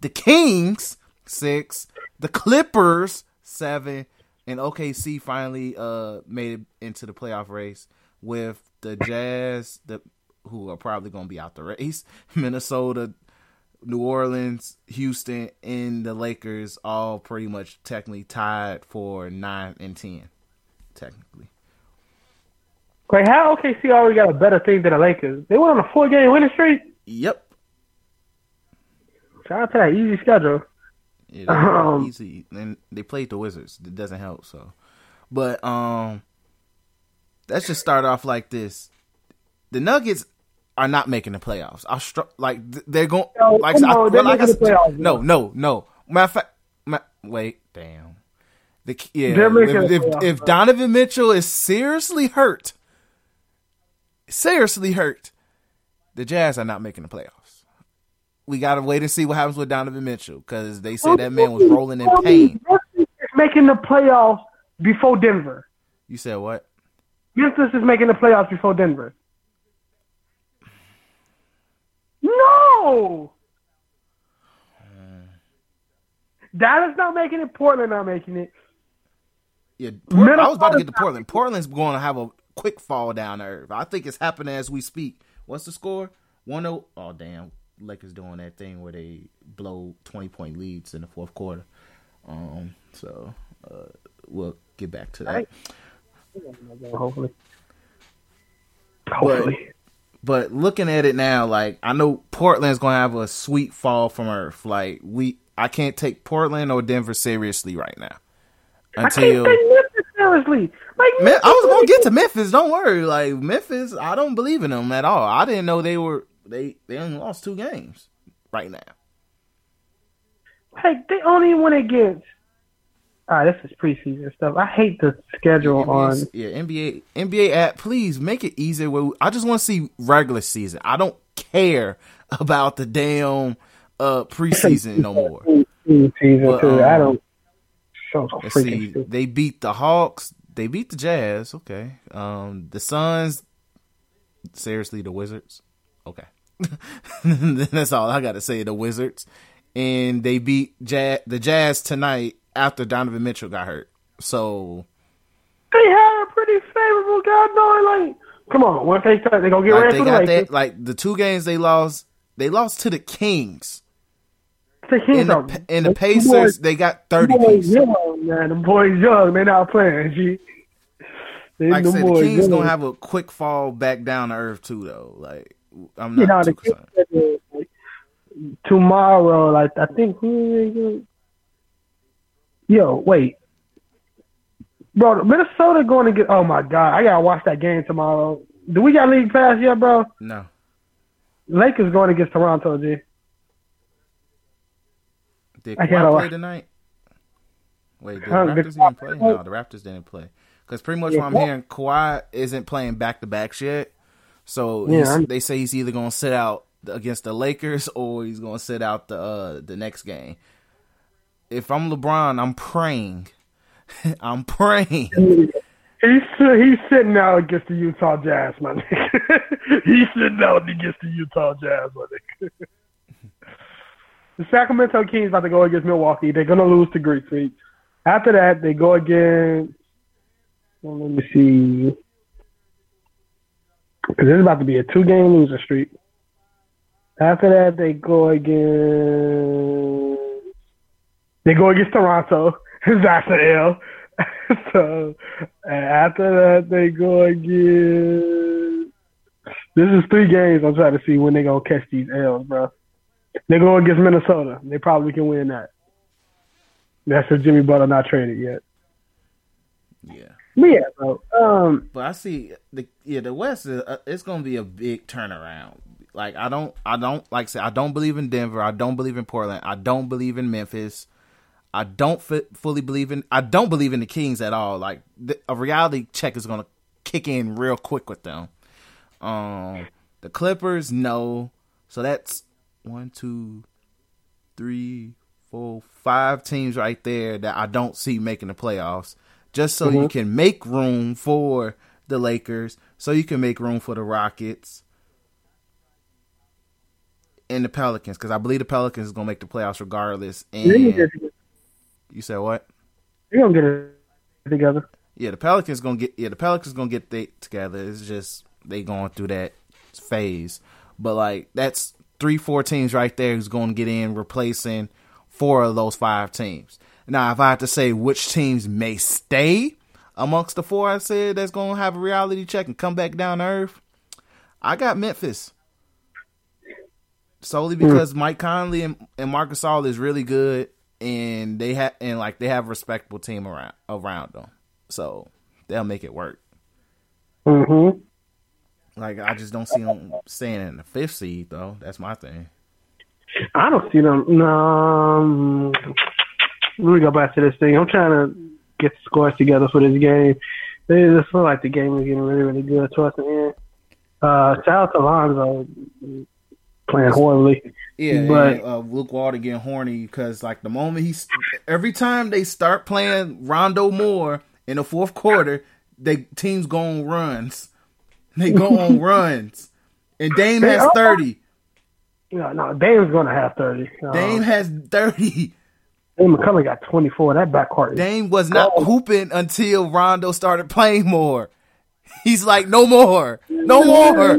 the 0.00 0.08
Kings 0.08 0.96
six, 1.26 1.86
the 2.18 2.28
Clippers 2.28 3.24
seven, 3.42 4.06
and 4.46 4.58
OKC 4.58 5.22
finally 5.22 5.76
uh 5.76 6.20
made 6.26 6.60
it 6.60 6.60
into 6.80 7.06
the 7.06 7.14
playoff 7.14 7.48
race 7.48 7.86
with 8.20 8.60
the 8.80 8.96
Jazz, 8.96 9.78
the 9.86 10.00
who 10.48 10.70
are 10.70 10.76
probably 10.76 11.10
going 11.10 11.26
to 11.26 11.28
be 11.28 11.38
out 11.38 11.54
the 11.54 11.62
race, 11.62 12.04
Minnesota, 12.34 13.12
New 13.82 13.98
Orleans, 13.98 14.76
Houston, 14.88 15.50
and 15.62 16.04
the 16.04 16.14
Lakers 16.14 16.78
all 16.84 17.18
pretty 17.18 17.46
much 17.46 17.82
technically 17.82 18.24
tied 18.24 18.84
for 18.84 19.30
nine 19.30 19.76
and 19.80 19.96
ten, 19.96 20.28
technically. 20.94 21.48
Wait, 23.10 23.26
how 23.26 23.56
OKC 23.56 23.90
already 23.90 24.14
got 24.14 24.30
a 24.30 24.34
better 24.34 24.60
thing 24.60 24.82
than 24.82 24.92
the 24.92 24.98
Lakers? 24.98 25.44
They 25.48 25.58
went 25.58 25.78
on 25.78 25.84
a 25.84 25.88
four 25.92 26.08
game 26.08 26.30
winning 26.30 26.50
streak. 26.52 26.80
Yep. 27.06 27.44
Shout 29.48 29.62
out 29.62 29.72
to 29.72 29.78
that 29.78 29.92
easy 29.92 30.16
schedule. 30.22 30.62
Yeah, 31.28 31.46
Um, 31.48 32.06
easy. 32.06 32.44
And 32.52 32.76
they 32.92 33.02
played 33.02 33.30
the 33.30 33.38
Wizards. 33.38 33.78
It 33.84 33.94
doesn't 33.94 34.20
help. 34.20 34.44
So, 34.44 34.72
but 35.30 35.62
um, 35.64 36.22
let's 37.48 37.66
just 37.66 37.80
start 37.80 38.04
off 38.04 38.24
like 38.24 38.50
this. 38.50 38.90
The 39.72 39.80
Nuggets 39.80 40.24
are 40.76 40.88
not 40.88 41.08
making 41.08 41.32
the 41.32 41.38
playoffs. 41.38 41.84
I 41.88 41.98
str- 41.98 42.22
like 42.38 42.58
they're 42.86 43.06
going 43.06 43.24
No, 43.38 43.56
like 43.56 43.76
come 43.76 43.84
I, 43.84 44.08
they're 44.08 44.22
like 44.22 44.40
I 44.40 44.46
the 44.46 44.54
playoffs, 44.54 44.96
no, 44.96 45.18
no, 45.18 45.52
no. 45.54 45.86
Matter 46.08 46.24
of 46.24 46.30
fact, 46.32 46.54
ma- 46.86 46.98
wait, 47.22 47.60
damn. 47.72 48.16
The 48.86 48.98
yeah, 49.12 49.28
if, 49.28 49.38
if, 49.38 50.02
playoffs, 50.02 50.22
if. 50.22 50.44
Donovan 50.44 50.92
Mitchell 50.92 51.30
is 51.30 51.46
seriously 51.46 52.28
hurt, 52.28 52.72
seriously 54.28 54.92
hurt, 54.92 55.32
the 56.14 56.24
Jazz 56.24 56.56
are 56.56 56.64
not 56.64 56.82
making 56.82 57.02
the 57.02 57.08
playoffs. 57.08 57.64
We 58.46 58.58
gotta 58.58 58.82
wait 58.82 59.02
and 59.02 59.10
see 59.10 59.26
what 59.26 59.36
happens 59.36 59.56
with 59.56 59.68
Donovan 59.68 60.02
Mitchell 60.02 60.38
because 60.38 60.80
they 60.80 60.96
said 60.96 61.18
that 61.18 61.30
man 61.30 61.52
was 61.52 61.68
rolling 61.68 62.00
in 62.00 62.08
pain. 62.22 62.60
Memphis 62.68 63.06
is 63.20 63.28
making 63.36 63.66
the 63.66 63.74
playoffs 63.74 64.42
before 64.80 65.16
Denver. 65.16 65.68
You 66.08 66.16
said 66.16 66.36
what? 66.36 66.66
Memphis 67.36 67.70
is 67.74 67.84
making 67.84 68.08
the 68.08 68.14
playoffs 68.14 68.50
before 68.50 68.74
Denver. 68.74 69.14
No. 72.82 73.32
Dallas 76.56 76.96
not 76.96 77.14
making 77.14 77.40
it. 77.40 77.54
Portland 77.54 77.90
not 77.90 78.06
making 78.06 78.36
it. 78.36 78.52
Yeah, 79.78 79.90
Port- 80.10 80.38
I 80.38 80.48
was 80.48 80.56
about 80.56 80.72
to 80.72 80.78
get 80.78 80.88
to 80.88 80.92
Portland. 80.92 81.28
Portland's 81.28 81.66
going 81.66 81.94
to 81.94 82.00
have 82.00 82.16
a 82.16 82.28
quick 82.54 82.80
fall 82.80 83.12
down 83.12 83.38
the 83.38 83.44
earth. 83.46 83.70
I 83.70 83.84
think 83.84 84.04
it's 84.04 84.18
happening 84.18 84.54
as 84.54 84.68
we 84.68 84.80
speak. 84.80 85.20
What's 85.46 85.64
the 85.64 85.72
score? 85.72 86.10
One 86.44 86.66
oh. 86.66 86.86
Oh 86.96 87.12
damn, 87.12 87.52
Lakers 87.80 88.12
doing 88.12 88.38
that 88.38 88.56
thing 88.56 88.82
where 88.82 88.92
they 88.92 89.28
blow 89.44 89.94
twenty 90.04 90.28
point 90.28 90.56
leads 90.56 90.92
in 90.92 91.02
the 91.02 91.06
fourth 91.06 91.32
quarter. 91.34 91.64
Um, 92.26 92.74
so 92.92 93.32
uh, 93.70 93.86
we'll 94.26 94.56
get 94.76 94.90
back 94.90 95.12
to 95.12 95.24
that. 95.24 95.34
Right. 95.34 95.48
Hopefully. 96.92 97.30
Hopefully. 99.08 99.68
But 99.68 99.74
looking 100.24 100.88
at 100.88 101.04
it 101.04 101.14
now, 101.14 101.46
like 101.46 101.78
I 101.82 101.92
know 101.92 102.22
Portland's 102.30 102.78
gonna 102.78 102.96
have 102.96 103.14
a 103.14 103.28
sweet 103.28 103.72
fall 103.72 104.08
from 104.08 104.28
earth. 104.28 104.64
Like 104.64 105.00
we, 105.02 105.38
I 105.56 105.68
can't 105.68 105.96
take 105.96 106.24
Portland 106.24 106.70
or 106.70 106.82
Denver 106.82 107.14
seriously 107.14 107.76
right 107.76 107.96
now 107.98 108.16
I 108.96 109.02
can't 109.02 109.16
until 109.16 109.44
take 109.44 109.68
Memphis 109.68 110.06
seriously. 110.16 110.72
Like 110.98 111.12
Me- 111.20 111.32
I 111.42 111.48
was 111.48 111.66
gonna 111.72 111.86
get 111.86 112.02
to 112.02 112.10
Memphis. 112.10 112.50
Don't 112.50 112.70
worry. 112.70 113.04
Like 113.04 113.34
Memphis, 113.34 113.94
I 113.94 114.14
don't 114.14 114.34
believe 114.34 114.62
in 114.62 114.70
them 114.70 114.92
at 114.92 115.04
all. 115.04 115.26
I 115.26 115.44
didn't 115.44 115.66
know 115.66 115.82
they 115.82 115.96
were 115.96 116.26
they 116.46 116.76
they 116.86 116.98
only 116.98 117.18
lost 117.18 117.44
two 117.44 117.56
games 117.56 118.08
right 118.52 118.70
now. 118.70 118.78
Like 120.84 121.08
they 121.08 121.20
only 121.24 121.54
went 121.54 121.74
against. 121.74 122.24
Ah, 123.32 123.44
this 123.44 123.54
is 123.62 123.70
preseason 123.80 124.34
stuff. 124.34 124.56
I 124.56 124.66
hate 124.66 125.00
the 125.00 125.16
schedule 125.36 125.88
on. 125.88 126.14
NBA, 126.16 126.30
yeah, 126.32 126.48
NBA 126.48 127.02
NBA 127.14 127.50
app. 127.52 127.78
Please 127.78 128.18
make 128.18 128.42
it 128.42 128.60
easier. 128.60 128.90
I 129.20 129.30
just 129.30 129.46
want 129.46 129.60
to 129.60 129.64
see 129.64 129.88
regular 129.98 130.40
season. 130.40 130.80
I 130.82 130.96
don't 130.96 131.14
care 131.36 131.96
about 132.40 132.76
the 132.76 132.86
damn 132.86 133.56
uh 134.00 134.24
preseason 134.24 134.98
no 134.98 135.14
more. 135.14 135.42
Season 135.86 136.46
But, 136.46 136.60
too. 136.60 136.80
I 136.80 136.94
um, 136.94 137.00
don't. 137.00 137.22
So 138.12 138.28
Let's 138.42 138.54
see. 138.54 138.90
stupid. 138.90 139.10
They 139.10 139.26
beat 139.26 139.60
the 139.60 139.72
Hawks. 139.72 140.34
They 140.52 140.66
beat 140.66 140.90
the 140.90 140.96
Jazz. 140.96 141.54
Okay. 141.54 141.92
Um, 142.10 142.68
the 142.70 142.80
Suns. 142.80 143.42
Seriously, 144.52 145.02
the 145.02 145.12
Wizards. 145.12 145.62
Okay. 146.06 146.24
That's 147.24 147.92
all 147.92 148.08
I 148.10 148.20
got 148.20 148.32
to 148.32 148.40
say. 148.40 148.62
The 148.62 148.74
Wizards, 148.74 149.26
and 149.74 150.22
they 150.22 150.38
beat 150.38 150.74
Jazz, 150.82 151.20
the 151.26 151.38
Jazz 151.38 151.82
tonight 151.82 152.36
after 152.60 152.84
Donovan 152.84 153.22
Mitchell 153.22 153.48
got 153.48 153.66
hurt. 153.66 153.90
So 154.20 154.84
They 155.72 155.78
had 155.84 156.22
a 156.22 156.26
pretty 156.32 156.58
favorable 156.74 157.22
knowing 157.54 157.84
like. 158.08 158.16
Come 158.52 158.64
on, 158.64 158.84
once 158.84 159.04
they 159.04 159.20
start, 159.20 159.42
they 159.42 159.48
gonna 159.50 159.64
get 159.64 159.74
like 159.74 159.84
ready 159.84 159.92
they 159.98 160.04
for 160.04 160.04
the 160.04 160.26
that. 160.26 160.50
Like 160.50 160.84
the 160.84 160.92
two 160.94 161.16
games 161.16 161.44
they 161.44 161.56
lost, 161.56 162.06
they 162.36 162.48
lost 162.50 162.80
to 162.80 162.90
the 162.90 162.98
Kings. 162.98 163.82
The 164.90 164.98
Kings 165.06 165.18
In 165.20 165.26
the 165.28 165.62
in 165.68 165.84
the 165.84 165.94
Pacers, 165.94 166.30
boys- 166.32 166.58
they 166.58 166.74
got 166.74 167.08
thirty 167.08 167.36
boys 167.38 167.56
pieces. 167.68 167.74
young, 167.76 168.26
man. 168.26 168.48
The 168.48 168.54
boys 168.56 168.98
young. 168.98 169.32
They 169.34 169.44
not 169.44 169.70
playing. 169.70 170.12
G. 170.14 170.38
They, 171.58 171.70
Like 171.70 171.86
I 171.86 171.90
said, 171.92 172.02
the 172.06 172.12
Kings 172.14 172.38
young. 172.40 172.50
gonna 172.50 172.68
have 172.68 172.82
a 172.82 172.92
quick 172.92 173.30
fall 173.30 173.70
back 173.70 174.02
down 174.02 174.30
to 174.30 174.34
earth 174.34 174.62
too, 174.62 174.82
though. 174.82 175.14
Like 175.16 175.56
I'm 175.96 176.18
You 176.18 176.26
not 176.26 176.46
know, 176.46 176.52
too 176.52 176.58
the 176.64 176.72
concerned. 176.72 176.88
Kings 177.12 177.40
like, 177.54 177.68
tomorrow. 178.66 179.50
Like 179.52 179.70
I 179.78 179.86
think 179.94 180.16
who? 180.18 181.06
Yo, 182.70 183.02
wait, 183.04 183.36
bro. 184.94 185.24
Minnesota 185.24 185.82
going 185.82 186.06
to 186.06 186.12
get. 186.12 186.30
Oh 186.30 186.44
my 186.44 186.62
god, 186.62 186.94
I 186.94 187.02
gotta 187.02 187.20
watch 187.20 187.42
that 187.44 187.58
game 187.58 187.82
tomorrow. 187.84 188.40
Do 188.72 188.80
we 188.80 188.92
got 188.92 189.08
league 189.08 189.32
pass 189.32 189.56
yet, 189.60 189.80
bro? 189.80 190.04
No. 190.20 190.46
Lakers 191.48 191.92
going 191.92 192.10
against 192.10 192.32
Toronto, 192.32 192.78
G. 192.78 192.98
Did 195.64 195.80
I 195.80 195.88
Kawhi 195.88 196.12
play 196.12 196.28
tonight? 196.28 196.68
Wait, 198.00 198.20
the 198.20 198.26
Raptors 198.26 198.64
didn't 198.74 198.98
play? 198.98 199.08
play? 199.16 199.18
No, 199.18 199.42
the 199.42 199.50
Raptors 199.50 199.82
didn't 199.82 200.04
play. 200.04 200.28
Because 200.64 200.80
pretty 200.80 201.00
much 201.00 201.12
Yeah, 201.12 201.18
what 201.18 201.26
I'm 201.26 201.34
hearing, 201.34 201.62
Kawhi 201.64 202.22
isn't 202.30 202.66
playing 202.66 202.94
back 202.94 203.20
to 203.20 203.26
backs 203.26 203.60
yet. 203.60 203.90
So 204.44 204.88
Yeah, 204.88 205.22
they 205.26 205.40
say 205.40 205.58
he's 205.58 205.74
either 205.74 205.90
going 205.90 206.10
to 206.10 206.16
sit 206.16 206.32
out 206.32 206.66
against 206.86 207.24
the 207.24 207.32
Lakers 207.32 207.88
or 207.96 208.24
he's 208.24 208.38
going 208.38 208.60
to 208.60 208.64
sit 208.64 208.80
out 208.80 209.08
the 209.08 209.18
uh, 209.18 209.60
the 209.60 209.76
next 209.76 210.04
game. 210.04 210.36
If 211.50 211.68
I'm 211.72 211.90
LeBron, 211.90 212.40
I'm 212.40 212.54
praying. 212.54 213.26
I'm 214.20 214.44
praying. 214.44 215.10
He's 216.00 216.22
he's 216.38 216.78
sitting 216.88 217.16
out 217.16 217.38
against 217.38 217.66
the 217.66 217.74
Utah 217.74 218.16
Jazz, 218.16 218.54
my 218.60 218.74
nigga. 218.74 219.82
he's 219.84 220.06
sitting 220.14 220.40
out 220.42 220.68
against 220.68 221.00
the 221.02 221.08
Utah 221.08 221.54
Jazz, 221.60 221.90
my 221.94 222.06
nigga. 222.40 222.50
the 224.38 224.46
Sacramento 224.50 225.04
Kings 225.04 225.28
about 225.28 225.40
to 225.40 225.48
go 225.48 225.64
against 225.64 225.86
Milwaukee. 225.86 226.30
They're 226.30 226.44
gonna 226.44 226.64
lose 226.64 226.88
to 226.92 227.00
Greek 227.00 227.28
Freak. 227.28 227.52
After 228.06 228.32
that, 228.32 228.62
they 228.62 228.72
go 228.72 228.94
against. 228.94 229.74
Well, 230.82 231.00
let 231.00 231.10
me 231.10 231.28
see. 231.34 231.96
Because 234.08 234.28
it's 234.28 234.40
about 234.40 234.60
to 234.60 234.64
be 234.64 234.78
a 234.78 234.84
two-game 234.84 235.26
loser 235.26 235.58
streak. 235.62 235.90
After 237.20 237.50
that, 237.50 237.76
they 237.76 237.92
go 237.92 238.28
against. 238.30 239.99
They 241.44 241.54
go 241.54 241.70
against 241.70 241.92
Toronto. 241.92 242.58
That's 242.86 243.26
an 243.28 243.40
L. 243.40 243.80
so 244.72 245.14
and 245.64 245.84
after 245.84 246.30
that, 246.30 246.70
they 246.70 246.90
go 246.90 247.22
against. 247.24 248.92
This 249.76 249.88
is 249.88 250.04
three 250.10 250.28
games. 250.28 250.62
I'm 250.64 250.74
trying 250.74 250.98
to 250.98 251.04
see 251.06 251.16
when 251.16 251.34
they 251.34 251.42
gonna 251.42 251.60
catch 251.60 251.88
these 251.90 252.08
L's, 252.14 252.46
bro. 252.46 252.70
They 253.48 253.58
go 253.58 253.76
against 253.76 254.00
Minnesota. 254.00 254.60
They 254.62 254.78
probably 254.78 255.12
can 255.12 255.28
win 255.28 255.48
that. 255.48 255.70
That's 257.06 257.26
if 257.30 257.42
Jimmy 257.42 257.62
Butler 257.62 257.86
not 257.86 258.06
traded 258.06 258.38
yet. 258.38 258.60
Yeah. 260.02 260.32
But 260.56 260.66
yeah, 260.66 260.80
bro. 260.96 261.22
Um, 261.38 261.88
But 261.92 262.06
I 262.06 262.12
see 262.12 262.52
the 262.72 262.86
yeah 263.04 263.20
the 263.20 263.32
West 263.32 263.66
is 263.66 263.80
uh, 263.82 263.98
it's 264.06 264.22
gonna 264.22 264.42
be 264.42 264.56
a 264.56 264.64
big 264.64 265.06
turnaround. 265.06 265.78
Like 266.12 266.36
I 266.36 266.48
don't 266.48 266.74
I 266.84 266.96
don't 266.96 267.24
like 267.32 267.46
I 267.46 267.50
say 267.50 267.60
I 267.60 267.70
don't 267.70 267.92
believe 267.92 268.18
in 268.18 268.28
Denver. 268.28 268.60
I 268.60 268.72
don't 268.72 268.96
believe 268.96 269.16
in 269.16 269.24
Portland. 269.24 269.60
I 269.64 269.76
don't 269.76 270.08
believe 270.08 270.38
in 270.38 270.50
Memphis. 270.50 271.06
I 271.72 271.84
don't 271.84 272.20
fi- 272.20 272.42
fully 272.54 272.80
believe 272.80 273.12
in 273.12 273.24
I 273.30 273.40
don't 273.40 273.68
believe 273.68 273.92
in 273.92 274.00
the 274.00 274.06
Kings 274.06 274.40
at 274.40 274.52
all. 274.52 274.78
Like 274.78 275.02
the, 275.16 275.38
a 275.48 275.54
reality 275.54 276.06
check 276.12 276.36
is 276.36 276.46
gonna 276.46 276.66
kick 277.04 277.28
in 277.28 277.56
real 277.56 277.76
quick 277.76 278.08
with 278.10 278.22
them. 278.22 278.48
Um, 279.20 279.86
the 280.20 280.30
Clippers 280.30 280.90
no. 280.90 281.50
So 281.88 282.02
that's 282.02 282.44
one, 282.82 283.10
two, 283.10 283.64
three, 284.56 285.14
four, 285.50 285.82
five 286.02 286.42
teams 286.42 286.76
right 286.76 287.02
there 287.04 287.38
that 287.38 287.56
I 287.56 287.66
don't 287.66 287.96
see 287.96 288.18
making 288.18 288.48
the 288.48 288.54
playoffs. 288.54 289.14
Just 289.52 289.76
so 289.76 289.88
you 290.02 290.08
can 290.08 290.34
make 290.36 290.64
room 290.64 291.14
for 291.16 291.76
the 292.06 292.18
Lakers, 292.18 292.76
so 292.98 293.10
you 293.10 293.24
can 293.24 293.40
make 293.40 293.58
room 293.60 293.80
for 293.80 293.94
the 293.96 294.02
Rockets 294.02 294.84
and 297.48 297.64
the 297.64 297.68
Pelicans, 297.68 298.16
because 298.16 298.30
I 298.30 298.38
believe 298.38 298.60
the 298.60 298.64
Pelicans 298.64 299.06
is 299.06 299.12
gonna 299.12 299.26
make 299.26 299.40
the 299.40 299.46
playoffs 299.46 299.80
regardless. 299.80 300.44
And 300.52 300.70
you 302.12 302.22
said 302.22 302.38
what? 302.38 302.66
they're 303.30 303.40
gonna 303.40 303.54
get 303.54 303.64
it 303.64 304.50
together. 304.50 304.88
Yeah, 305.16 305.30
the 305.30 305.36
Pelicans 305.36 305.80
gonna 305.80 305.96
get. 305.96 306.14
Yeah, 306.16 306.28
the 306.30 306.36
Pelicans 306.36 306.72
gonna 306.72 306.90
get 306.90 307.10
they 307.10 307.26
together. 307.40 307.78
It's 307.78 308.06
just 308.06 308.44
they 308.64 308.82
going 308.82 309.10
through 309.10 309.28
that 309.28 309.52
phase. 309.92 310.60
But 310.98 311.14
like 311.14 311.50
that's 311.54 311.94
three, 312.18 312.36
four 312.36 312.62
teams 312.62 312.94
right 312.94 313.16
there 313.16 313.34
who's 313.34 313.48
gonna 313.48 313.72
get 313.72 313.88
in, 313.88 314.14
replacing 314.14 314.88
four 315.28 315.62
of 315.62 315.74
those 315.74 315.96
five 315.96 316.32
teams. 316.32 316.78
Now, 317.06 317.32
if 317.32 317.40
I 317.40 317.50
had 317.50 317.60
to 317.60 317.66
say 317.66 317.92
which 317.92 318.32
teams 318.32 318.68
may 318.68 318.96
stay 318.96 319.76
amongst 320.16 320.56
the 320.56 320.62
four 320.62 320.88
I 320.88 320.98
said 320.98 321.36
that's 321.36 321.50
gonna 321.50 321.76
have 321.76 321.96
a 321.96 322.00
reality 322.00 322.44
check 322.44 322.66
and 322.66 322.76
come 322.76 322.94
back 322.94 323.16
down 323.16 323.38
to 323.38 323.44
earth, 323.44 323.80
I 324.60 324.76
got 324.76 324.98
Memphis. 324.98 325.52
Solely 327.42 327.74
hmm. 327.74 327.86
because 327.86 328.14
Mike 328.14 328.38
Conley 328.38 328.82
and, 328.82 328.96
and 329.16 329.30
Marc 329.30 329.50
Gasol 329.50 329.86
is 329.86 329.98
really 329.98 330.22
good, 330.22 330.68
and 331.00 331.58
they 331.58 331.74
have 331.74 331.94
and 332.00 332.18
like 332.18 332.38
they 332.38 332.48
have 332.48 332.66
a 332.66 332.68
respectable 332.68 333.18
team 333.18 333.46
around 333.46 333.72
around 333.88 334.32
them, 334.32 334.50
so 334.88 335.28
they'll 335.68 335.84
make 335.84 336.04
it 336.04 336.12
work. 336.12 336.40
Mm-hmm. 337.46 337.98
Like 339.00 339.18
I 339.18 339.34
just 339.34 339.52
don't 339.52 339.68
see 339.68 339.82
them 339.82 340.12
staying 340.26 340.66
in 340.66 340.76
the 340.76 340.84
fifth 340.84 341.14
seed 341.14 341.50
though. 341.50 341.76
That's 341.80 341.98
my 341.98 342.14
thing. 342.14 342.48
I 343.54 343.70
don't 343.70 343.90
see 343.92 344.00
them. 344.00 344.24
No, 344.28 344.46
um, 344.46 345.72
let 346.78 346.92
me 346.94 347.00
go 347.00 347.10
back 347.10 347.34
to 347.34 347.40
this 347.40 347.54
thing. 347.60 347.76
I'm 347.76 347.86
trying 347.86 348.10
to 348.10 348.34
get 348.80 348.92
the 348.92 348.98
scores 349.04 349.34
together 349.38 349.68
for 349.70 349.80
this 349.80 349.98
game. 349.98 350.36
It 350.88 351.16
just 351.16 351.30
feel 351.30 351.44
like 351.44 351.62
the 351.62 351.68
game 351.68 351.96
is 351.98 352.04
getting 352.04 352.18
really, 352.18 352.42
really 352.42 352.62
good 352.62 352.90
towards 352.92 353.14
the 353.14 353.22
end. 353.24 353.54
Uh, 354.20 354.56
shout 354.64 354.68
out 354.68 354.92
to 354.92 354.98
Lonzo 354.98 355.66
playing 356.90 357.10
horribly. 357.12 357.72
Yeah, 357.98 358.26
But- 358.26 358.52
and, 358.54 358.62
uh, 358.62 358.78
Luke 358.78 359.12
Walton 359.12 359.40
getting 359.40 359.60
horny 359.60 360.02
because 360.02 360.42
like 360.42 360.62
the 360.62 360.68
moment 360.70 361.04
he's 361.06 361.26
every 361.68 361.92
time 361.92 362.30
they 362.30 362.44
start 362.44 362.86
playing 362.86 363.46
Rondo 363.46 363.90
Moore 363.90 364.42
in 364.66 364.76
the 364.76 364.84
fourth 364.84 365.14
quarter, 365.14 365.64
they 365.98 366.16
teams 366.36 366.66
go 366.66 366.78
on 366.78 367.04
runs. 367.04 367.68
They 368.36 368.52
go 368.52 368.78
on 368.78 369.00
runs, 369.00 369.70
and 370.20 370.32
Dame 370.36 370.62
has 370.62 370.88
thirty. 370.94 371.40
No, 372.30 372.52
no, 372.52 372.72
Dame's 372.74 373.10
gonna 373.10 373.34
have 373.34 373.54
thirty. 373.58 373.90
Uh, 374.06 374.12
Dame 374.12 374.42
has 374.42 374.70
thirty. 374.88 375.52
Dame 376.16 376.36
McCollum 376.36 376.62
got 376.64 376.80
twenty 376.82 377.08
four. 377.10 377.34
That 377.34 377.50
backcourt 377.50 377.96
Dame 377.96 378.30
was 378.30 378.48
not 378.48 378.70
hooping 378.84 379.30
until 379.32 379.90
Rondo 379.90 380.30
started 380.30 380.70
playing 380.70 381.06
more. 381.06 381.50
He's 382.24 382.44
like, 382.44 382.68
no 382.68 382.86
more, 382.86 383.40
no 383.48 383.82
more. 383.84 384.38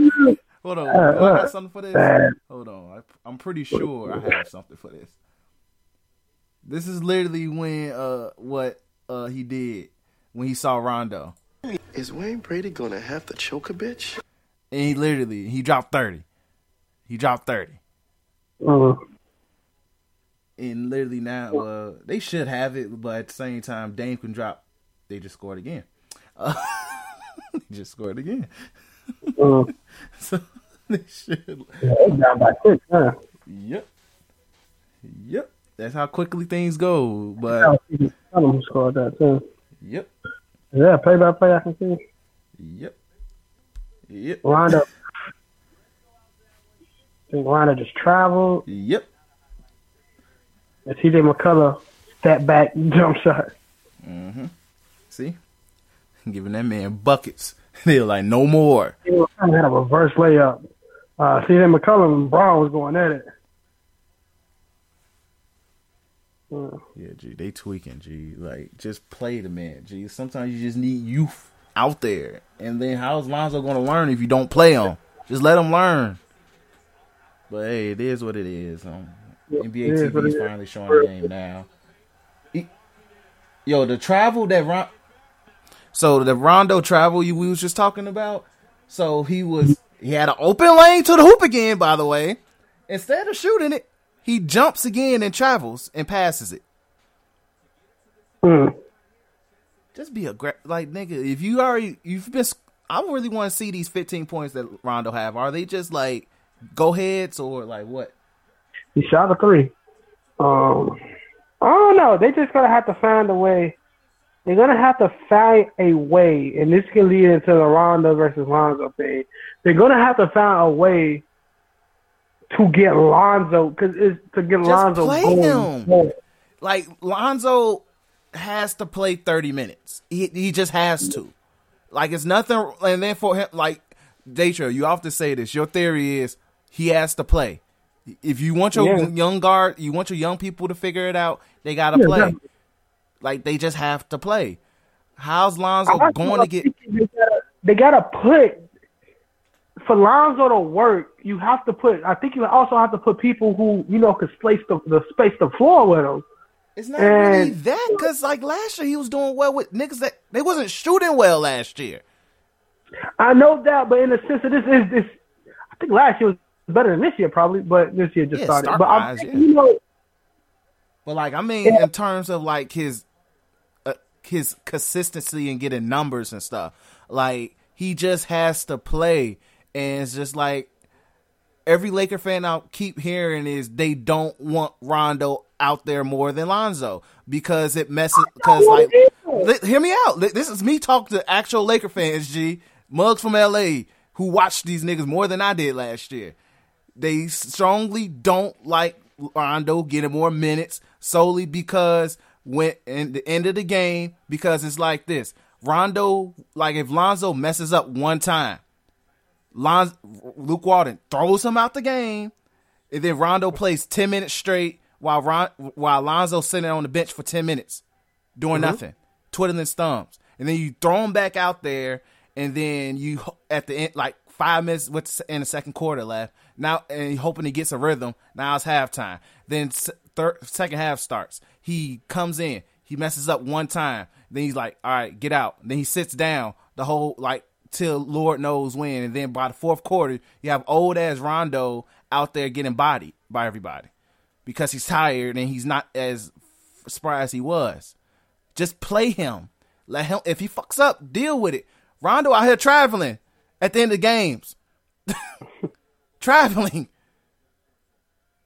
Hold 0.63 0.77
on, 0.77 0.93
do 1.15 1.23
I 1.23 1.31
got 1.37 1.49
something 1.49 1.71
for 1.71 1.81
this? 1.81 1.95
bad. 1.95 2.33
Hold 2.49 2.67
on, 2.67 2.97
I, 2.99 3.29
I'm 3.29 3.37
pretty 3.37 3.63
sure 3.63 4.11
I 4.11 4.19
have 4.19 4.47
something 4.47 4.77
for 4.77 4.89
this. 4.89 5.09
This 6.63 6.87
is 6.87 7.03
literally 7.03 7.47
when 7.47 7.91
uh 7.91 8.29
what 8.35 8.79
uh 9.09 9.25
he 9.25 9.41
did 9.43 9.89
when 10.33 10.47
he 10.47 10.53
saw 10.53 10.77
Rondo, 10.77 11.33
Is 11.95 12.13
Wayne 12.13 12.37
Brady 12.39 12.69
gonna 12.69 12.99
have 12.99 13.25
to 13.27 13.33
choke 13.33 13.69
a 13.69 13.73
bitch? 13.73 14.19
and 14.71 14.81
he 14.81 14.93
literally 14.93 15.49
he 15.49 15.61
dropped 15.63 15.91
thirty. 15.91 16.23
He 17.07 17.17
dropped 17.17 17.47
thirty, 17.47 17.73
Uh, 18.65 18.93
and 20.59 20.89
literally 20.91 21.19
now 21.19 21.57
uh 21.57 21.93
they 22.05 22.19
should 22.19 22.47
have 22.47 22.77
it, 22.77 23.01
but 23.01 23.15
at 23.17 23.27
the 23.29 23.33
same 23.33 23.61
time 23.61 23.95
Dame 23.95 24.17
can 24.17 24.31
drop. 24.31 24.63
They 25.07 25.19
just 25.19 25.33
scored 25.33 25.57
again. 25.57 25.83
Uh, 26.37 26.53
they 27.53 27.59
just 27.71 27.91
scored 27.91 28.19
again. 28.19 28.47
uh, 29.41 29.63
So 30.19 30.39
they 30.91 31.03
should. 31.09 31.65
yeah, 31.81 31.93
they 31.99 32.15
down 32.17 32.39
by 32.39 32.51
six. 32.65 32.83
Huh? 32.91 33.11
Yep. 33.47 33.87
Yep. 35.27 35.51
That's 35.77 35.93
how 35.93 36.07
quickly 36.07 36.45
things 36.45 36.77
go. 36.77 37.35
I 37.37 37.41
But 37.41 37.61
don't 37.89 38.13
know 38.33 38.51
who 38.51 38.61
scored 38.63 38.95
that 38.95 39.17
too. 39.17 39.41
yep. 39.81 40.07
Yeah, 40.73 40.97
play 40.97 41.15
by 41.17 41.31
play. 41.31 41.53
I 41.53 41.59
can 41.59 41.77
see 41.77 41.97
Yep. 42.77 42.95
Yep. 44.09 44.39
Rondo. 44.43 44.79
I 44.79 44.81
think 47.31 47.47
Rondo 47.47 47.75
just 47.75 47.95
traveled. 47.95 48.67
Yep. 48.67 49.05
And 50.85 50.97
CJ 50.97 51.31
McCollum 51.33 51.81
step 52.19 52.45
back 52.45 52.73
jump 52.89 53.17
shot. 53.17 53.49
Mm-hmm. 54.07 54.45
See? 55.09 55.35
Giving 56.29 56.51
that 56.53 56.65
man 56.65 56.99
buckets. 57.03 57.55
They're 57.85 58.05
like, 58.05 58.25
no 58.25 58.45
more. 58.45 58.95
He 59.03 59.11
was 59.11 59.27
trying 59.37 59.51
to 59.51 59.57
have 59.57 59.71
a 59.73 59.79
reverse 59.79 60.11
layup. 60.13 60.63
Uh, 61.21 61.39
CJ 61.45 61.71
McCollum 61.77 62.15
and 62.15 62.31
Braun 62.31 62.61
was 62.63 62.71
going 62.71 62.95
at 62.95 63.11
it. 63.11 63.25
Uh, 66.51 66.77
Yeah, 66.95 67.09
G, 67.15 67.35
they 67.35 67.51
tweaking, 67.51 67.99
G. 67.99 68.33
Like, 68.35 68.75
just 68.77 69.07
play 69.11 69.39
the 69.39 69.47
man, 69.49 69.83
G. 69.85 70.07
Sometimes 70.07 70.51
you 70.51 70.59
just 70.59 70.77
need 70.77 71.05
youth 71.05 71.51
out 71.75 72.01
there. 72.01 72.41
And 72.59 72.81
then 72.81 72.97
how's 72.97 73.27
Lonzo 73.27 73.61
going 73.61 73.75
to 73.75 73.81
learn 73.81 74.09
if 74.09 74.19
you 74.19 74.25
don't 74.25 74.49
play 74.49 74.73
him? 74.73 74.97
Just 75.27 75.43
let 75.43 75.59
him 75.59 75.71
learn. 75.71 76.17
But 77.51 77.65
hey, 77.67 77.91
it 77.91 78.01
is 78.01 78.23
what 78.23 78.35
it 78.35 78.47
is. 78.47 78.83
Um, 78.83 79.07
NBA 79.51 79.75
it 79.89 79.93
is 79.93 80.11
TV 80.11 80.27
is. 80.27 80.35
finally 80.37 80.65
showing 80.65 80.89
the 80.89 81.05
game 81.07 81.27
now. 81.27 81.65
He- 82.51 82.67
Yo, 83.65 83.85
the 83.85 83.97
travel 83.99 84.47
that 84.47 84.65
Ron, 84.65 84.87
so 85.91 86.23
the 86.23 86.35
Rondo 86.35 86.81
travel 86.81 87.21
you 87.21 87.35
we 87.35 87.47
was 87.47 87.61
just 87.61 87.75
talking 87.75 88.07
about. 88.07 88.43
So 88.87 89.23
he 89.23 89.43
was 89.43 89.80
he 90.01 90.13
had 90.13 90.29
an 90.29 90.35
open 90.39 90.75
lane 90.75 91.03
to 91.03 91.15
the 91.15 91.21
hoop 91.21 91.41
again. 91.41 91.77
By 91.77 91.95
the 91.95 92.05
way, 92.05 92.37
instead 92.89 93.27
of 93.27 93.35
shooting 93.35 93.71
it, 93.71 93.87
he 94.23 94.39
jumps 94.39 94.85
again 94.85 95.23
and 95.23 95.33
travels 95.33 95.89
and 95.93 96.07
passes 96.07 96.51
it. 96.53 96.63
mm. 98.43 98.75
Just 99.95 100.13
be 100.13 100.25
a 100.25 100.33
gra- 100.33 100.55
like 100.63 100.91
nigga. 100.91 101.11
If 101.11 101.41
you 101.41 101.59
already 101.59 101.97
you've 102.03 102.31
been, 102.31 102.45
I 102.89 103.01
really 103.01 103.29
want 103.29 103.51
to 103.51 103.57
see 103.57 103.71
these 103.71 103.89
fifteen 103.89 104.25
points 104.25 104.53
that 104.53 104.67
Rondo 104.83 105.11
have. 105.11 105.35
Are 105.35 105.51
they 105.51 105.65
just 105.65 105.91
like 105.91 106.27
go 106.75 106.91
heads 106.93 107.39
or 107.39 107.65
like 107.65 107.85
what? 107.85 108.13
He 108.95 109.03
shot 109.09 109.31
a 109.31 109.35
three. 109.35 109.69
Um, 110.39 110.97
I 111.61 111.67
don't 111.67 111.97
know. 111.97 112.17
They 112.17 112.31
just 112.31 112.53
gonna 112.53 112.67
have 112.67 112.85
to 112.87 112.93
find 112.95 113.29
a 113.29 113.35
way. 113.35 113.75
They're 114.45 114.55
gonna 114.55 114.77
have 114.77 114.97
to 114.99 115.13
find 115.29 115.67
a 115.77 115.93
way, 115.93 116.53
and 116.57 116.71
this 116.71 116.85
can 116.93 117.09
lead 117.09 117.25
into 117.25 117.53
the 117.53 117.63
Rondo 117.63 118.15
versus 118.15 118.47
Lonzo 118.47 118.93
thing. 118.97 119.23
They're 119.63 119.73
gonna 119.73 119.97
have 119.97 120.17
to 120.17 120.27
find 120.29 120.61
a 120.61 120.69
way 120.69 121.23
to 122.57 122.67
get 122.69 122.95
Lonzo 122.95 123.69
because 123.69 123.95
it's 123.95 124.19
to 124.35 124.41
get 124.41 124.57
Just 124.59 124.69
Lonzo 124.69 125.05
play 125.05 125.21
going. 125.23 125.85
him. 125.87 126.11
Like 126.59 126.87
Lonzo 127.01 127.83
has 128.33 128.73
to 128.75 128.85
play 128.85 129.15
thirty 129.15 129.51
minutes. 129.51 130.01
He 130.09 130.27
he 130.33 130.51
just 130.51 130.71
has 130.71 131.07
to. 131.09 131.31
Like 131.91 132.11
it's 132.11 132.25
nothing. 132.25 132.71
And 132.81 133.01
then 133.03 133.15
for 133.15 133.35
him, 133.35 133.47
like 133.51 133.81
Daytro, 134.31 134.67
you 134.67 134.85
often 134.85 135.11
say 135.11 135.35
this. 135.35 135.53
Your 135.53 135.65
theory 135.65 136.19
is 136.19 136.37
he 136.69 136.89
has 136.89 137.15
to 137.15 137.23
play. 137.23 137.61
If 138.23 138.39
you 138.39 138.53
want 138.53 138.75
your 138.75 138.85
Yeah. 138.87 139.07
young 139.09 139.39
guard, 139.39 139.77
you 139.77 139.91
want 139.91 140.09
your 140.09 140.17
young 140.17 140.37
people 140.37 140.67
to 140.67 140.75
figure 140.75 141.07
it 141.07 141.15
out. 141.15 141.41
They 141.63 141.75
gotta 141.75 141.99
Yeah, 141.99 142.05
play. 142.05 142.19
definitely. 142.19 142.49
Like 143.21 143.43
they 143.43 143.57
just 143.57 143.77
have 143.77 144.07
to 144.09 144.17
play. 144.17 144.57
How's 145.15 145.57
Lonzo 145.57 145.99
going 146.15 146.41
to 146.41 146.47
get? 146.47 146.63
They 146.89 147.05
gotta, 147.05 147.41
they 147.63 147.75
gotta 147.75 148.01
put 148.01 148.57
for 149.87 149.95
Lonzo 149.95 150.49
to 150.49 150.59
work. 150.59 151.13
You 151.23 151.37
have 151.39 151.63
to 151.65 151.73
put. 151.73 152.03
I 152.03 152.15
think 152.15 152.35
you 152.35 152.45
also 152.45 152.77
have 152.77 152.91
to 152.91 152.97
put 152.97 153.17
people 153.19 153.55
who 153.55 153.85
you 153.89 153.99
know 153.99 154.13
can 154.13 154.29
space 154.39 154.59
the, 154.69 154.79
the 154.87 155.01
space 155.11 155.33
the 155.39 155.49
floor 155.57 155.87
with 155.87 156.05
him. 156.05 156.23
It's 156.75 156.87
not 156.87 157.01
really 157.01 157.51
And- 157.51 157.63
that 157.65 157.87
because 157.91 158.21
like 158.23 158.41
last 158.43 158.77
year 158.77 158.87
he 158.87 158.95
was 158.95 159.09
doing 159.09 159.35
well 159.35 159.53
with 159.53 159.71
niggas 159.73 159.99
that 159.99 160.13
they 160.31 160.41
wasn't 160.41 160.69
shooting 160.71 161.15
well 161.17 161.39
last 161.41 161.79
year. 161.79 162.01
I 163.19 163.33
know 163.33 163.61
that, 163.63 163.87
but 163.89 163.99
in 163.99 164.09
the 164.09 164.19
sense 164.27 164.41
of 164.43 164.51
this 164.51 164.63
is 164.65 164.91
this. 164.91 165.05
I 165.71 165.75
think 165.79 165.91
last 165.91 166.19
year 166.21 166.29
was 166.29 166.37
better 166.67 166.91
than 166.91 167.01
this 167.01 167.13
year, 167.17 167.29
probably, 167.29 167.61
but 167.61 167.95
this 167.95 168.09
year 168.15 168.25
just 168.25 168.39
Yeah, 168.41 168.45
started. 168.45 168.77
But 168.77 168.85
I 168.87 169.13
yeah. 169.13 169.23
you 169.33 169.53
know, 169.53 169.79
But 171.05 171.15
like, 171.15 171.33
I 171.33 171.41
mean, 171.41 171.73
in 171.81 171.89
terms 171.89 172.29
of 172.29 172.43
like 172.43 172.71
his 172.71 173.05
uh, 173.85 173.93
his 174.23 174.55
consistency 174.65 175.49
and 175.51 175.59
getting 175.59 175.87
numbers 175.89 176.31
and 176.33 176.41
stuff, 176.43 176.73
like 177.09 177.55
he 177.73 177.95
just 177.95 178.25
has 178.25 178.63
to 178.65 178.77
play, 178.77 179.39
and 179.73 180.03
it's 180.03 180.13
just 180.13 180.35
like 180.35 180.69
every 181.65 181.91
Laker 181.91 182.17
fan 182.17 182.45
I 182.45 182.61
keep 182.71 182.99
hearing 182.99 183.47
is 183.47 183.69
they 183.69 183.93
don't 183.93 184.39
want 184.39 184.73
Rondo 184.81 185.45
out 185.59 185.85
there 185.85 186.03
more 186.03 186.31
than 186.31 186.47
Lonzo 186.47 187.03
because 187.29 187.75
it 187.75 187.89
messes. 187.89 188.25
Because 188.35 188.65
like, 188.65 188.89
li- 189.25 189.67
hear 189.67 189.79
me 189.79 189.93
out. 190.05 190.19
This 190.19 190.49
is 190.49 190.63
me 190.63 190.79
talking 190.79 191.17
to 191.17 191.29
actual 191.31 191.65
Laker 191.65 191.89
fans. 191.89 192.29
G 192.29 192.61
mugs 192.89 193.21
from 193.21 193.33
LA 193.33 193.83
who 194.13 194.25
watched 194.25 194.65
these 194.65 194.83
niggas 194.83 195.05
more 195.05 195.27
than 195.27 195.41
I 195.41 195.53
did 195.53 195.75
last 195.75 196.11
year. 196.11 196.35
They 196.95 197.27
strongly 197.27 198.07
don't 198.07 198.65
like 198.65 199.01
Rondo 199.17 199.83
getting 199.83 200.11
more 200.11 200.31
minutes 200.31 200.81
solely 200.99 201.45
because 201.45 202.17
when 202.43 202.73
in 202.85 203.13
the 203.13 203.27
end 203.27 203.45
of 203.45 203.55
the 203.55 203.63
game 203.63 204.15
because 204.29 204.63
it's 204.63 204.79
like 204.79 205.05
this. 205.05 205.33
Rondo, 205.63 206.33
like 206.55 206.75
if 206.75 206.89
Lonzo 206.89 207.33
messes 207.33 207.71
up 207.71 207.87
one 207.87 208.19
time, 208.19 208.59
Lon- 209.53 209.93
Luke 210.35 210.65
Walton 210.65 210.99
throws 211.09 211.43
him 211.43 211.57
out 211.57 211.73
the 211.73 211.81
game, 211.81 212.31
and 212.91 213.03
then 213.03 213.17
Rondo 213.17 213.51
plays 213.51 213.85
ten 213.85 214.09
minutes 214.09 214.33
straight 214.33 214.79
while 214.99 215.21
Ron- 215.21 215.49
while 215.75 216.01
Lonzo 216.01 216.41
sitting 216.41 216.69
on 216.69 216.83
the 216.83 216.89
bench 216.89 217.11
for 217.13 217.23
ten 217.23 217.45
minutes, 217.45 217.83
doing 218.37 218.55
mm-hmm. 218.55 218.61
nothing, 218.61 218.95
twiddling 219.31 219.59
his 219.59 219.73
thumbs, 219.73 220.19
and 220.39 220.47
then 220.47 220.57
you 220.57 220.75
throw 220.81 221.03
him 221.03 221.13
back 221.13 221.35
out 221.35 221.63
there, 221.63 222.01
and 222.35 222.55
then 222.55 222.97
you 222.97 223.21
at 223.49 223.67
the 223.67 223.75
end 223.75 223.95
like 223.95 224.15
five 224.27 224.63
minutes 224.63 224.89
with 224.89 225.21
in 225.27 225.41
the 225.41 225.45
second 225.45 225.73
quarter 225.73 226.03
left 226.03 226.33
now, 226.57 226.83
and 226.89 227.19
hoping 227.19 227.45
he 227.45 227.51
gets 227.51 227.71
a 227.71 227.77
rhythm. 227.77 228.15
Now 228.35 228.55
it's 228.55 228.65
halftime. 228.65 229.19
Then 229.47 229.69
third 229.69 230.37
second 230.43 230.77
half 230.77 230.99
starts. 230.99 231.41
He 231.61 232.01
comes 232.07 232.39
in, 232.39 232.63
he 232.83 232.95
messes 232.95 233.29
up 233.29 233.41
one 233.41 233.67
time, 233.67 234.07
then 234.29 234.43
he's 234.43 234.55
like, 234.55 234.77
"All 234.83 234.91
right, 234.91 235.19
get 235.19 235.31
out." 235.31 235.57
Then 235.63 235.77
he 235.77 235.83
sits 235.83 236.13
down 236.13 236.53
the 236.75 236.85
whole 236.85 237.15
like 237.17 237.43
till 237.71 237.99
Lord 237.99 238.39
knows 238.39 238.75
when. 238.75 239.03
And 239.03 239.15
then 239.15 239.31
by 239.31 239.47
the 239.47 239.53
fourth 239.53 239.83
quarter, 239.83 240.19
you 240.41 240.49
have 240.49 240.63
old 240.67 240.97
ass 240.97 241.17
Rondo 241.17 241.85
out 242.11 242.33
there 242.33 242.49
getting 242.49 242.73
bodied 242.73 243.13
by 243.29 243.47
everybody 243.47 243.89
because 244.45 244.71
he's 244.71 244.85
tired 244.85 245.37
and 245.37 245.49
he's 245.49 245.65
not 245.65 245.87
as 245.95 246.31
spry 246.87 247.21
as 247.21 247.31
he 247.31 247.41
was. 247.41 247.95
Just 248.55 248.79
play 248.79 249.11
him. 249.11 249.49
Let 249.87 250.05
him. 250.05 250.19
If 250.25 250.39
he 250.39 250.47
fucks 250.47 250.79
up, 250.79 251.11
deal 251.11 251.39
with 251.39 251.53
it. 251.53 251.67
Rondo 252.01 252.33
out 252.33 252.45
here 252.45 252.57
traveling 252.57 253.19
at 253.61 253.73
the 253.73 253.81
end 253.81 253.91
of 253.91 253.97
the 253.97 254.01
games. 254.01 254.55
traveling. 256.19 256.89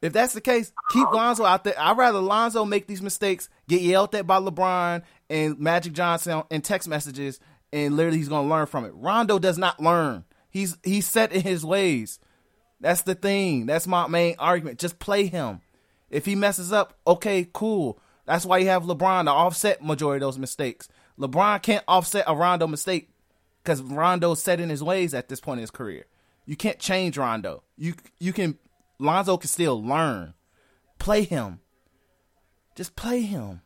If 0.01 0.13
that's 0.13 0.34
the 0.34 0.41
case, 0.41 0.71
keep 0.91 1.09
Lonzo 1.11 1.45
out 1.45 1.63
there. 1.63 1.73
I'd 1.80 1.97
rather 1.97 2.19
Lonzo 2.19 2.63
make 2.63 2.86
these 2.86 3.01
mistakes, 3.01 3.49
get 3.67 3.82
yelled 3.82 4.13
at 4.13 4.28
by 4.28 4.38
LeBron 4.38 5.01
and 5.30 5.59
Magic 5.59 5.93
Johnson 5.93 6.43
in 6.51 6.61
text 6.61 6.88
messages, 6.88 7.39
and 7.76 7.97
literally 7.97 8.17
he's 8.17 8.30
gonna 8.30 8.47
learn 8.47 8.65
from 8.67 8.86
it. 8.86 8.93
Rondo 8.95 9.38
does 9.38 9.57
not 9.57 9.82
learn. 9.82 10.23
He's 10.49 10.78
he's 10.84 11.05
set 11.05 11.34
in 11.34 11.41
his 11.41 11.65
ways. 11.65 12.19
That's 12.80 13.01
the 13.01 13.15
thing. 13.15 13.65
That's 13.65 13.86
my 13.86 14.07
main 14.07 14.36
argument. 14.39 14.80
Just 14.80 14.97
play 14.97 15.28
him. 15.28 15.61
If 16.09 16.26
he 16.26 16.36
messes 16.36 16.71
up, 16.71 16.97
okay, 17.05 17.47
cool. 17.51 17.99
That's 18.26 18.45
why 18.45 18.59
you 18.59 18.67
have 18.69 18.84
LeBron 18.84 19.26
to 19.26 19.32
offset 19.32 19.84
majority 19.84 20.23
of 20.23 20.28
those 20.28 20.39
mistakes. 20.39 20.88
LeBron 21.19 21.61
can't 21.61 21.84
offset 21.88 22.23
a 22.28 22.36
Rondo 22.36 22.67
mistake 22.67 23.09
because 23.61 23.82
Rondo's 23.82 24.41
set 24.41 24.59
in 24.59 24.69
his 24.69 24.84
ways 24.84 25.13
at 25.13 25.28
this 25.28 25.41
point 25.41 25.59
in 25.59 25.63
his 25.63 25.71
career. 25.71 26.05
You 26.45 26.55
can't 26.55 26.80
change 26.80 27.17
Rondo. 27.17 27.63
You 27.78 27.95
you 28.19 28.32
can 28.32 28.57
Lonzo 28.99 29.36
can 29.36 29.49
still 29.49 29.84
learn. 29.84 30.34
Play 30.97 31.23
him. 31.23 31.59
Just 32.76 32.95
play 32.95 33.21
him. 33.21 33.61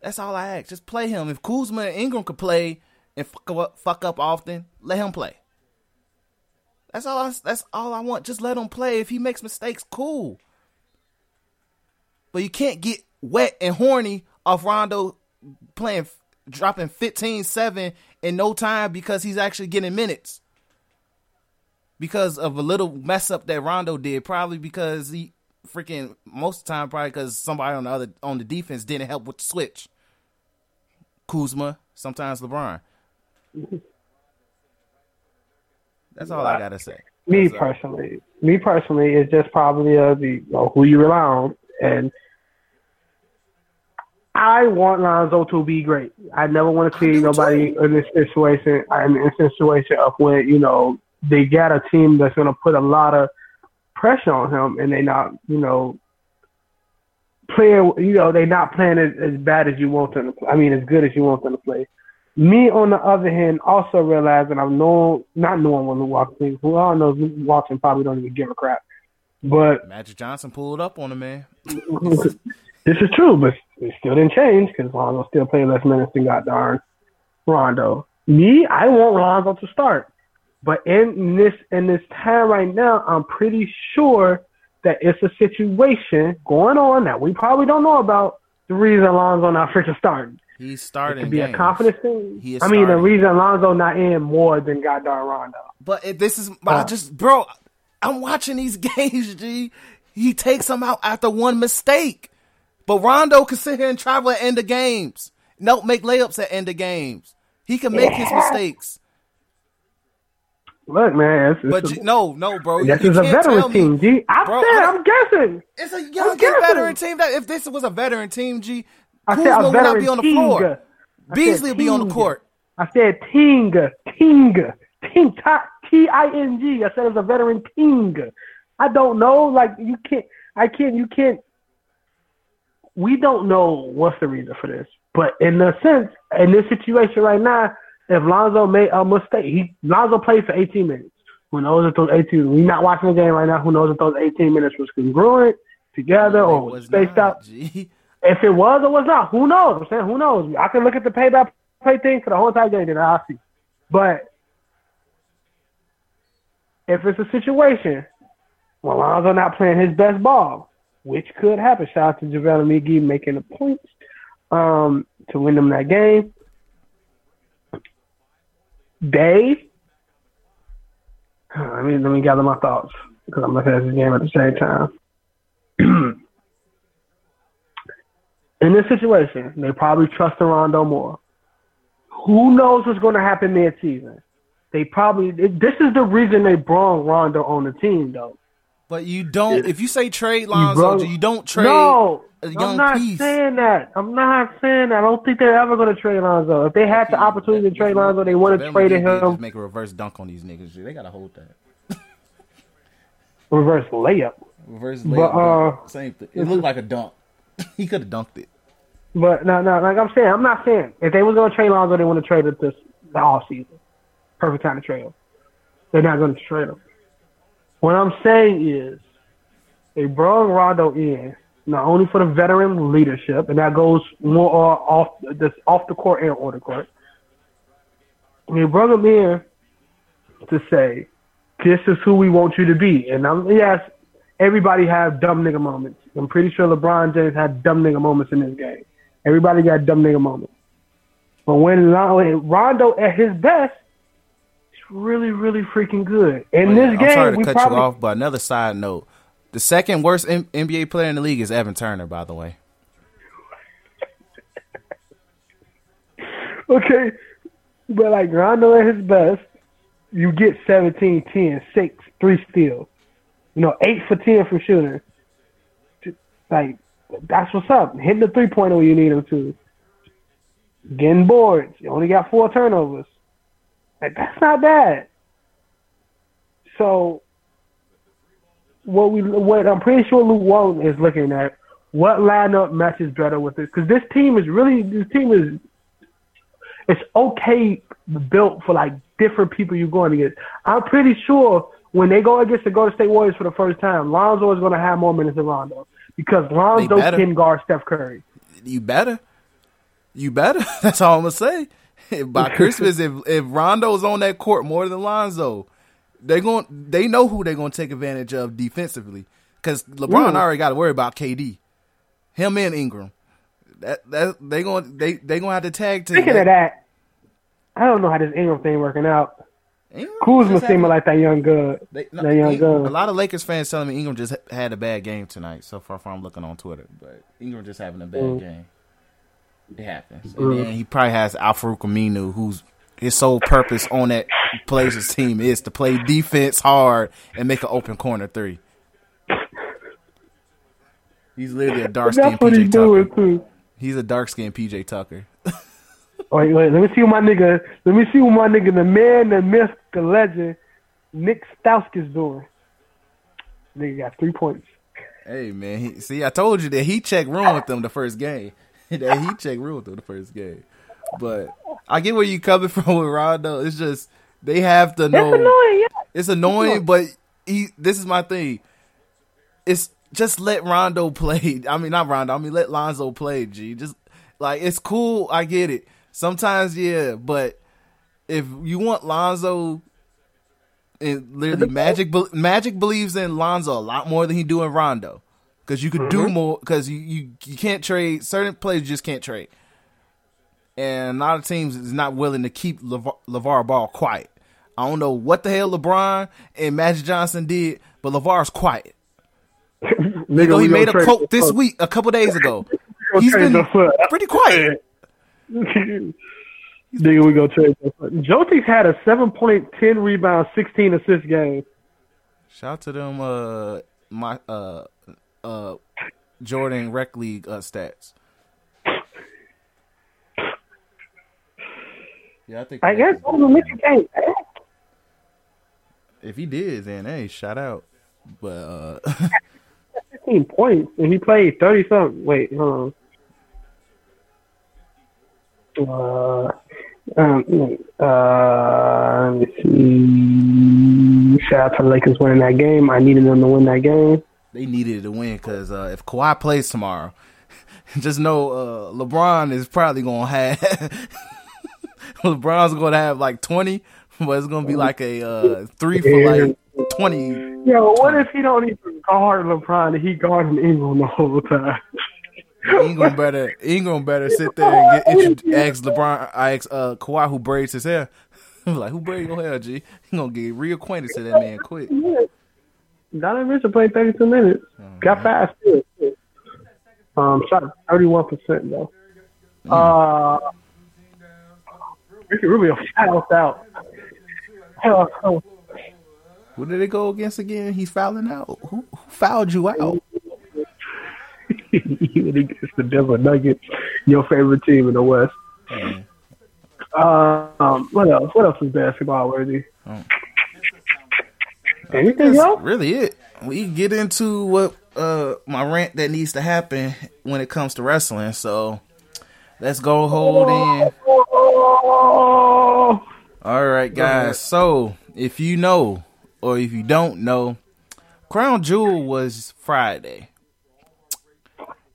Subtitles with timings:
[0.00, 0.68] That's all I ask.
[0.68, 1.28] Just play him.
[1.28, 2.80] If Kuzma and Ingram could play,
[3.16, 5.36] and fuck up, often, let him play.
[6.92, 7.18] That's all.
[7.18, 8.24] I, that's all I want.
[8.24, 9.00] Just let him play.
[9.00, 10.40] If he makes mistakes, cool.
[12.32, 15.16] But you can't get wet and horny off Rondo
[15.74, 16.06] playing,
[16.48, 17.92] dropping 15-7
[18.22, 20.40] in no time because he's actually getting minutes.
[21.98, 25.32] Because of a little mess up that Rondo did, probably because he
[25.72, 29.06] freaking most of the time probably because somebody on the other on the defense didn't
[29.06, 29.88] help with the switch.
[31.28, 32.80] Kuzma, sometimes LeBron.
[36.14, 36.98] That's all I gotta say.
[37.26, 41.56] Me personally, me personally, it's just probably uh, the you know, who you rely on,
[41.80, 42.12] and
[44.34, 46.12] I want Lonzo to be great.
[46.34, 48.84] I never want to see nobody in this situation.
[48.90, 52.56] I'm in a situation of when you know they got a team that's going to
[52.62, 53.28] put a lot of
[53.94, 55.98] pressure on him, and they not you know
[57.54, 57.92] playing.
[57.98, 60.32] You know they not playing as, as bad as you want them to.
[60.32, 60.48] Play.
[60.48, 61.86] I mean, as good as you want them to play.
[62.34, 66.58] Me, on the other hand, also realize that I'm no, not knowing when Luke Walton,
[66.62, 68.82] who all knows Luke Walton probably don't even give a crap.
[69.42, 71.46] But Magic Johnson pulled up on him, man.
[71.64, 72.36] this
[72.86, 76.46] is true, but it still didn't change because Lonzo still played less minutes than got
[76.46, 76.80] darn
[77.46, 78.06] Rondo.
[78.26, 80.12] Me, I want Lonzo to start,
[80.62, 84.42] but in this in this time right now, I'm pretty sure
[84.84, 88.38] that it's a situation going on that we probably don't know about.
[88.68, 90.38] The reason Lonzo not freaking starting.
[90.62, 91.18] He's starting.
[91.18, 91.54] It could be games.
[91.54, 92.40] a confidence thing.
[92.40, 95.58] He is I mean, the reason Lonzo not in more than goddamn Rondo.
[95.80, 97.46] But it, this is I just bro.
[98.00, 99.34] I'm watching these games.
[99.34, 99.72] G.
[100.12, 102.30] He takes them out after one mistake.
[102.86, 105.32] But Rondo can sit here and travel at end of games.
[105.58, 107.34] No, make layups at end of games.
[107.64, 108.98] He can make his mistakes.
[110.88, 112.84] Look, man, it's, it's But a, no, no, bro.
[112.84, 114.00] this is a veteran team.
[114.00, 115.62] G, I Bro, said, I'm guessing.
[115.78, 116.60] It's a young guessing.
[116.60, 117.18] veteran team.
[117.18, 118.84] That if this was a veteran team, G,
[119.26, 120.34] I said Kuzma would not be on the team.
[120.36, 120.80] floor.
[121.30, 122.46] I Beasley would be on the court.
[122.78, 123.72] I said Ting,
[124.18, 124.54] Ting,
[125.12, 125.36] Ting,
[125.90, 126.84] T I N G.
[126.84, 128.16] I said it's a veteran Ting.
[128.78, 129.44] I don't know.
[129.44, 130.24] Like you can't.
[130.56, 130.94] I can't.
[130.94, 131.40] You can't.
[132.94, 137.22] We don't know what's the reason for this, but in a sense, in this situation
[137.22, 137.74] right now,
[138.08, 141.08] if Lonzo made a mistake, he Lonzo played for 18 minutes.
[141.50, 142.50] Who knows if those 18?
[142.50, 143.60] We're not watching the game right now.
[143.62, 145.56] Who knows if those 18 minutes was congruent
[145.94, 147.46] together or It was was spaced not, out?
[148.22, 149.82] If it was or was not, who knows?
[149.82, 150.54] I'm saying who knows.
[150.58, 151.30] I can look at the pay
[151.82, 153.38] play thing for the whole entire game, then I'll see.
[153.90, 154.32] But
[156.86, 158.06] if it's a situation
[158.82, 160.70] where Lonzo not playing his best ball,
[161.02, 163.84] which could happen, shout out to JaVale McGee making the points
[164.52, 166.32] um, to win them that game.
[169.00, 169.68] They,
[171.54, 172.92] I mean, let me gather my thoughts
[173.26, 176.18] because I'm looking at this game at the same time.
[178.62, 181.18] in this situation, they probably trust Rondo more.
[182.26, 184.22] Who knows what's going to happen mid-season?
[184.72, 188.38] They probably this is the reason they brought Rondo on the team, though.
[188.88, 189.66] But you don't.
[189.66, 191.64] If you say trade Lonzo, you, you don't trade.
[191.64, 193.18] No, I'm not piece.
[193.18, 193.92] saying that.
[193.96, 194.98] I'm not saying that.
[194.98, 196.64] I don't think they're ever going to trade Lonzo.
[196.66, 199.40] If they had the opportunity to trade Lonzo, they would have traded him.
[199.40, 200.72] Make a reverse dunk on these niggas.
[200.74, 201.98] They gotta hold that.
[203.50, 204.34] Reverse layup.
[204.66, 205.84] Reverse But, layup.
[205.84, 206.28] uh, same thing.
[206.32, 207.12] It looked like a dunk.
[207.76, 208.48] he could have dunked it.
[209.14, 211.70] But no, no, like I'm saying, I'm not saying if they was going to trade
[211.70, 212.74] Lonzo, they want to trade it this
[213.12, 213.78] the off season.
[214.38, 215.14] Perfect time to trade him.
[215.92, 216.80] They're not going to trade him.
[217.80, 218.98] What I'm saying is,
[219.94, 221.36] they brought Rondo in
[221.66, 226.22] not only for the veteran leadership, and that goes more off this off the court
[226.22, 226.88] and on the court.
[228.52, 229.42] They brought him in
[230.48, 231.06] to say,
[231.64, 233.80] "This is who we want you to be." And I'm yes,
[234.40, 236.00] everybody have dumb nigga moments.
[236.16, 238.84] I'm pretty sure LeBron James had dumb nigga moments in this game.
[239.24, 240.52] Everybody got dumb nigga moments.
[241.46, 243.74] But when Rondo at his best,
[244.72, 246.44] it's really, really freaking good.
[246.52, 248.76] In yeah, this game, I'm sorry to we cut probably you off, but another side
[248.76, 249.06] note:
[249.52, 252.06] the second worst M- NBA player in the league is Evan Turner.
[252.06, 252.56] By the way,
[256.68, 257.12] okay.
[257.88, 259.42] But like Rondo at his best,
[260.12, 262.86] you get 17, 10, 6, 3 steals.
[263.54, 265.00] You know, 8 for 10 from shooting.
[266.50, 266.78] Like,
[267.28, 267.98] that's what's up.
[267.98, 269.54] Hitting the three pointer when you need him to.
[270.96, 271.74] Getting boards.
[271.78, 273.06] You only got four turnovers.
[274.00, 275.08] Like, that's not bad.
[276.78, 277.22] So,
[278.84, 281.56] what we, what I'm pretty sure Luke Walton is looking at,
[281.92, 283.66] what lineup matches better with this?
[283.66, 285.60] Because this team is really, this team is
[286.88, 287.80] it's okay
[288.28, 290.38] built for like different people you're going against.
[290.64, 294.10] I'm pretty sure when they go against the Golden State Warriors for the first time,
[294.12, 295.86] Lonzo is going to have more minutes than Rondo
[296.16, 298.22] because Lonzo can guard Steph Curry.
[298.64, 299.20] you better,
[300.14, 300.60] you better.
[300.82, 301.68] That's all I'm gonna say.
[302.24, 305.66] By Christmas, if if Rondo's on that court more than Lonzo,
[306.22, 309.24] they going they know who they're gonna take advantage of defensively
[309.56, 310.36] because LeBron Mm.
[310.36, 311.58] already got to worry about KD,
[312.32, 313.12] him and Ingram.
[313.80, 316.16] That that they going they they gonna have to tag team.
[316.16, 316.84] Speaking of that,
[317.76, 319.44] I don't know how this Ingram thing working out.
[319.94, 321.86] Ingram Kuzma seeming like that young good.
[321.92, 322.86] They, no, that young In- gun.
[322.86, 325.64] a lot of Lakers fans telling me Ingram just had a bad game tonight.
[325.64, 328.40] So far, from looking on Twitter, but Ingram just having a bad Mm.
[328.40, 328.66] game.
[329.78, 332.62] It happens, and then he probably has Al-Farouq Aminu, whose
[332.98, 334.26] his sole purpose on that
[334.66, 338.58] Blazers team is to play defense hard and make an open corner three.
[341.36, 343.04] He's literally a dark skinned PJ Tucker.
[343.04, 343.44] too.
[343.78, 345.26] He's a dark skinned PJ Tucker.
[346.30, 347.60] Wait, wait, let me see what my nigga.
[347.84, 350.56] Let me see what my nigga, the man, the myth, the legend,
[351.12, 352.44] Nick Stauskas doing.
[353.76, 354.66] Nigga got three points.
[355.26, 358.18] Hey man, he, see, I told you that he checked room with them the first
[358.18, 358.52] game.
[358.90, 360.64] that he checked room with them the first game.
[361.18, 361.48] But
[361.88, 363.64] I get where you coming from with Rondo.
[363.64, 364.10] It's just
[364.42, 365.28] they have to know.
[365.28, 366.02] It's annoying, yeah.
[366.14, 367.04] It's annoying, but
[367.46, 367.68] he.
[367.78, 368.60] This is my thing.
[369.64, 371.62] It's just let Rondo play.
[371.68, 372.34] I mean, not Rondo.
[372.34, 373.46] I mean, let Lonzo play.
[373.46, 373.74] G.
[373.74, 373.94] Just
[374.38, 375.28] like it's cool.
[375.30, 375.86] I get it.
[376.12, 377.58] Sometimes, yeah, but
[378.28, 379.82] if you want Lonzo
[381.00, 385.22] and literally Magic Magic believes in Lonzo a lot more than he do in Rondo
[385.60, 389.02] because you could do more because you, you you can't trade certain players you just
[389.02, 389.48] can't trade
[390.76, 394.30] and a lot of teams is not willing to keep LeVar, LeVar Ball quiet.
[394.76, 398.94] I don't know what the hell LeBron and Magic Johnson did, but LeVar's quiet.
[399.82, 402.64] Nigga, You know, he made a quote this week, a couple days ago.
[403.20, 403.52] He's been
[404.08, 404.82] pretty quiet.
[405.52, 407.76] Nigga, we go trade.
[408.00, 411.64] Jokic had a seven point ten rebound, sixteen assist game.
[412.48, 413.80] Shout out to them, uh,
[414.10, 414.84] my uh,
[415.42, 415.74] uh,
[416.42, 418.12] Jordan Rec League uh, stats.
[422.46, 422.84] Yeah, I think.
[422.84, 424.08] I guess over Michigan game.
[426.22, 427.84] if he did, then hey, shout out.
[428.40, 428.98] But uh,
[430.10, 432.24] Fifteen points, and he played thirty something.
[432.24, 432.94] Wait, hold on.
[435.88, 436.50] Uh,
[437.16, 441.44] um, uh, let me see.
[441.48, 442.90] Shout out to the Lakers winning that game.
[442.90, 444.22] I needed them to win that game.
[444.52, 447.12] they needed to win because uh, if Kawhi plays tomorrow,
[447.98, 450.58] just know uh, LeBron is probably gonna have
[452.24, 453.82] LeBron's gonna have like twenty,
[454.18, 456.56] but it's gonna be like a uh, three for like
[456.96, 457.30] twenty.
[457.68, 461.80] Yo, what if he don't even guard LeBron he guarding Ingram the whole time?
[462.64, 467.28] Ingram better Ingram better sit there and get intro- ask LeBron I ask uh Kawhi
[467.28, 468.08] who braids his hair.
[468.66, 469.82] like who braids your hair, G?
[470.10, 471.88] He gonna get reacquainted to that man quick.
[473.18, 474.64] Donovan Mitchell played 32 minutes.
[475.00, 475.54] Got fast.
[477.16, 478.90] Um, shot thirty one percent though.
[479.68, 480.38] Uh,
[482.28, 483.66] Ricky Rubio fouled out.
[486.56, 487.72] Who did it go against again?
[487.72, 488.58] He's fouling out.
[488.68, 490.02] Who, who fouled you out?
[492.14, 493.64] even against the Denver Nuggets,
[494.06, 495.32] your favorite team in the West.
[496.94, 498.30] Um, what else?
[498.34, 499.64] What else is basketball worthy?
[499.86, 500.04] Oh.
[501.92, 502.60] Anything else?
[502.60, 503.16] really it.
[503.42, 507.82] We get into what uh my rant that needs to happen when it comes to
[507.82, 508.32] wrestling.
[508.32, 508.80] So
[509.60, 510.92] let's go hold in.
[511.06, 513.04] Oh,
[513.42, 514.38] All right, guys.
[514.38, 516.04] So if you know
[516.40, 517.56] or if you don't know,
[518.28, 520.28] Crown Jewel was Friday,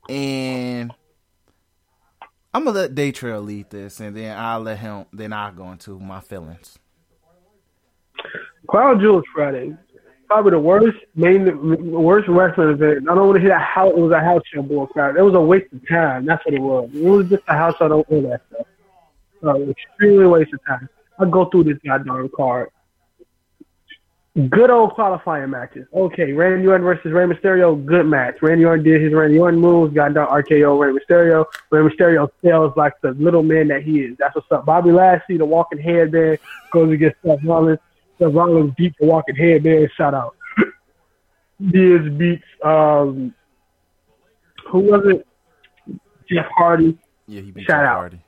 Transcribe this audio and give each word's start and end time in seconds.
and 0.09 0.93
I'm 2.53 2.63
gonna 2.63 2.79
let 2.79 2.95
Daytrail 2.95 3.45
lead 3.45 3.69
this, 3.69 3.99
and 3.99 4.15
then 4.15 4.37
I'll 4.37 4.61
let 4.61 4.79
him. 4.79 5.05
Then 5.13 5.33
I'll 5.33 5.51
go 5.51 5.71
into 5.71 5.99
my 5.99 6.21
feelings. 6.21 6.79
Crown 8.67 8.99
Jewel 8.99 9.21
Friday, 9.33 9.75
probably 10.27 10.51
the 10.51 10.59
worst 10.59 10.97
main, 11.15 11.45
the 11.45 11.51
worst 11.51 12.27
wrestling 12.27 12.69
event. 12.69 13.09
I 13.09 13.15
don't 13.15 13.27
want 13.27 13.35
to 13.35 13.41
hear 13.41 13.49
that 13.49 13.61
how 13.61 13.89
it 13.89 13.97
was 13.97 14.11
a 14.11 14.19
house 14.19 14.41
show 14.53 14.61
bull 14.61 14.87
crap. 14.87 15.15
It 15.15 15.21
was 15.21 15.35
a 15.35 15.39
waste 15.41 15.71
of 15.73 15.87
time. 15.87 16.25
That's 16.25 16.43
what 16.45 16.53
it 16.53 16.61
was. 16.61 16.89
It 16.93 17.03
was 17.03 17.29
just 17.29 17.43
a 17.47 17.53
house 17.53 17.75
show. 17.77 17.85
I 17.85 17.89
don't 17.89 18.11
know 18.11 18.21
that 18.29 18.41
stuff. 18.49 18.67
So 19.41 19.69
extremely 19.69 20.25
waste 20.25 20.53
of 20.53 20.65
time. 20.65 20.89
I'll 21.19 21.29
go 21.29 21.45
through 21.45 21.65
this 21.65 21.77
goddamn 21.85 22.29
card. 22.35 22.69
Good 24.49 24.69
old 24.69 24.93
qualifying 24.93 25.49
matches. 25.49 25.87
Okay, 25.91 26.31
Randy 26.31 26.67
Orton 26.67 26.83
versus 26.83 27.11
Rey 27.11 27.25
Mysterio, 27.25 27.83
good 27.83 28.05
match. 28.05 28.35
Randy 28.39 28.65
Orton 28.65 28.85
did 28.85 29.01
his 29.01 29.11
Randy 29.11 29.39
Orton 29.39 29.59
moves, 29.59 29.95
got 29.95 30.13
down 30.13 30.27
RKO 30.27 30.79
Rey 30.79 30.93
Mysterio. 30.93 31.45
Rey 31.71 31.81
Mysterio 31.81 32.29
sells 32.45 32.71
like 32.77 32.93
the 33.01 33.13
little 33.13 33.41
man 33.41 33.67
that 33.69 33.81
he 33.81 34.01
is. 34.01 34.15
That's 34.19 34.35
what's 34.35 34.51
up. 34.51 34.63
Bobby 34.63 34.91
Lashley, 34.91 35.37
the 35.37 35.45
walking 35.45 35.79
headband, 35.79 36.37
goes 36.69 36.93
against 36.93 37.17
Seth 37.25 37.43
Rollins. 37.43 37.79
Seth 38.19 38.31
Rollins 38.31 38.75
beats 38.77 38.95
the 38.99 39.07
walking 39.07 39.35
headband. 39.35 39.89
Shout 39.97 40.13
out. 40.13 40.35
Diaz 41.71 42.07
beats 42.15 42.45
um, 42.63 43.33
who 44.69 44.79
was 44.79 45.01
it? 45.05 45.27
Jeff 46.29 46.45
Hardy. 46.55 46.95
Yeah, 47.25 47.41
he 47.41 47.49
beat 47.49 47.61
Shout 47.61 47.81
Jeff 47.81 47.89
out. 47.89 47.97
Hardy. 47.97 48.19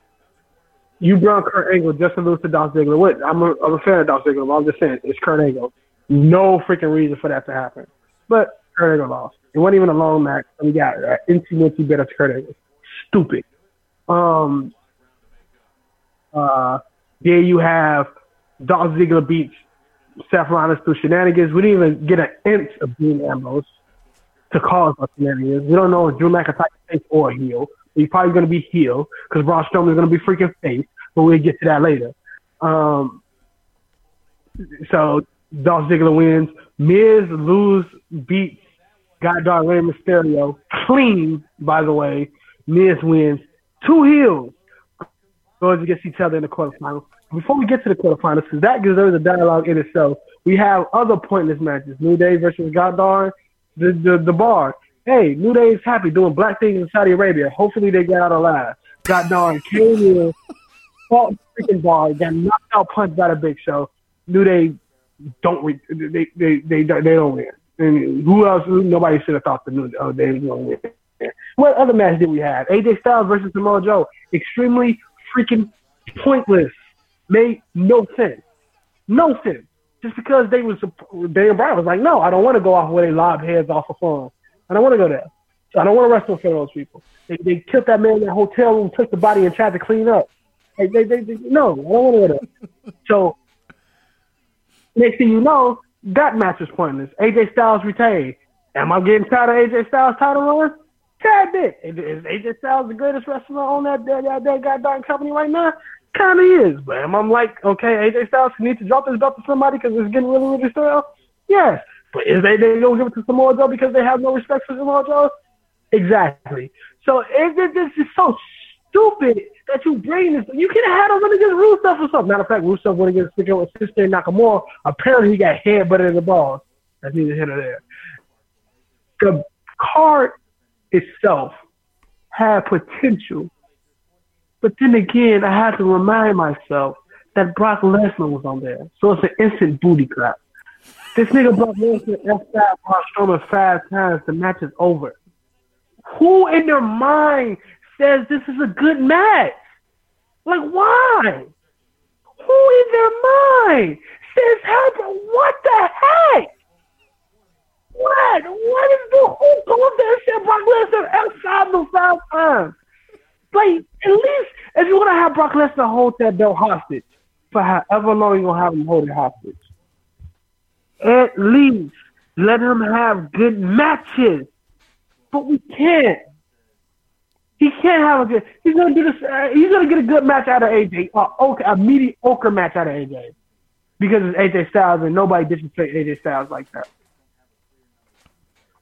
You 0.99 1.17
brought 1.17 1.45
Kurt 1.45 1.71
Angle 1.71 1.93
just 1.93 2.15
to 2.15 2.21
lose 2.21 2.41
to 2.41 2.47
Dolph 2.47 2.73
Ziggler. 2.73 2.97
What? 2.97 3.23
I'm 3.23 3.43
a, 3.43 3.53
I'm 3.63 3.73
a 3.73 3.79
fan 3.79 3.99
of 3.99 4.07
Dolph 4.07 4.23
Ziggler. 4.23 4.47
But 4.47 4.53
I'm 4.55 4.65
just 4.65 4.79
saying 4.79 4.97
it's 5.03 5.19
Kurt 5.19 5.39
Angle. 5.39 5.71
No 6.09 6.59
freaking 6.67 6.93
reason 6.93 7.17
for 7.17 7.29
that 7.29 7.45
to 7.45 7.53
happen. 7.53 7.87
But 8.27 8.61
Kurt 8.77 8.99
Angle 8.99 9.09
lost. 9.09 9.37
It 9.53 9.59
wasn't 9.59 9.75
even 9.75 9.89
a 9.89 9.93
long 9.93 10.23
match. 10.23 10.45
And 10.59 10.67
we 10.67 10.73
got 10.73 11.03
uh, 11.03 11.17
infinitely 11.27 11.85
better 11.85 12.07
Kurt 12.17 12.35
Angle. 12.35 12.55
Stupid. 13.07 13.45
Um. 14.07 14.73
Uh. 16.33 16.79
There 17.21 17.41
you 17.41 17.57
have 17.57 18.07
Dolph 18.63 18.93
Ziggler 18.93 19.27
beats 19.27 19.53
Seth 20.31 20.49
Rollins 20.49 20.79
through 20.83 20.95
shenanigans. 21.01 21.53
We 21.53 21.61
didn't 21.61 21.77
even 21.77 22.05
get 22.05 22.19
an 22.19 22.29
inch 22.45 22.71
of 22.81 22.95
Dean 22.97 23.21
Ambrose 23.21 23.65
to 24.53 24.59
cause 24.59 24.95
those 24.99 25.09
shenanigans. 25.17 25.63
We 25.63 25.75
don't 25.75 25.91
know 25.91 26.07
if 26.07 26.17
Drew 26.17 26.29
McIntyre 26.29 26.65
face 26.89 27.01
or 27.09 27.31
heel. 27.31 27.67
He's 27.95 28.09
probably 28.09 28.33
going 28.33 28.45
to 28.45 28.49
be 28.49 28.67
heel 28.71 29.09
because 29.29 29.45
Braun 29.45 29.65
Strowman 29.65 29.91
is 29.91 29.95
going 29.95 30.09
to 30.09 30.17
be 30.17 30.23
freaking 30.23 30.53
face, 30.61 30.85
but 31.15 31.23
we'll 31.23 31.37
get 31.39 31.59
to 31.59 31.65
that 31.65 31.81
later. 31.81 32.13
Um, 32.61 33.21
so 34.91 35.21
Dolph 35.63 35.89
Ziggler 35.89 36.15
wins. 36.15 36.49
Miz 36.77 37.29
lose 37.29 37.85
beats 38.25 38.61
Goddard 39.21 39.63
Rey 39.63 39.81
Mysterio 39.81 40.57
clean. 40.85 41.43
By 41.59 41.81
the 41.81 41.93
way, 41.93 42.29
Miz 42.67 42.97
wins. 43.03 43.39
Two 43.85 44.03
heels 44.03 44.53
goes 45.59 45.81
against 45.81 46.05
each 46.05 46.19
other 46.19 46.37
in 46.37 46.43
the 46.43 46.47
quarterfinals. 46.47 47.05
Before 47.33 47.57
we 47.57 47.65
get 47.65 47.83
to 47.83 47.89
the 47.89 47.95
quarterfinals, 47.95 48.43
because 48.43 48.61
that 48.61 48.81
deserves 48.81 49.15
a 49.15 49.19
dialogue 49.19 49.67
in 49.67 49.77
itself, 49.77 50.17
we 50.45 50.55
have 50.57 50.85
other 50.93 51.17
pointless 51.17 51.59
matches. 51.59 51.95
New 51.99 52.17
Day 52.17 52.37
versus 52.37 52.71
Goddard, 52.73 53.33
the, 53.77 53.91
the, 53.91 54.17
the 54.17 54.33
bar. 54.33 54.75
Hey, 55.05 55.35
New 55.35 55.53
Day 55.53 55.69
is 55.69 55.81
happy 55.83 56.09
doing 56.09 56.33
black 56.33 56.59
things 56.59 56.81
in 56.81 56.89
Saudi 56.91 57.11
Arabia. 57.11 57.49
Hopefully 57.49 57.91
they 57.91 58.03
get 58.03 58.21
out 58.21 58.31
alive. 58.31 58.75
Goddard 59.03 59.63
came 59.65 59.97
in, 59.97 60.33
fought 61.07 61.35
freaking 61.59 61.81
bar, 61.81 62.13
got 62.13 62.33
knocked 62.33 62.63
out, 62.73 62.89
punched 62.89 63.15
by 63.15 63.29
the 63.29 63.35
Big 63.35 63.57
Show. 63.63 63.89
New 64.27 64.43
Day 64.43 64.73
don't 65.41 65.63
re- 65.63 65.79
they, 65.89 66.27
they 66.35 66.57
they 66.59 66.83
they 66.83 66.83
don't 66.83 67.35
win. 67.35 67.51
And 67.77 68.23
who 68.23 68.47
else? 68.47 68.63
Nobody 68.67 69.19
should 69.23 69.35
have 69.35 69.43
thought 69.43 69.65
the 69.65 69.71
New 69.71 69.87
Day 69.89 69.97
was 69.99 70.13
going 70.13 70.41
to 70.41 70.55
win. 70.55 71.31
What 71.55 71.75
other 71.75 71.93
match 71.93 72.19
did 72.19 72.29
we 72.29 72.39
have? 72.39 72.67
AJ 72.67 73.01
Styles 73.01 73.27
versus 73.27 73.51
Samoa 73.51 73.81
Joe. 73.81 74.07
Extremely 74.33 74.99
freaking 75.35 75.71
pointless. 76.23 76.71
Made 77.27 77.61
no 77.75 78.05
sense. 78.15 78.41
No 79.07 79.39
sense. 79.43 79.65
Just 80.01 80.15
because 80.15 80.49
they 80.49 80.61
was 80.61 80.77
Daniel 81.33 81.55
Bryan 81.55 81.75
was 81.77 81.85
like, 81.85 81.99
no, 81.99 82.21
I 82.21 82.29
don't 82.29 82.43
want 82.43 82.55
to 82.55 82.61
go 82.61 82.73
off 82.73 82.89
where 82.91 83.05
they 83.05 83.11
lob 83.11 83.43
heads 83.43 83.69
off 83.69 83.89
of 83.89 83.97
phone. 83.99 84.31
I 84.69 84.73
don't 84.73 84.83
want 84.83 84.93
to 84.93 84.97
go 84.97 85.09
there. 85.09 85.25
I 85.75 85.83
don't 85.83 85.95
want 85.95 86.09
to 86.09 86.13
wrestle 86.13 86.37
for 86.37 86.49
those 86.49 86.69
people. 86.73 87.03
They, 87.27 87.37
they 87.43 87.65
killed 87.69 87.85
that 87.87 87.99
man 87.99 88.13
in 88.13 88.25
that 88.25 88.33
hotel 88.33 88.75
room, 88.75 88.91
took 88.95 89.11
the 89.11 89.17
body, 89.17 89.45
and 89.45 89.53
tried 89.53 89.73
to 89.73 89.79
clean 89.79 90.07
up. 90.07 90.29
They, 90.77 90.87
they, 90.87 91.03
they, 91.03 91.21
they, 91.21 91.35
no, 91.35 91.73
I 91.73 91.75
don't 91.75 91.85
want 91.85 92.15
to 92.15 92.27
go 92.27 92.27
there. 92.27 92.93
so 93.07 93.37
next 94.99 95.17
thing 95.17 95.29
you 95.29 95.41
know, 95.41 95.81
that 96.03 96.35
match 96.37 96.59
was 96.59 96.69
pointless. 96.75 97.09
AJ 97.19 97.51
Styles 97.53 97.83
retained. 97.83 98.35
Am 98.75 98.91
I 98.91 98.99
getting 98.99 99.25
tired 99.25 99.49
of 99.49 99.71
AJ 99.71 99.87
Styles 99.87 100.15
title 100.19 100.43
run? 100.43 100.75
Tad 101.21 101.51
bit. 101.51 101.79
Is 101.83 102.23
AJ 102.23 102.59
Styles 102.59 102.87
the 102.87 102.93
greatest 102.93 103.27
wrestler 103.27 103.61
on 103.61 103.83
that 103.83 104.05
that, 104.05 104.23
that, 104.23 104.43
that 104.43 104.61
goddamn 104.61 105.03
company 105.03 105.31
right 105.31 105.49
now? 105.49 105.73
Kind 106.17 106.39
of 106.39 106.45
is, 106.45 106.81
but 106.85 106.97
am 106.97 107.15
I 107.15 107.21
like, 107.21 107.63
okay, 107.63 107.87
AJ 107.87 108.29
Styles 108.29 108.51
needs 108.59 108.79
to 108.79 108.85
drop 108.85 109.07
his 109.07 109.19
belt 109.19 109.35
to 109.37 109.43
somebody 109.45 109.77
because 109.77 109.91
it's 109.95 110.11
getting 110.11 110.29
really, 110.29 110.57
really 110.57 110.71
stale? 110.71 111.03
Yes. 111.47 111.81
But 112.13 112.25
is 112.25 112.41
they 112.41 112.57
gonna 112.57 112.97
give 112.97 113.07
it 113.07 113.13
to 113.15 113.23
Samoa 113.25 113.55
Joe 113.55 113.67
because 113.67 113.93
they 113.93 114.03
have 114.03 114.19
no 114.21 114.33
respect 114.33 114.65
for 114.65 114.75
Samoa 114.75 115.03
Joe? 115.05 115.29
Exactly. 115.91 116.71
So 117.05 117.19
it, 117.19 117.57
it, 117.57 117.73
this 117.73 117.91
is 117.97 118.11
so 118.15 118.35
stupid 118.89 119.39
that 119.71 119.85
you 119.85 119.95
bring 119.97 120.33
this. 120.33 120.45
You 120.53 120.67
could 120.67 120.83
have 120.85 120.97
had 120.97 121.11
him 121.11 121.23
against 121.23 121.55
Rusev 121.55 121.99
or 121.99 122.09
something. 122.09 122.27
Matter 122.27 122.41
of 122.41 122.47
fact, 122.47 122.63
Rusev 122.63 122.95
went 122.95 123.15
against 123.15 123.35
Sikoa 123.37 123.61
with 123.61 123.69
Sister 123.79 124.07
Nakamura. 124.07 124.61
Apparently, 124.85 125.31
he 125.31 125.37
got 125.37 125.61
headbutted 125.63 126.09
in 126.09 126.15
the 126.15 126.21
balls. 126.21 126.61
That's 127.01 127.15
neither 127.15 127.35
here 127.35 127.45
nor 127.45 127.57
there. 127.57 127.81
The 129.21 129.43
card 129.79 130.31
itself 130.91 131.53
had 132.29 132.61
potential, 132.61 133.49
but 134.61 134.73
then 134.79 134.95
again, 134.95 135.43
I 135.43 135.51
had 135.51 135.77
to 135.77 135.83
remind 135.83 136.37
myself 136.37 136.97
that 137.35 137.55
Brock 137.55 137.81
Lesnar 137.81 138.29
was 138.29 138.43
on 138.45 138.61
there, 138.61 138.89
so 138.99 139.11
it's 139.11 139.23
an 139.23 139.29
instant 139.39 139.81
booty 139.81 140.05
clap. 140.05 140.35
This 141.15 141.27
nigga 141.29 141.55
Brock 141.55 141.75
Lesnar 141.75 142.23
F5 142.25 142.51
Braun 142.53 143.03
Strowman 143.15 143.49
five 143.49 143.81
times. 143.89 144.21
The 144.25 144.33
match 144.33 144.57
is 144.61 144.71
over. 144.79 145.15
Who 146.17 146.47
in 146.47 146.65
their 146.65 146.81
mind 146.81 147.57
says 147.99 148.25
this 148.29 148.41
is 148.47 148.55
a 148.61 148.67
good 148.67 148.99
match? 148.99 149.53
Like, 150.45 150.61
why? 150.71 151.45
Who 152.45 152.69
in 152.79 152.91
their 152.91 153.11
mind 153.23 153.97
says, 154.35 154.57
bro, 154.95 155.13
what 155.13 155.55
the 155.63 155.89
heck? 156.01 156.47
What? 157.93 158.43
What 158.43 158.91
is 158.91 159.09
the 159.11 159.35
who 159.39 159.49
goes 159.67 159.91
there 159.97 160.13
and 160.13 160.21
said 160.25 160.43
Brock 160.45 160.61
Lesnar 160.67 161.05
F5 161.11 161.71
the 161.71 161.85
five 161.91 162.17
times? 162.31 162.73
Like, 163.53 163.85
at 164.05 164.11
least 164.11 164.49
if 164.75 164.87
you 164.87 164.95
want 164.95 165.09
to 165.09 165.13
have 165.13 165.33
Brock 165.33 165.53
Lesnar 165.53 165.89
hold 165.89 166.13
that 166.19 166.37
belt 166.37 166.57
hostage 166.57 167.03
for 167.51 167.61
however 167.61 168.13
long 168.13 168.35
you're 168.35 168.43
going 168.43 168.57
to 168.57 168.63
have 168.63 168.73
him 168.73 168.85
hold 168.85 169.09
it 169.09 169.13
hostage, 169.13 169.57
at 171.03 171.37
least 171.37 171.93
let 172.37 172.61
him 172.61 172.79
have 172.81 173.31
good 173.33 173.59
matches. 173.59 174.47
But 175.31 175.45
we 175.45 175.59
can't. 175.59 176.19
He 177.59 177.69
can't 177.81 178.01
have 178.03 178.21
a 178.21 178.25
good. 178.25 178.43
He's 178.63 178.73
gonna 178.73 178.95
do 178.95 179.03
this. 179.03 179.21
Uh, 179.21 179.49
he's 179.53 179.69
gonna 179.69 179.87
get 179.87 179.97
a 179.99 180.03
good 180.03 180.23
match 180.23 180.47
out 180.47 180.63
of 180.63 180.69
AJ. 180.69 181.09
Uh, 181.13 181.27
okay, 181.41 181.63
a 181.67 181.75
mediocre 181.75 182.49
match 182.51 182.75
out 182.75 182.87
of 182.87 182.93
AJ 182.93 183.31
because 183.99 184.23
it's 184.23 184.37
AJ 184.37 184.69
Styles 184.69 185.01
and 185.03 185.13
nobody 185.13 185.43
disrespect 185.45 185.93
AJ 185.93 186.21
Styles 186.21 186.49
like 186.49 186.71
that. 186.71 186.87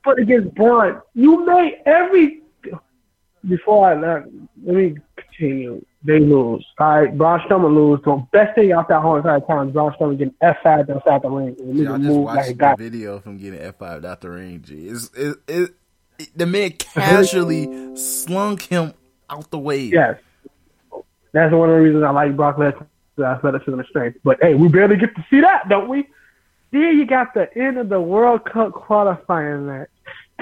But 0.05 0.19
against 0.19 0.53
Braun, 0.55 1.01
you 1.13 1.45
made 1.45 1.79
every. 1.85 2.41
Before 3.47 3.87
I 3.87 3.93
let, 3.95 4.25
let 4.63 4.75
me 4.75 4.95
continue. 5.15 5.83
They 6.03 6.19
lose. 6.19 6.65
All 6.79 7.01
right, 7.01 7.17
Braun 7.17 7.39
Strowman 7.41 7.73
lose. 7.75 7.99
The 8.03 8.25
best 8.31 8.55
thing 8.55 8.71
out 8.73 8.87
that 8.89 9.01
whole 9.01 9.15
entire 9.17 9.39
time 9.39 9.71
Braun 9.71 9.93
Strowman 9.93 10.17
getting 10.17 10.33
F5 10.41 10.89
inside 10.89 11.21
the 11.21 11.29
ring. 11.29 11.55
And 11.59 11.75
Yeah, 11.77 11.93
I 11.93 11.97
just 11.97 12.07
move 12.09 12.25
like 12.25 12.47
the 12.47 12.53
guy. 12.53 12.75
video 12.75 13.19
from 13.19 13.37
getting 13.37 13.59
F5 13.59 14.05
out 14.05 14.21
the 14.21 14.29
ring. 14.29 14.61
G, 14.61 14.87
it's 14.87 15.09
it, 15.15 15.37
it 15.47 15.71
The 16.35 16.45
man 16.45 16.71
casually 16.71 17.95
slung 17.95 18.57
him 18.57 18.93
out 19.29 19.49
the 19.51 19.59
way. 19.59 19.81
Yes. 19.83 20.19
That's 21.33 21.53
one 21.53 21.69
of 21.69 21.75
the 21.75 21.81
reasons 21.81 22.03
I 22.03 22.09
like 22.09 22.35
Brock 22.35 22.57
Lesnar, 22.57 22.87
the 23.15 23.25
athleticism 23.25 23.73
and 23.73 23.87
strength. 23.87 24.19
But 24.23 24.39
hey, 24.41 24.55
we 24.55 24.67
barely 24.67 24.95
get 24.95 25.15
to 25.15 25.25
see 25.29 25.41
that, 25.41 25.69
don't 25.69 25.87
we? 25.87 26.07
Then 26.71 26.97
you 26.97 27.05
got 27.05 27.33
the 27.33 27.55
end 27.57 27.77
of 27.77 27.89
the 27.89 28.01
World 28.01 28.45
Cup 28.45 28.73
qualifying 28.73 29.67
match. 29.67 29.89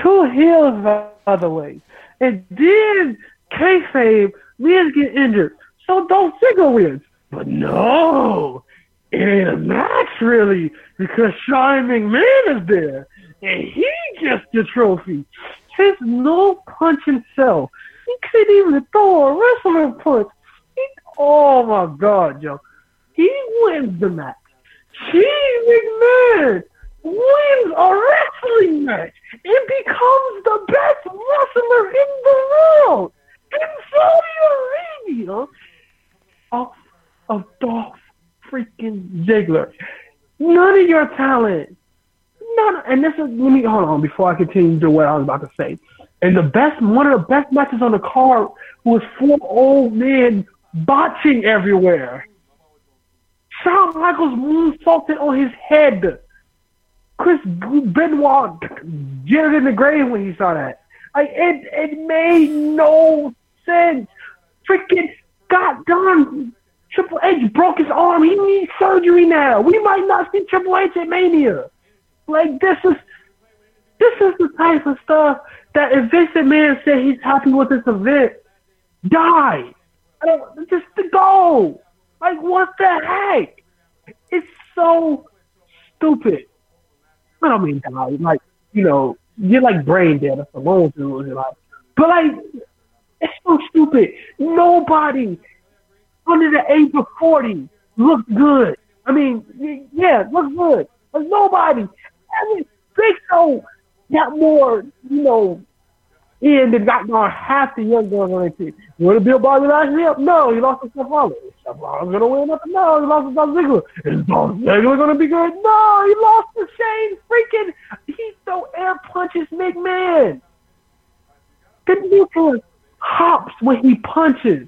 Two 0.01 0.29
heels 0.31 0.83
the 0.83 1.07
other 1.27 1.49
way. 1.49 1.81
And 2.19 2.45
then 2.49 3.17
kayfabe, 3.51 4.31
Miz 4.57 4.93
get 4.93 5.15
injured. 5.15 5.57
So 5.85 6.07
Dolph 6.07 6.33
Ziggler 6.41 6.73
wins. 6.73 7.01
But 7.31 7.47
no, 7.47 8.63
it 9.11 9.21
ain't 9.21 9.49
a 9.49 9.57
match 9.57 10.21
really 10.21 10.71
because 10.97 11.33
Shane 11.45 11.87
McMahon 11.87 12.61
is 12.61 12.67
there. 12.67 13.07
And 13.41 13.63
he 13.63 13.89
gets 14.21 14.45
the 14.53 14.63
trophy. 14.63 15.25
His 15.77 15.95
no 16.01 16.61
punching 16.67 17.23
self. 17.35 17.69
He 18.05 18.15
couldn't 18.31 18.55
even 18.55 18.87
throw 18.91 19.27
a 19.27 19.39
wrestling 19.39 19.99
punch. 19.99 20.27
He, 20.75 20.87
oh 21.17 21.63
my 21.63 21.95
God, 21.97 22.41
yo. 22.41 22.59
He 23.13 23.31
wins 23.61 23.99
the 23.99 24.09
match. 24.09 24.35
Shane 25.11 25.23
McMahon 25.67 26.63
wins 27.03 27.73
a 27.77 28.01
wrestling 28.01 28.85
match 28.85 29.13
and 29.31 29.67
becomes 29.67 30.43
the 30.43 30.65
best 30.67 31.05
wrestler 31.05 31.87
in 31.87 32.09
the 32.23 32.37
world 32.51 33.13
in 33.53 33.67
Saudi 33.91 35.17
Arabia 35.19 35.45
off 36.51 36.75
of 37.29 37.43
Dolph 37.59 37.95
freaking 38.49 39.25
Ziggler. 39.25 39.71
None 40.39 40.79
of 40.79 40.87
your 40.87 41.07
talent. 41.15 41.77
None. 42.55 42.83
And 42.87 43.03
this 43.03 43.13
is, 43.13 43.19
let 43.19 43.51
me, 43.51 43.63
hold 43.63 43.85
on, 43.85 44.01
before 44.01 44.31
I 44.31 44.35
continue 44.35 44.79
to 44.79 44.89
what 44.89 45.05
I 45.05 45.15
was 45.15 45.23
about 45.23 45.41
to 45.41 45.49
say. 45.57 45.77
And 46.21 46.35
the 46.35 46.43
best, 46.43 46.81
one 46.81 47.07
of 47.07 47.21
the 47.21 47.27
best 47.27 47.51
matches 47.51 47.81
on 47.81 47.91
the 47.91 47.99
card 47.99 48.49
was 48.83 49.01
four 49.19 49.37
old 49.41 49.93
men 49.93 50.47
botching 50.73 51.45
everywhere. 51.45 52.27
Shawn 53.63 53.99
Michaels 53.99 54.33
moonsaulted 54.33 55.19
on 55.19 55.39
his 55.39 55.51
head. 55.53 56.19
Chris 57.17 57.39
Benoit 57.45 58.59
jittered 59.25 59.55
in 59.55 59.63
the 59.63 59.71
grave 59.71 60.09
when 60.09 60.29
he 60.29 60.35
saw 60.37 60.53
that. 60.53 60.81
Like 61.15 61.29
it, 61.31 61.67
it 61.71 61.99
made 62.05 62.49
no 62.49 63.33
sense. 63.65 64.09
Freaking 64.67 65.13
done 65.49 66.53
Triple 66.91 67.19
H 67.23 67.53
broke 67.53 67.77
his 67.77 67.87
arm. 67.89 68.23
He 68.23 68.35
needs 68.35 68.71
surgery 68.79 69.25
now. 69.25 69.61
We 69.61 69.77
might 69.79 70.05
not 70.07 70.31
see 70.31 70.45
Triple 70.45 70.77
H 70.77 70.91
at 70.97 71.07
Mania. 71.07 71.69
Like 72.27 72.59
this 72.59 72.77
is 72.83 72.95
this 73.99 74.13
is 74.21 74.33
the 74.39 74.49
type 74.57 74.85
of 74.85 74.97
stuff 75.03 75.39
that 75.73 75.91
if 75.91 76.11
Vince 76.11 76.31
McMahon 76.35 76.83
said 76.83 76.99
he's 77.03 77.21
happy 77.21 77.53
with 77.53 77.69
this 77.69 77.83
event, 77.85 78.33
die. 79.07 79.73
I 80.21 80.25
don't 80.25 80.69
just 80.69 80.85
to 80.97 81.09
go. 81.09 81.81
Like 82.19 82.41
what 82.41 82.69
the 82.77 83.01
heck? 83.05 83.61
It's 84.31 84.47
so 84.73 85.29
stupid. 85.95 86.45
I 87.41 87.49
don't 87.49 87.63
mean 87.63 87.81
die. 87.87 88.17
Like 88.19 88.41
you 88.73 88.83
know, 88.83 89.17
you're 89.37 89.61
like 89.61 89.85
brain 89.85 90.19
dead. 90.19 90.39
That's 90.39 90.51
the 90.51 90.59
wrong 90.59 90.91
thing. 90.91 91.33
Like, 91.33 91.53
but 91.95 92.09
like, 92.09 92.31
it's 93.21 93.33
so 93.45 93.59
stupid. 93.69 94.13
Nobody 94.39 95.39
under 96.27 96.51
the 96.51 96.63
age 96.71 96.91
of 96.95 97.05
forty 97.19 97.69
looks 97.97 98.23
good. 98.35 98.77
I 99.05 99.11
mean, 99.11 99.87
yeah, 99.93 100.27
looks 100.31 100.55
good. 100.55 100.87
But 101.11 101.27
nobody. 101.27 101.87
I 102.35 102.65
Show 103.29 103.65
got 104.11 104.37
more, 104.37 104.83
you 105.09 105.23
know, 105.23 105.61
in 106.41 106.71
than 106.71 106.85
got 106.85 107.07
more 107.07 107.29
half 107.29 107.75
the 107.75 107.83
young 107.83 108.09
girls 108.09 108.31
on 108.31 108.41
their 108.41 108.49
team. 108.51 108.73
You 108.97 109.07
want 109.07 109.17
to 109.19 109.25
Bill 109.25 109.39
Bobby 109.39 109.67
Lashley? 109.67 110.23
No, 110.23 110.53
he 110.53 110.61
lost 110.61 110.83
to 110.83 110.91
Seth 110.95 111.07
Rollins. 111.09 111.35
Rollins 111.65 112.11
gonna 112.11 112.27
win 112.27 112.47
nothing? 112.47 112.71
No, 112.71 113.01
he 113.01 113.07
lost 113.07 113.29
to 113.29 113.33
Dolph 113.35 113.49
Ziggler. 113.49 113.81
Is 114.05 114.25
Dolph 114.25 114.57
Ziggler 114.57 114.97
gonna 114.97 115.15
be 115.15 115.27
good? 115.27 115.53
No, 115.61 116.05
he 116.07 116.15
lost 116.21 116.47
to 116.55 116.67
Shane 116.77 117.17
freaking. 117.29 117.73
He 118.05 118.31
throw 118.45 118.63
air 118.77 118.95
punches 119.11 119.47
McMahon. 119.51 120.41
The 121.87 121.95
Nicholas 121.95 122.61
hops 122.99 123.53
when 123.61 123.83
he 123.83 123.95
punches. 123.95 124.67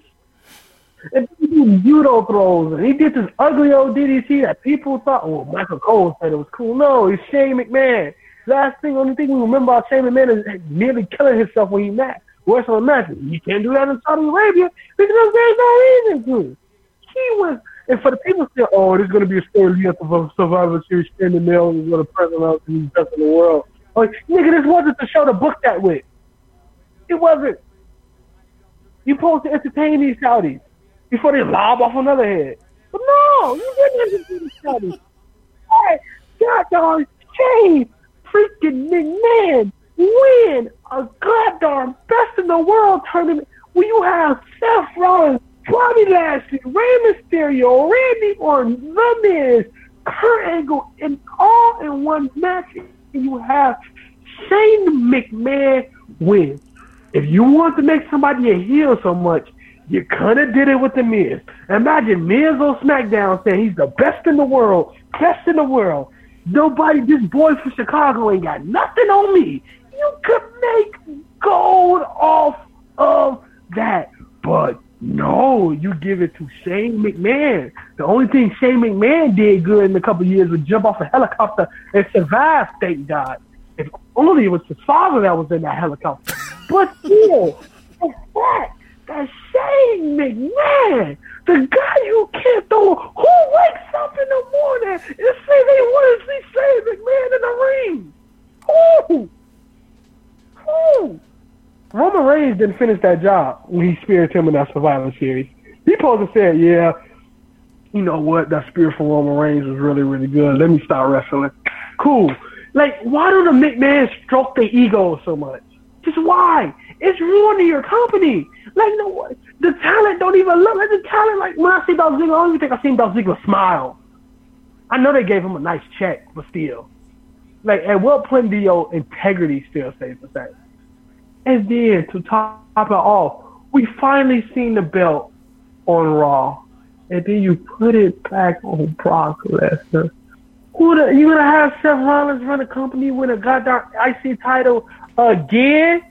And 1.14 1.28
he 1.40 1.48
did 1.48 1.84
judo 1.84 2.26
throws, 2.26 2.74
and 2.74 2.86
he 2.86 2.94
did 2.94 3.14
this 3.14 3.30
ugly 3.40 3.72
old 3.72 3.96
DDT 3.96 4.44
that 4.44 4.62
people 4.62 5.00
thought, 5.00 5.30
well, 5.30 5.46
Michael 5.46 5.80
Cole 5.80 6.18
said 6.22 6.32
it 6.32 6.36
was 6.36 6.48
cool. 6.52 6.76
No, 6.76 7.08
it's 7.08 7.22
Shane 7.32 7.58
McMahon. 7.58 8.14
Last 8.48 8.82
thing, 8.82 8.98
only 8.98 9.16
thing 9.16 9.28
we 9.30 9.40
remember 9.42 9.74
about 9.74 9.86
Shane 9.90 10.04
McMahon 10.04 10.56
is 10.56 10.62
nearly 10.70 11.08
killing 11.18 11.40
himself 11.40 11.70
when 11.70 11.84
he 11.84 11.90
matched. 11.90 12.22
Wrestling 12.46 12.86
match. 12.86 13.10
You 13.10 13.42
can't 13.42 13.62
do 13.62 13.74
that 13.74 13.90
in 13.90 14.02
Saudi 14.08 14.26
Arabia 14.26 14.70
because 14.96 15.34
there's 15.34 15.58
no 15.58 15.80
reason 15.80 16.24
to. 16.26 16.58
He 17.02 17.20
was, 17.36 17.60
and 17.90 18.02
for 18.02 18.12
the 18.12 18.18
people 18.18 18.48
say, 18.58 18.64
oh, 18.72 18.98
there's 18.98 19.10
going 19.10 19.24
to 19.24 19.30
be 19.30 19.38
a 19.38 19.50
story 19.50 19.86
up 19.86 20.00
to 20.00 20.32
Survivor 20.38 20.82
Series, 20.88 21.08
the 21.18 21.30
Mill 21.30 21.72
is 21.72 21.90
going 21.90 22.06
to 22.06 22.12
present 22.12 22.42
out 22.42 22.62
the 22.66 22.80
best 22.96 23.10
in 23.18 23.24
the 23.24 23.32
world. 23.32 23.66
Like, 23.96 24.12
nigga, 24.30 24.62
this 24.62 24.66
wasn't 24.66 24.98
the 24.98 25.08
show 25.08 25.26
to 25.26 25.34
book 25.34 25.56
that 25.64 25.82
with. 25.82 26.04
It 27.10 27.16
wasn't. 27.16 27.60
You're 29.04 29.18
supposed 29.18 29.44
to 29.46 29.52
entertain 29.52 30.02
these 30.02 30.16
Saudis 30.18 30.62
before 31.10 31.32
they 31.32 31.44
lob 31.44 31.82
off 31.82 31.96
another 31.96 32.26
head. 32.26 32.58
But 32.92 33.02
no, 33.06 33.56
you 33.56 33.74
didn't 33.76 34.14
entertain 34.14 34.40
these 34.40 34.52
Saudis. 34.64 35.00
Hey, 35.70 36.00
God 36.40 36.66
darn, 36.72 37.08
Shane 37.38 37.90
freaking 38.32 38.90
McMahon 38.90 39.72
win 39.98 40.70
a 40.92 41.08
goddamn 41.20 41.96
best 42.08 42.38
in 42.38 42.48
the 42.48 42.58
world 42.58 43.02
tournament 43.12 43.48
where 43.74 43.88
you 43.88 44.02
have 44.04 44.42
Seth 44.60 44.98
Rollins, 44.98 45.42
Bobby 45.70 46.06
Lashley, 46.06 46.60
Rey 46.64 46.98
Mysterio, 47.06 47.92
Randy 47.92 48.38
Orton, 48.40 48.94
The 48.94 49.16
Miz, 49.24 49.66
Kurt 50.06 50.48
Angle, 50.48 50.92
in 51.00 51.20
all 51.40 51.80
in 51.82 52.04
one 52.04 52.30
match. 52.36 52.66
And 52.76 53.24
you 53.24 53.38
have 53.38 53.78
Shane 54.48 55.12
McMahon 55.12 55.90
win. 56.20 56.62
If 57.14 57.26
you 57.26 57.44
want 57.44 57.76
to 57.78 57.84
make 57.84 58.10
somebody 58.10 58.52
a 58.52 58.58
heel 58.58 59.00
so 59.02 59.14
much, 59.14 59.50
you 59.90 60.04
kind 60.06 60.40
of 60.40 60.54
did 60.54 60.68
it 60.68 60.76
with 60.76 60.96
the 60.96 61.04
Miz. 61.04 61.40
Imagine 61.70 62.28
Miz 62.28 62.60
on 62.60 62.78
SmackDown 62.80 63.44
saying 63.44 63.68
he's 63.68 63.76
the 63.76 63.88
best 63.88 64.28
in 64.28 64.36
the 64.38 64.44
world, 64.44 64.96
best 65.20 65.48
in 65.48 65.56
the 65.56 65.64
world. 65.64 66.12
Nobody, 66.46 67.02
this 67.02 67.24
boy 67.24 67.56
from 67.56 67.72
Chicago 67.76 68.32
ain't 68.32 68.44
got 68.44 68.66
nothing 68.66 69.06
on 69.06 69.34
me. 69.34 69.64
You 69.94 70.18
could 70.24 70.44
make 70.62 71.20
gold 71.40 72.02
off 72.02 72.58
of 72.98 73.44
that. 73.76 74.12
But 74.44 74.80
no, 75.00 75.72
you 75.72 75.94
give 75.96 76.22
it 76.22 76.36
to 76.36 76.48
Shane 76.64 77.00
McMahon. 77.00 77.72
The 77.98 78.06
only 78.06 78.28
thing 78.28 78.56
Shane 78.60 78.80
McMahon 78.80 79.36
did 79.36 79.64
good 79.64 79.90
in 79.90 79.96
a 79.96 80.02
couple 80.02 80.26
years 80.26 80.50
was 80.50 80.62
jump 80.62 80.86
off 80.86 81.00
a 81.02 81.06
helicopter 81.06 81.68
and 81.94 82.06
survive, 82.12 82.68
thank 82.82 83.08
God. 83.08 83.38
If 83.78 83.88
only 84.16 84.46
it 84.46 84.50
was 84.50 84.62
his 84.68 84.78
father 84.86 85.22
that 85.22 85.38
was 85.38 85.52
in 85.52 85.62
that 85.62 85.78
helicopter. 85.78 86.34
But 86.70 86.94
still, 87.00 87.54
fact 88.34 88.77
that 89.08 89.30
Shane 89.52 90.18
McMahon, 90.18 91.18
the 91.46 91.68
guy 91.72 92.10
who 92.10 92.30
can't 92.34 92.70
throw, 92.70 92.96
who 92.96 93.28
wakes 93.56 93.96
up 93.96 94.18
in 94.22 94.30
the 94.30 94.44
morning 94.52 95.00
and 95.08 95.18
say 95.18 95.64
they 95.64 95.82
want 95.82 96.22
to 96.22 96.26
see 96.28 96.42
Shane 96.54 96.82
McMahon 96.86 97.36
in 97.36 97.42
the 97.42 97.54
ring? 97.66 98.14
Who? 99.08 99.30
Who? 100.56 101.20
Roman 101.94 102.26
Reigns 102.26 102.58
didn't 102.58 102.78
finish 102.78 103.02
that 103.02 103.22
job 103.22 103.62
when 103.66 103.96
he 103.96 104.02
speared 104.02 104.34
him 104.34 104.48
in 104.48 104.54
that 104.56 104.72
Survivor 104.74 105.14
Series. 105.20 105.48
He 105.86 105.94
supposed 105.94 106.34
to 106.34 106.40
say, 106.40 106.58
yeah, 106.58 106.92
you 107.94 108.02
know 108.02 108.20
what, 108.20 108.50
that 108.50 108.68
spear 108.68 108.92
from 108.92 109.08
Roman 109.08 109.38
Reigns 109.38 109.66
was 109.66 109.78
really, 109.80 110.04
really 110.04 110.28
good. 110.28 110.58
Let 110.58 110.70
me 110.70 110.84
start 110.84 111.10
wrestling. 111.10 111.52
Cool. 111.98 112.36
Like, 112.74 113.00
why 113.04 113.32
don't 113.32 113.46
the 113.46 113.68
McMahon 113.68 114.10
stroke 114.26 114.56
their 114.56 114.66
ego 114.66 115.22
so 115.24 115.38
much? 115.38 115.64
Just 116.04 116.18
why? 116.18 116.74
It's 117.00 117.20
ruining 117.20 117.68
your 117.68 117.84
company. 117.84 118.48
Like, 118.76 118.94
no, 118.98 119.30
the 119.60 119.72
talent 119.82 120.20
don't 120.20 120.36
even 120.36 120.64
look 120.64 120.76
like 120.76 120.90
the 120.90 121.04
talent. 121.08 121.40
Like, 121.40 121.58
when 121.58 121.72
I 121.72 121.86
see 121.86 121.96
Dolph 121.96 122.14
Ziggler, 122.14 122.24
I 122.24 122.28
don't 122.28 122.56
even 122.56 122.60
think 122.60 122.72
I 122.72 122.82
seen 122.82 122.96
Dolph 122.96 123.16
Ziggler 123.16 123.44
smile. 123.44 124.00
I 124.90 124.98
know 124.98 125.14
they 125.14 125.24
gave 125.24 125.44
him 125.44 125.56
a 125.56 125.60
nice 125.60 125.82
check, 126.00 126.28
but 126.34 126.46
still. 126.50 126.90
Like, 127.64 127.82
at 127.82 128.02
what 128.02 128.26
point 128.26 128.50
do 128.50 128.58
your 128.58 128.94
integrity 128.94 129.66
still 129.70 129.94
stay 129.98 130.14
the 130.14 130.30
same? 130.34 130.56
And 131.46 131.70
then, 131.70 132.08
to 132.12 132.22
top 132.22 132.62
it 132.78 132.92
off, 132.92 133.44
we 133.72 133.86
finally 134.00 134.46
seen 134.54 134.74
the 134.74 134.82
belt 134.82 135.32
on 135.86 136.08
Raw. 136.08 136.64
And 137.10 137.24
then 137.26 137.42
you 137.42 137.56
put 137.56 137.96
it 137.96 138.22
back 138.30 138.60
on 138.64 138.88
Brock 139.02 139.44
Lesnar. 139.44 140.12
Who 140.78 140.96
the, 140.96 141.08
you 141.14 141.30
gonna 141.30 141.42
have 141.42 141.74
Seth 141.82 141.86
Rollins 141.86 142.44
run 142.44 142.62
a 142.62 142.68
company 142.68 143.12
with 143.12 143.30
a 143.32 143.38
goddamn 143.38 143.84
IC 143.96 144.42
title 144.42 144.88
again? 145.18 146.04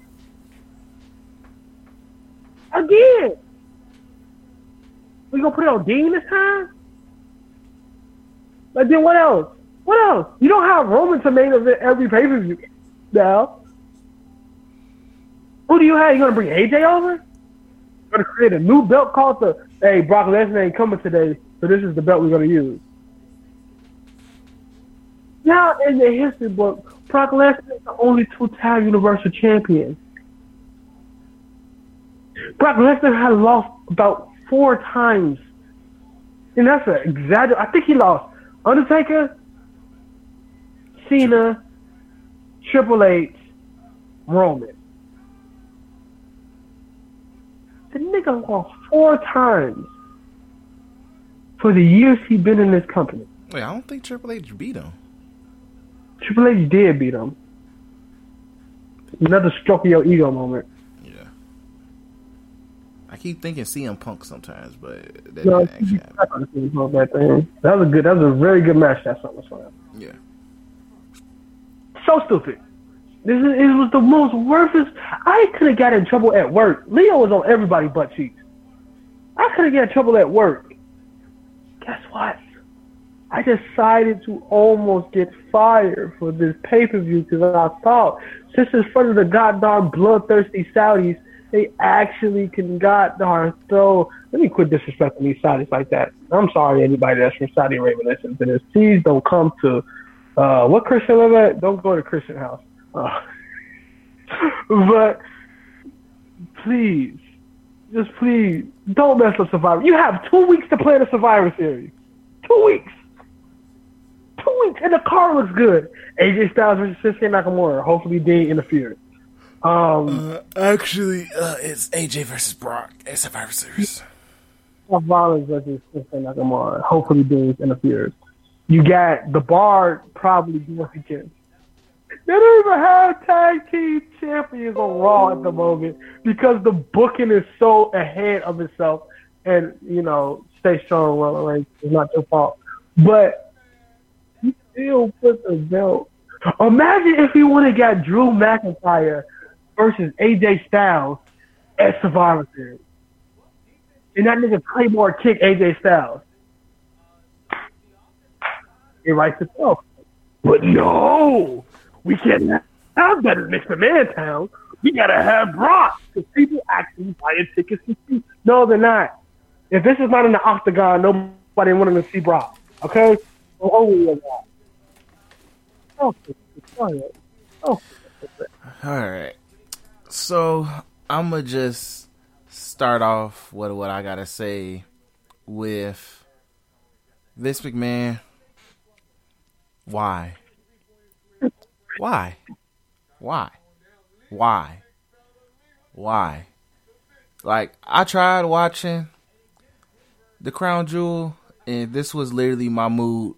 Again. 2.76 3.36
We 5.30 5.40
gonna 5.40 5.54
put 5.54 5.64
it 5.64 5.68
on 5.68 5.84
Dean 5.84 6.12
this 6.12 6.24
time? 6.28 6.70
But 8.74 8.88
then 8.88 9.02
what 9.02 9.16
else? 9.16 9.48
What 9.84 9.98
else? 10.08 10.26
You 10.40 10.48
don't 10.48 10.64
have 10.64 10.88
Roman 10.88 11.22
to 11.22 11.30
main 11.30 11.52
event 11.52 11.78
every 11.80 12.08
pay 12.08 12.26
per 12.26 12.38
view 12.40 12.58
now. 13.12 13.60
Who 15.68 15.78
do 15.78 15.84
you 15.84 15.96
have? 15.96 16.14
You 16.14 16.20
gonna 16.20 16.34
bring 16.34 16.48
AJ 16.48 16.84
over? 16.84 17.24
Gonna 18.10 18.24
create 18.24 18.52
a 18.52 18.58
new 18.58 18.86
belt 18.86 19.14
called 19.14 19.40
the 19.40 19.66
Hey 19.80 20.02
Brock 20.02 20.26
Lesnar 20.26 20.64
ain't 20.64 20.76
coming 20.76 21.00
today, 21.00 21.38
so 21.60 21.66
this 21.66 21.82
is 21.82 21.94
the 21.94 22.02
belt 22.02 22.22
we're 22.22 22.30
gonna 22.30 22.44
use. 22.44 22.78
Now 25.44 25.78
in 25.86 25.98
the 25.98 26.12
history 26.12 26.48
book, 26.48 27.02
Brock 27.08 27.30
Lesnar 27.30 27.72
is 27.74 27.82
the 27.84 27.96
only 27.98 28.26
two-time 28.36 28.84
Universal 28.84 29.30
Champion. 29.30 29.96
Brock 32.58 32.76
Lesnar 32.76 33.14
has 33.14 33.36
lost 33.36 33.68
about 33.90 34.30
four 34.48 34.78
times, 34.92 35.38
and 36.56 36.66
that's 36.66 36.86
an 36.86 36.96
exaggeration. 37.04 37.56
I 37.58 37.70
think 37.72 37.84
he 37.84 37.94
lost 37.94 38.34
Undertaker, 38.64 39.36
Cena, 41.08 41.62
Triple 42.70 43.04
H, 43.04 43.34
Roman. 44.26 44.76
The 47.92 47.98
nigga 48.00 48.46
lost 48.48 48.74
four 48.90 49.18
times 49.32 49.86
for 51.60 51.72
the 51.72 51.82
years 51.82 52.18
he 52.28 52.36
been 52.36 52.60
in 52.60 52.70
this 52.70 52.84
company. 52.92 53.26
Wait, 53.52 53.62
I 53.62 53.72
don't 53.72 53.86
think 53.86 54.04
Triple 54.04 54.32
H 54.32 54.56
beat 54.58 54.76
him. 54.76 54.92
Triple 56.20 56.48
H 56.48 56.68
did 56.68 56.98
beat 56.98 57.14
him. 57.14 57.36
Another 59.20 59.52
stroke 59.62 59.84
of 59.84 59.90
your 59.90 60.04
ego 60.04 60.30
moment. 60.30 60.66
Keep 63.26 63.42
thinking 63.42 63.64
CM 63.64 63.98
Punk 63.98 64.24
sometimes, 64.24 64.76
but 64.76 65.02
that 65.34 65.44
No, 65.44 65.66
didn't 65.66 65.70
actually 65.82 65.98
happen. 65.98 66.92
that 66.92 67.12
thing. 67.12 67.48
That 67.62 67.76
was 67.76 67.88
a 67.88 67.90
good. 67.90 68.04
That 68.04 68.16
was 68.16 68.32
a 68.32 68.36
very 68.36 68.60
good 68.60 68.76
match. 68.76 69.02
That 69.02 69.20
SummerSlam. 69.20 69.72
Yeah. 69.98 70.12
So 72.06 72.22
stupid. 72.26 72.60
This 73.24 73.36
is, 73.36 73.44
it 73.46 73.66
was 73.74 73.90
the 73.90 74.00
most 74.00 74.32
worthless. 74.32 74.86
I 75.02 75.46
could 75.58 75.66
have 75.70 75.76
got 75.76 75.92
in 75.92 76.06
trouble 76.06 76.36
at 76.36 76.52
work. 76.52 76.84
Leo 76.86 77.18
was 77.18 77.32
on 77.32 77.50
everybody's 77.50 77.90
butt 77.90 78.14
cheeks. 78.14 78.40
I 79.36 79.52
could 79.56 79.64
have 79.64 79.74
got 79.74 79.82
in 79.82 79.88
trouble 79.88 80.16
at 80.16 80.30
work. 80.30 80.72
Guess 81.84 82.00
what? 82.12 82.38
I 83.32 83.42
decided 83.42 84.22
to 84.26 84.38
almost 84.50 85.12
get 85.12 85.32
fired 85.50 86.14
for 86.20 86.30
this 86.30 86.54
pay 86.62 86.86
per 86.86 87.00
view 87.00 87.22
because 87.22 87.42
I 87.42 87.70
thought, 87.82 88.20
since 88.54 88.68
it's 88.72 88.88
front 88.92 89.08
of 89.08 89.16
the 89.16 89.24
goddamn 89.24 89.90
bloodthirsty 89.90 90.70
Saudis, 90.72 91.18
they 91.56 91.70
actually 91.80 92.48
can 92.48 92.78
goddamn 92.78 93.54
throw. 93.66 94.10
Let 94.30 94.42
me 94.42 94.48
quit 94.50 94.68
disrespecting 94.68 95.20
these 95.20 95.38
Saudis 95.38 95.70
like 95.70 95.88
that. 95.88 96.12
I'm 96.30 96.50
sorry, 96.52 96.84
anybody 96.84 97.20
that's 97.20 97.34
from 97.36 97.48
Saudi 97.54 97.76
Arabia 97.76 98.04
listening 98.04 98.36
to 98.36 98.44
this. 98.44 98.60
Please 98.74 99.02
don't 99.02 99.24
come 99.24 99.52
to 99.62 99.82
uh, 100.36 100.68
what 100.68 100.84
Christian 100.84 101.16
live 101.16 101.32
at? 101.32 101.60
Don't 101.62 101.82
go 101.82 101.96
to 101.96 102.02
Christian 102.02 102.36
house. 102.36 102.60
Uh, 102.94 103.22
but 104.68 105.18
please, 106.62 107.18
just 107.94 108.10
please, 108.18 108.66
don't 108.92 109.18
mess 109.18 109.34
up 109.40 109.50
Survivor. 109.50 109.82
You 109.82 109.94
have 109.94 110.30
two 110.30 110.44
weeks 110.46 110.68
to 110.68 110.76
plan 110.76 111.00
a 111.00 111.10
Survivor 111.10 111.54
Series. 111.56 111.90
Two 112.46 112.64
weeks. 112.66 112.92
Two 114.44 114.62
weeks, 114.66 114.80
and 114.84 114.92
the 114.92 115.02
car 115.06 115.34
looks 115.34 115.52
good. 115.56 115.88
AJ 116.20 116.52
Styles 116.52 116.78
versus 116.78 116.96
Shinsuke 117.02 117.30
Nakamura. 117.30 117.82
Hopefully, 117.82 118.18
Dean 118.18 118.50
interfered. 118.50 118.98
Um, 119.62 120.08
Uh, 120.30 120.38
actually, 120.56 121.28
uh, 121.38 121.56
it's 121.60 121.88
AJ 121.90 122.24
versus 122.24 122.54
Brock 122.54 122.92
at 123.06 123.18
Survivor 123.18 123.52
Series. 123.52 124.02
Rollins 124.88 125.48
versus 125.48 125.80
Shinsuke 125.94 126.22
Nakamura. 126.22 126.80
Hopefully, 126.82 127.24
Dean 127.24 127.56
interferes. 127.58 128.12
You 128.68 128.82
got 128.82 129.32
the 129.32 129.40
Bar 129.40 130.02
probably 130.14 130.60
going 130.60 130.88
against. 130.94 131.30
They 132.26 132.32
don't 132.32 132.66
even 132.66 132.78
have 132.78 133.26
tag 133.26 133.70
team 133.70 134.02
champions 134.20 134.76
on 134.76 134.98
Raw 134.98 135.30
at 135.30 135.42
the 135.42 135.52
moment 135.52 135.98
because 136.24 136.62
the 136.62 136.72
booking 136.72 137.30
is 137.30 137.44
so 137.58 137.86
ahead 137.92 138.42
of 138.42 138.60
itself. 138.60 139.02
And, 139.44 139.74
you 139.80 140.02
know, 140.02 140.44
stay 140.58 140.84
strong, 140.86 141.18
Roman 141.18 141.44
Reigns. 141.44 141.66
It's 141.82 141.92
not 141.92 142.10
your 142.14 142.24
fault. 142.24 142.58
But 142.96 143.52
he 144.42 144.54
still 144.72 145.12
put 145.20 145.44
the 145.44 145.54
belt. 145.54 146.10
Imagine 146.60 147.24
if 147.24 147.32
he 147.32 147.42
would 147.44 147.64
have 147.64 147.76
got 147.76 148.02
Drew 148.02 148.30
McIntyre 148.30 149.24
versus 149.76 150.12
AJ 150.20 150.66
Styles 150.66 151.18
at 151.78 152.00
Survivor 152.02 152.46
Series. 152.54 152.80
And 154.16 154.26
that 154.26 154.38
nigga 154.38 154.62
Claymore 154.64 155.12
kick 155.12 155.40
AJ 155.42 155.78
Styles. 155.80 156.22
It 159.04 159.12
writes 159.12 159.40
itself. 159.40 159.80
But 160.42 160.64
no, 160.64 161.64
we 162.04 162.16
can't 162.16 162.62
have 162.96 163.22
that 163.22 163.36
in 163.36 163.50
Mixed 163.50 163.70
Man 163.70 164.12
Town. 164.14 164.48
We 164.82 164.92
gotta 164.92 165.22
have 165.22 165.54
Brock 165.54 166.00
because 166.12 166.28
people 166.34 166.60
actually 166.68 167.14
buying 167.20 167.46
tickets 167.54 167.82
to 167.86 167.96
see. 168.08 168.22
No, 168.44 168.66
they're 168.66 168.78
not. 168.78 169.20
If 169.70 169.84
this 169.84 169.98
is 169.98 170.10
not 170.10 170.24
in 170.24 170.32
the 170.32 170.42
octagon, 170.42 171.02
nobody 171.02 171.72
wanting 171.72 172.02
to 172.02 172.08
see 172.10 172.20
Brock. 172.20 172.58
Okay? 172.84 173.16
So 173.58 173.70
only 173.72 174.10
of 174.10 174.20
that. 174.22 174.44
Okay. 176.00 176.34
Sorry. 176.76 177.02
Okay. 177.64 177.80
All 178.84 179.10
right. 179.10 179.34
So 180.16 180.66
I'm 181.10 181.28
gonna 181.28 181.42
just 181.42 182.08
start 182.48 183.02
off 183.02 183.52
with 183.52 183.70
what 183.70 183.90
I 183.90 184.02
gotta 184.02 184.24
say 184.24 184.82
with 185.44 186.24
Vince 187.36 187.60
McMahon. 187.60 188.18
Why? 189.84 190.36
Why? 191.98 192.38
Why? 193.18 193.50
Why? 194.30 194.82
Why? 195.92 196.46
Like 197.44 197.74
I 197.84 198.04
tried 198.04 198.46
watching 198.46 199.08
The 200.40 200.50
Crown 200.50 200.86
Jewel, 200.86 201.36
and 201.66 201.92
this 201.92 202.14
was 202.14 202.32
literally 202.32 202.70
my 202.70 202.88
mood 202.88 203.36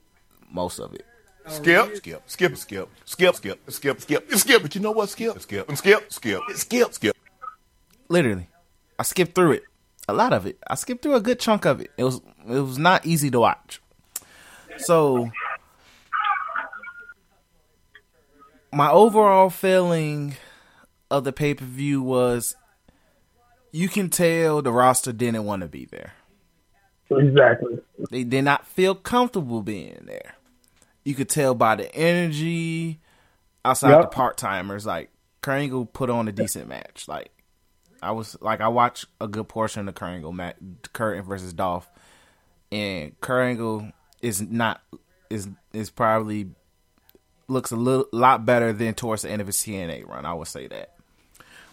most 0.48 0.78
of 0.78 0.94
it. 0.94 1.07
Oh, 1.48 1.52
skip, 1.52 1.96
skip, 1.96 2.22
skip, 2.26 2.56
skip, 2.56 2.88
skip, 3.04 3.36
skip, 3.36 3.70
skip, 3.70 4.00
skip, 4.00 4.32
skip. 4.34 4.62
But 4.62 4.74
you 4.74 4.80
know 4.80 4.90
what? 4.92 5.08
Skip, 5.08 5.40
skip, 5.40 5.68
and 5.68 5.78
skip, 5.78 6.12
skip, 6.12 6.40
skip, 6.54 6.92
skip. 6.94 7.16
literally 8.08 8.48
i 8.98 9.02
skipped 9.02 9.34
through 9.34 9.52
it 9.52 9.62
a 10.08 10.12
lot 10.12 10.32
of 10.32 10.46
it 10.46 10.58
i 10.66 10.74
skipped 10.74 11.02
through 11.02 11.14
a 11.14 11.20
good 11.20 11.38
chunk 11.38 11.64
of 11.66 11.80
it 11.80 11.90
it 11.96 12.04
was 12.04 12.20
it 12.48 12.60
was 12.60 12.78
not 12.78 13.04
easy 13.06 13.30
to 13.30 13.38
watch 13.40 13.80
so 14.78 15.30
my 18.72 18.90
overall 18.90 19.50
feeling 19.50 20.36
of 21.10 21.24
the 21.24 21.32
pay-per-view 21.32 22.02
was 22.02 22.56
you 23.72 23.88
can 23.88 24.08
tell 24.10 24.62
the 24.62 24.72
roster 24.72 25.12
didn't 25.12 25.44
want 25.44 25.62
to 25.62 25.68
be 25.68 25.84
there 25.86 26.12
Exactly. 27.10 27.78
they 28.10 28.24
did 28.24 28.42
not 28.42 28.66
feel 28.66 28.94
comfortable 28.94 29.62
being 29.62 30.02
there. 30.06 30.34
You 31.08 31.14
could 31.14 31.30
tell 31.30 31.54
by 31.54 31.74
the 31.76 31.94
energy 31.94 33.00
outside 33.64 33.92
Yep. 33.92 34.00
the 34.02 34.06
part 34.08 34.36
timers. 34.36 34.84
Like 34.84 35.08
Kurt 35.40 35.58
Angle 35.60 35.86
put 35.86 36.10
on 36.10 36.28
a 36.28 36.32
decent 36.32 36.68
match. 36.68 37.08
Like 37.08 37.30
I 38.02 38.10
was 38.12 38.36
like 38.42 38.60
I 38.60 38.68
watched 38.68 39.06
a 39.18 39.26
good 39.26 39.48
portion 39.48 39.88
of 39.88 40.02
Angle 40.02 40.32
match, 40.32 40.56
Kurt 40.92 41.24
versus 41.24 41.54
Dolph, 41.54 41.88
and 42.70 43.18
Kurt 43.22 43.42
Angle 43.46 43.90
is 44.20 44.42
not 44.42 44.82
is 45.30 45.48
is 45.72 45.88
probably 45.88 46.50
looks 47.48 47.70
a 47.70 47.76
little 47.76 48.06
lot 48.12 48.44
better 48.44 48.74
than 48.74 48.92
towards 48.92 49.22
the 49.22 49.30
end 49.30 49.40
of 49.40 49.46
his 49.46 49.56
TNA 49.56 50.06
run. 50.06 50.26
I 50.26 50.34
would 50.34 50.46
say 50.48 50.66
that. 50.66 50.94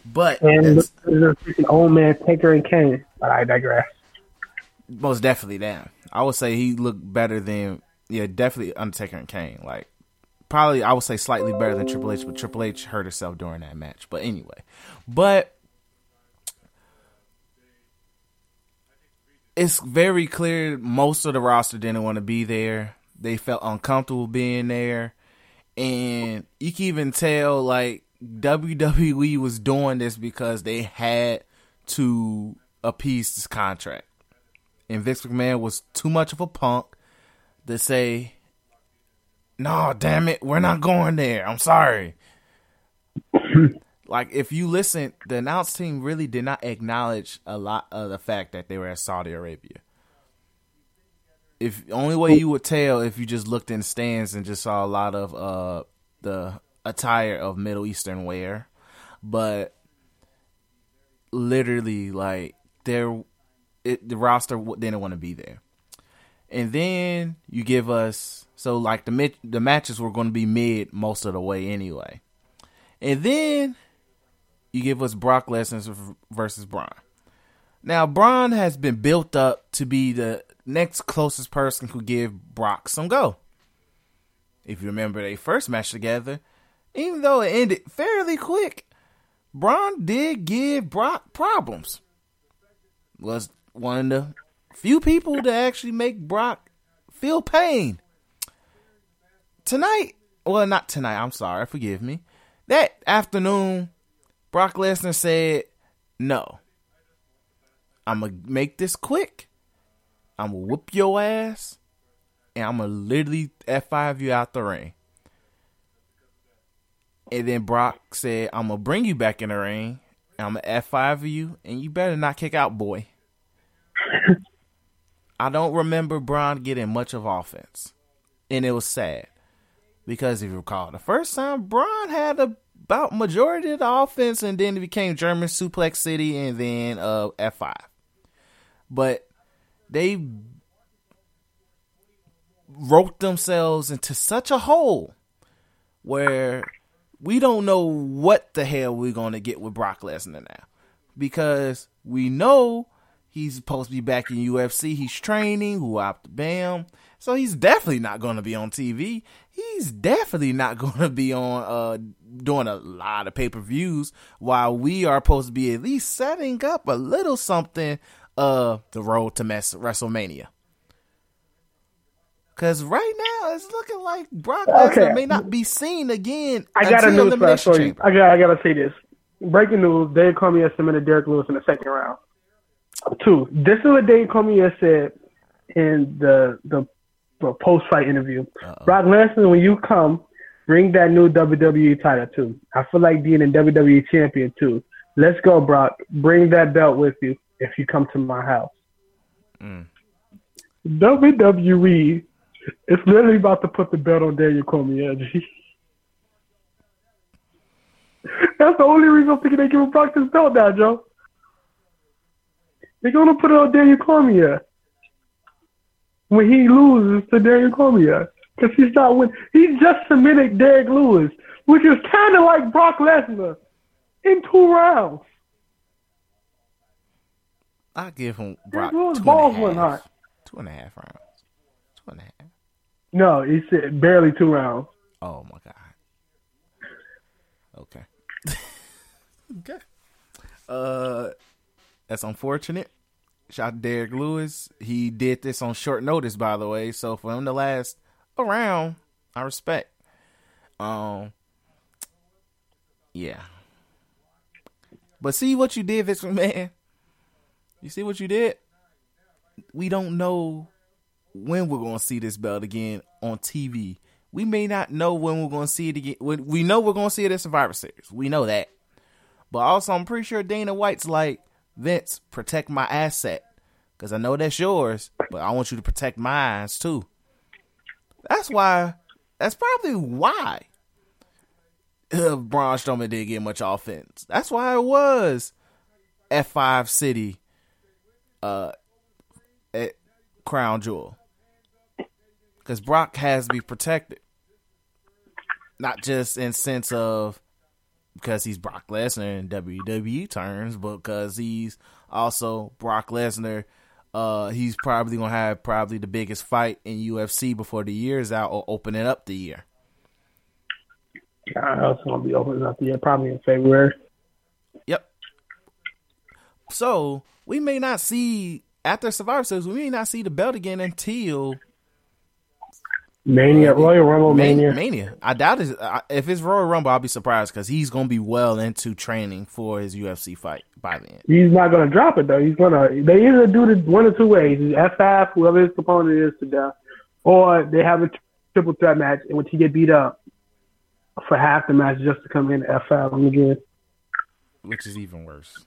But 0.05 0.41
And 0.41 0.63
that's- 0.77 0.91
there's 1.03 1.57
an 1.57 1.65
old 1.67 1.91
man 1.91 2.17
Taker 2.25 2.53
and 2.53 2.63
Kane. 2.63 3.03
But 3.19 3.31
I 3.31 3.43
digress. 3.43 3.85
most 4.87 5.19
definitely 5.19 5.57
down. 5.57 5.89
I 6.13 6.23
would 6.23 6.35
say 6.35 6.55
he 6.55 6.73
looked 6.75 7.11
better 7.11 7.41
than 7.41 7.81
yeah, 8.09 8.27
definitely 8.27 8.75
Undertaker 8.75 9.17
and 9.17 9.27
Kane. 9.27 9.61
Like 9.63 9.87
probably 10.49 10.83
I 10.83 10.93
would 10.93 11.03
say 11.03 11.17
slightly 11.17 11.51
better 11.53 11.75
than 11.75 11.87
Triple 11.87 12.11
H, 12.11 12.25
but 12.25 12.37
Triple 12.37 12.63
H 12.63 12.85
hurt 12.85 13.05
herself 13.05 13.37
during 13.37 13.61
that 13.61 13.75
match. 13.77 14.07
But 14.09 14.23
anyway, 14.23 14.63
but 15.07 15.55
it's 19.55 19.79
very 19.79 20.27
clear 20.27 20.77
most 20.77 21.25
of 21.25 21.33
the 21.33 21.41
roster 21.41 21.77
didn't 21.77 22.03
want 22.03 22.15
to 22.15 22.21
be 22.21 22.43
there. 22.43 22.95
They 23.19 23.37
felt 23.37 23.61
uncomfortable 23.63 24.27
being 24.27 24.67
there, 24.67 25.13
and 25.77 26.45
you 26.59 26.71
can 26.73 26.85
even 26.85 27.11
tell 27.11 27.63
like 27.63 28.03
WWE 28.23 29.37
was 29.37 29.59
doing 29.59 29.97
this 29.97 30.17
because 30.17 30.63
they 30.63 30.83
had 30.83 31.43
to 31.87 32.55
appease 32.83 33.35
this 33.35 33.47
contract 33.47 34.05
and 34.89 35.01
Vince 35.01 35.21
McMahon 35.21 35.59
was 35.59 35.81
too 35.93 36.09
much 36.09 36.33
of 36.33 36.41
a 36.41 36.47
punk 36.47 36.85
to 37.67 37.77
say, 37.77 38.33
"No, 39.57 39.93
damn 39.97 40.27
it, 40.27 40.43
we're 40.43 40.59
not 40.59 40.81
going 40.81 41.15
there." 41.15 41.47
I'm 41.47 41.59
sorry. 41.59 42.15
like 44.07 44.29
if 44.31 44.51
you 44.51 44.67
listen, 44.67 45.13
the 45.27 45.37
announce 45.37 45.73
team 45.73 46.01
really 46.01 46.27
did 46.27 46.45
not 46.45 46.63
acknowledge 46.63 47.39
a 47.45 47.57
lot 47.57 47.87
of 47.91 48.09
the 48.09 48.19
fact 48.19 48.51
that 48.53 48.67
they 48.67 48.77
were 48.77 48.87
at 48.87 48.99
Saudi 48.99 49.31
Arabia. 49.31 49.79
If 51.59 51.83
only 51.91 52.15
way 52.15 52.35
you 52.35 52.49
would 52.49 52.63
tell 52.63 52.99
if 52.99 53.17
you 53.17 53.25
just 53.25 53.47
looked 53.47 53.71
in 53.71 53.81
stands 53.81 54.35
and 54.35 54.45
just 54.45 54.61
saw 54.61 54.85
a 54.85 54.87
lot 54.87 55.15
of 55.15 55.33
uh 55.33 55.83
the 56.21 56.59
attire 56.83 57.37
of 57.37 57.57
Middle 57.57 57.85
Eastern 57.85 58.25
wear, 58.25 58.67
but 59.23 59.73
literally 61.31 62.11
like 62.11 62.55
there, 62.85 63.23
it, 63.83 64.07
the 64.07 64.17
roster 64.17 64.57
didn't 64.57 64.99
want 64.99 65.11
to 65.11 65.17
be 65.17 65.33
there. 65.33 65.61
And 66.49 66.71
then 66.71 67.35
you 67.49 67.63
give 67.63 67.89
us 67.89 68.45
so 68.55 68.77
like 68.77 69.05
the 69.05 69.33
the 69.43 69.59
matches 69.59 69.99
were 69.99 70.11
going 70.11 70.27
to 70.27 70.33
be 70.33 70.45
mid 70.45 70.93
most 70.93 71.25
of 71.25 71.33
the 71.33 71.41
way 71.41 71.69
anyway. 71.69 72.21
And 73.01 73.23
then 73.23 73.75
you 74.71 74.81
give 74.81 75.01
us 75.01 75.13
Brock 75.13 75.47
Lesnar 75.47 76.15
versus 76.31 76.65
Braun. 76.65 76.89
Now 77.83 78.07
Braun 78.07 78.51
has 78.51 78.77
been 78.77 78.95
built 78.95 79.35
up 79.35 79.71
to 79.73 79.85
be 79.85 80.11
the 80.11 80.43
next 80.65 81.03
closest 81.03 81.51
person 81.51 81.89
who 81.89 82.01
give 82.01 82.55
Brock 82.55 82.89
some 82.89 83.07
go. 83.07 83.37
If 84.65 84.81
you 84.81 84.87
remember 84.87 85.21
their 85.21 85.37
first 85.37 85.69
match 85.69 85.91
together, 85.91 86.39
even 86.95 87.21
though 87.21 87.41
it 87.41 87.49
ended 87.49 87.81
fairly 87.89 88.37
quick, 88.37 88.87
Braun 89.53 90.05
did 90.05 90.45
give 90.45 90.89
Brock 90.89 91.33
problems. 91.33 92.01
Was 93.19 93.49
one 93.73 94.11
of 94.11 94.33
the 94.33 94.33
few 94.85 94.99
people 94.99 95.41
to 95.41 95.51
actually 95.51 95.91
make 95.91 96.19
Brock 96.19 96.69
feel 97.11 97.41
pain. 97.41 97.99
Tonight, 99.65 100.13
well, 100.45 100.67
not 100.67 100.87
tonight, 100.87 101.19
I'm 101.19 101.31
sorry, 101.31 101.65
forgive 101.65 102.03
me. 102.03 102.19
That 102.67 102.91
afternoon, 103.07 103.89
Brock 104.51 104.75
Lesnar 104.75 105.15
said, 105.15 105.63
No. 106.19 106.59
I'm 108.05 108.19
going 108.19 108.43
to 108.43 108.51
make 108.51 108.77
this 108.77 108.95
quick. 108.95 109.49
I'm 110.37 110.51
going 110.51 110.61
to 110.61 110.67
whoop 110.67 110.93
your 110.93 111.19
ass. 111.19 111.79
And 112.55 112.65
I'm 112.65 112.77
going 112.77 112.91
to 112.91 112.95
literally 112.95 113.49
F5 113.67 114.19
you 114.19 114.33
out 114.33 114.53
the 114.53 114.61
ring. 114.61 114.93
And 117.31 117.47
then 117.47 117.63
Brock 117.63 118.13
said, 118.13 118.51
I'm 118.53 118.67
going 118.67 118.77
to 118.77 118.83
bring 118.83 119.05
you 119.05 119.15
back 119.15 119.41
in 119.41 119.49
the 119.49 119.57
ring. 119.57 119.99
I'm 120.37 120.53
going 120.53 120.63
to 120.63 120.69
F5 120.69 121.27
you. 121.27 121.57
And 121.65 121.81
you 121.81 121.89
better 121.89 122.15
not 122.15 122.37
kick 122.37 122.53
out, 122.53 122.77
boy. 122.77 123.07
I 125.39 125.49
don't 125.49 125.73
remember 125.73 126.19
Braun 126.19 126.63
getting 126.63 126.89
much 126.89 127.13
of 127.13 127.25
offense. 127.25 127.93
And 128.49 128.65
it 128.65 128.71
was 128.71 128.85
sad. 128.85 129.27
Because 130.07 130.41
if 130.41 130.51
you 130.51 130.57
recall, 130.57 130.91
the 130.91 130.99
first 130.99 131.33
time 131.33 131.63
Braun 131.63 132.09
had 132.09 132.39
about 132.39 133.11
majority 133.11 133.71
of 133.71 133.79
the 133.79 133.91
offense 133.91 134.43
and 134.43 134.57
then 134.57 134.77
it 134.77 134.81
became 134.81 135.15
German 135.15 135.47
Suplex 135.47 135.97
City 135.97 136.37
and 136.37 136.57
then 136.57 136.99
uh, 136.99 137.29
F5. 137.39 137.73
But 138.89 139.27
they 139.89 140.21
wrote 142.67 143.19
themselves 143.19 143.89
into 143.89 144.13
such 144.13 144.51
a 144.51 144.59
hole 144.59 145.15
where 146.03 146.63
we 147.19 147.39
don't 147.39 147.65
know 147.65 147.85
what 147.85 148.53
the 148.53 148.65
hell 148.65 148.95
we're 148.95 149.11
going 149.11 149.33
to 149.33 149.39
get 149.39 149.59
with 149.59 149.73
Brock 149.73 150.01
Lesnar 150.01 150.47
now. 150.47 150.65
Because 151.17 151.87
we 152.03 152.29
know 152.29 152.87
He's 153.35 153.55
supposed 153.55 153.89
to 153.89 153.91
be 153.93 153.99
back 153.99 154.31
in 154.31 154.37
UFC. 154.37 154.95
He's 154.95 155.11
training. 155.11 155.79
Who 155.79 155.97
the 155.97 156.15
bam? 156.29 156.85
So 157.19 157.33
he's 157.33 157.53
definitely 157.53 157.99
not 157.99 158.21
going 158.21 158.37
to 158.37 158.41
be 158.41 158.55
on 158.55 158.71
TV. 158.71 159.23
He's 159.51 159.91
definitely 159.91 160.53
not 160.53 160.77
going 160.77 160.99
to 160.99 161.09
be 161.09 161.33
on 161.33 161.63
uh 161.63 161.97
doing 162.37 162.69
a 162.69 162.75
lot 162.75 163.27
of 163.27 163.35
pay 163.35 163.49
per 163.49 163.59
views. 163.59 164.13
While 164.39 164.77
we 164.77 165.03
are 165.03 165.17
supposed 165.17 165.47
to 165.47 165.51
be 165.51 165.73
at 165.73 165.81
least 165.81 166.13
setting 166.13 166.63
up 166.63 166.87
a 166.87 166.93
little 166.93 167.35
something. 167.35 167.99
Uh, 168.37 168.77
the 168.91 169.01
road 169.01 169.35
to 169.35 169.43
WrestleMania. 169.43 170.47
Cause 172.55 172.83
right 172.83 173.13
now 173.17 173.53
it's 173.53 173.69
looking 173.69 173.99
like 173.99 174.31
Brock 174.31 174.67
Lesnar 174.67 174.91
okay. 174.91 175.13
may 175.13 175.25
not 175.25 175.49
be 175.49 175.65
seen 175.65 176.09
again. 176.09 176.65
I 176.73 176.89
got 176.89 177.03
a 177.03 177.11
news 177.11 177.33
flash 177.35 177.63
for 177.65 177.81
you. 177.81 177.95
I 178.01 178.11
got 178.11 178.29
I 178.29 178.37
gotta 178.37 178.59
say 178.63 178.71
this. 178.71 178.93
Breaking 179.41 179.81
news: 179.81 180.13
Dave 180.15 180.35
Cormier 180.35 180.71
submitted 180.77 181.05
Derrick 181.05 181.27
Lewis 181.27 181.45
in 181.49 181.55
the 181.55 181.63
second 181.65 181.89
round. 181.89 182.17
Two. 183.23 183.47
This 183.51 183.77
is 183.79 183.85
what 183.85 184.07
Dave 184.07 184.29
Cormier 184.29 184.75
said 184.79 185.11
in 185.75 186.17
the 186.19 186.59
the, 186.65 186.87
the 187.39 187.53
post 187.61 187.85
fight 187.89 188.07
interview. 188.07 188.45
Uh-oh. 188.63 188.85
Brock 188.85 189.05
Lesnar, 189.05 189.49
when 189.49 189.59
you 189.59 189.77
come, 189.77 190.23
bring 190.67 190.91
that 190.93 191.11
new 191.11 191.29
WWE 191.29 192.01
title 192.01 192.27
too. 192.35 192.59
I 192.73 192.83
feel 192.91 193.01
like 193.01 193.23
being 193.23 193.41
a 193.41 193.45
WWE 193.45 194.07
champion 194.11 194.53
too. 194.59 194.83
Let's 195.17 195.39
go, 195.41 195.61
Brock. 195.61 195.97
Bring 196.09 196.49
that 196.49 196.73
belt 196.73 196.97
with 196.97 197.15
you 197.21 197.35
if 197.59 197.77
you 197.77 197.85
come 197.85 198.07
to 198.13 198.19
my 198.19 198.41
house. 198.43 198.71
Mm. 199.61 199.85
WWE 200.87 202.23
is 202.87 202.99
literally 203.05 203.37
about 203.37 203.61
to 203.61 203.67
put 203.67 203.91
the 203.91 203.97
belt 203.97 204.23
on 204.23 204.35
Daniel 204.35 204.63
Cormier. 204.63 205.15
That's 208.59 208.77
the 208.77 208.83
only 208.83 209.07
reason 209.07 209.29
I'm 209.31 209.39
thinking 209.39 209.57
they 209.59 209.67
give 209.67 209.91
Brock 209.91 210.15
this 210.15 210.27
belt 210.31 210.53
now, 210.53 210.71
Joe. 210.71 211.05
They're 213.05 213.11
gonna 213.11 213.35
put 213.35 213.51
it 213.51 213.57
on 213.57 213.71
Daniel 213.71 213.97
Cormier 213.97 214.65
when 216.29 216.51
he 216.51 216.67
loses 216.67 217.29
to 217.29 217.37
Daniel 217.37 217.69
Cormier 217.69 218.31
because 218.57 218.75
he's 218.75 218.91
not 218.95 219.15
win. 219.15 219.31
He 219.53 219.77
just 219.79 220.07
submitted 220.07 220.57
Derrick 220.57 220.89
Lewis, 220.89 221.31
which 221.65 221.85
is 221.85 221.97
kind 222.11 222.35
of 222.35 222.45
like 222.45 222.71
Brock 222.71 222.97
Lesnar 222.97 223.57
in 224.23 224.41
two 224.51 224.73
rounds. 224.73 225.21
I 227.95 228.09
give 228.09 228.37
him 228.37 228.57
Brock 228.71 228.89
two 228.89 229.09
and, 229.09 229.23
balls 229.23 229.55
and 229.55 229.65
a 229.65 229.73
half. 229.75 230.09
Two 230.45 230.57
and 230.57 230.67
a 230.67 230.71
half 230.71 230.97
rounds. 230.97 231.43
Two 231.97 232.11
and 232.11 232.21
a 232.21 232.23
half. 232.23 232.49
No, 233.13 233.43
he 233.43 233.61
said 233.69 234.01
barely 234.01 234.31
two 234.31 234.51
rounds. 234.51 234.87
Oh 235.21 235.43
my 235.43 235.59
god. 235.63 235.75
Okay. 237.77 238.05
okay. 239.59 239.77
Uh, 240.67 241.29
that's 242.07 242.23
unfortunate. 242.23 242.89
Shout 243.55 243.81
Derrick 243.81 244.11
Lewis. 244.11 244.67
He 244.81 245.09
did 245.09 245.41
this 245.41 245.61
on 245.61 245.75
short 245.75 246.03
notice, 246.03 246.35
by 246.35 246.57
the 246.57 246.67
way. 246.67 246.91
So 246.91 247.15
for 247.15 247.31
him 247.33 247.45
to 247.45 247.53
last 247.53 247.97
around, 248.37 248.97
I 249.33 249.43
respect. 249.43 249.93
Um, 250.77 251.31
yeah. 253.13 253.39
But 255.21 255.35
see 255.35 255.55
what 255.55 255.77
you 255.77 255.83
did, 255.83 256.05
Vince 256.05 256.21
McMahon. 256.21 256.69
You 257.81 257.89
see 257.89 258.03
what 258.03 258.19
you 258.19 258.27
did? 258.27 258.57
We 259.71 259.87
don't 259.87 260.17
know 260.17 260.67
when 261.33 261.69
we're 261.69 261.79
to 261.97 262.05
see 262.05 262.19
this 262.19 262.35
belt 262.35 262.61
again 262.61 263.03
on 263.21 263.37
TV. 263.37 263.99
We 264.33 264.43
may 264.43 264.67
not 264.67 264.91
know 264.91 265.13
when 265.13 265.41
we're 265.41 265.61
to 265.61 265.67
see 265.71 265.87
it 265.87 265.95
again. 265.95 266.15
We 266.19 266.63
know 266.63 266.81
we're 266.81 266.91
to 267.07 267.09
see 267.09 267.23
it 267.23 267.31
at 267.31 267.39
Survivor 267.39 267.71
Series. 267.71 268.11
We 268.11 268.27
know 268.27 268.47
that. 268.47 268.67
But 269.49 269.59
also, 269.59 269.93
I'm 269.93 270.03
pretty 270.03 270.25
sure 270.25 270.43
Dana 270.43 270.73
White's 270.73 271.05
like, 271.05 271.39
Vince, 271.77 272.19
protect 272.31 272.69
my 272.69 272.85
asset. 272.85 273.43
Because 273.97 274.11
I 274.11 274.17
know 274.17 274.35
that's 274.35 274.59
yours, 274.59 275.11
but 275.31 275.41
I 275.41 275.51
want 275.51 275.71
you 275.71 275.77
to 275.77 275.83
protect 275.83 276.17
mine 276.17 276.67
too. 276.67 277.05
That's 278.29 278.49
why, 278.49 278.95
that's 279.37 279.55
probably 279.55 279.95
why 279.95 280.61
uh, 282.13 282.35
Braun 282.35 282.77
Strowman 282.77 283.09
didn't 283.09 283.27
get 283.27 283.41
much 283.41 283.61
offense. 283.63 284.25
That's 284.27 284.51
why 284.51 284.75
it 284.75 284.83
was 284.83 285.53
F5 286.29 286.87
City 286.87 287.37
uh, 288.43 288.71
at 289.73 289.93
Crown 290.45 290.81
Jewel. 290.81 291.17
Because 292.59 292.81
Brock 292.81 293.15
has 293.17 293.47
to 293.47 293.53
be 293.53 293.61
protected. 293.61 294.19
Not 295.79 296.01
just 296.01 296.37
in 296.37 296.53
sense 296.53 296.91
of 296.91 297.39
because 298.15 298.43
he's 298.43 298.57
Brock 298.57 298.87
Lesnar 298.87 299.39
in 299.39 299.49
WWE 299.49 300.29
terms, 300.29 300.77
but 300.77 300.97
because 300.97 301.37
he's 301.37 301.77
also 302.09 302.73
Brock 302.79 303.09
Lesnar. 303.09 303.65
Uh, 304.13 304.49
he's 304.49 304.77
probably 304.81 305.17
gonna 305.17 305.29
have 305.29 305.61
probably 305.61 305.97
the 305.97 306.07
biggest 306.07 306.45
fight 306.45 306.79
in 306.85 306.97
UFC 306.97 307.55
before 307.55 307.83
the 307.83 307.93
year 307.93 308.19
is 308.19 308.31
out 308.31 308.49
or 308.51 308.63
opening 308.67 309.05
up 309.05 309.25
the 309.25 309.35
year. 309.35 309.65
Yeah, 311.53 311.91
it's 311.91 312.01
gonna 312.03 312.23
be 312.23 312.33
opening 312.33 312.65
up 312.65 312.79
the 312.79 312.85
year 312.85 312.97
probably 312.97 313.31
in 313.31 313.39
February. 313.39 313.93
Yep. 314.87 315.05
So 316.71 317.23
we 317.45 317.59
may 317.59 317.77
not 317.77 317.99
see 317.99 318.63
after 318.85 319.11
Survivor 319.11 319.43
Series, 319.43 319.67
we 319.67 319.73
may 319.73 319.89
not 319.89 320.07
see 320.07 320.23
the 320.23 320.29
belt 320.29 320.55
again 320.55 320.79
until 320.79 321.55
Mania, 323.25 323.71
uh, 323.71 323.75
Royal 323.75 324.03
Rumble 324.03 324.33
Mania. 324.35 324.71
Mania. 324.71 325.15
I 325.21 325.33
doubt 325.33 325.59
it. 325.59 325.75
If 326.09 326.29
it's 326.29 326.41
Royal 326.41 326.65
Rumble, 326.65 326.91
I'll 326.91 326.99
be 326.99 327.07
surprised 327.07 327.51
because 327.51 327.67
he's 327.67 327.89
going 327.89 328.05
to 328.05 328.09
be 328.09 328.19
well 328.19 328.59
into 328.59 328.93
training 328.93 329.47
for 329.47 329.79
his 329.79 329.95
UFC 329.95 330.37
fight 330.37 330.63
by 330.79 330.99
then. 330.99 331.21
He's 331.25 331.51
not 331.51 331.71
going 331.71 331.89
to 331.89 331.93
drop 331.93 332.19
it 332.19 332.27
though. 332.27 332.39
He's 332.39 332.55
going 332.55 332.73
to. 332.73 333.03
They 333.03 333.27
either 333.27 333.47
do 333.47 333.67
it 333.69 333.83
one 333.85 334.05
or 334.05 334.11
two 334.11 334.27
ways: 334.27 334.59
F5, 334.59 335.33
whoever 335.33 335.61
his 335.61 335.71
opponent 335.75 336.19
is 336.19 336.39
to 336.39 336.45
death, 336.45 336.73
or 337.23 337.63
they 337.63 337.83
have 337.83 338.03
a 338.03 338.11
triple 338.53 338.73
threat 338.73 338.97
match 338.97 339.19
in 339.27 339.35
which 339.35 339.47
he 339.49 339.57
get 339.57 339.73
beat 339.73 339.89
up 339.89 340.21
for 341.27 341.37
half 341.37 341.65
the 341.67 341.73
match 341.73 341.97
just 341.99 342.21
to 342.21 342.29
come 342.29 342.51
in 342.51 342.61
F5 342.61 343.13
him 343.13 343.25
again. 343.25 343.57
Which 344.61 344.85
is 344.85 344.97
even 344.97 345.25
worse. 345.25 345.65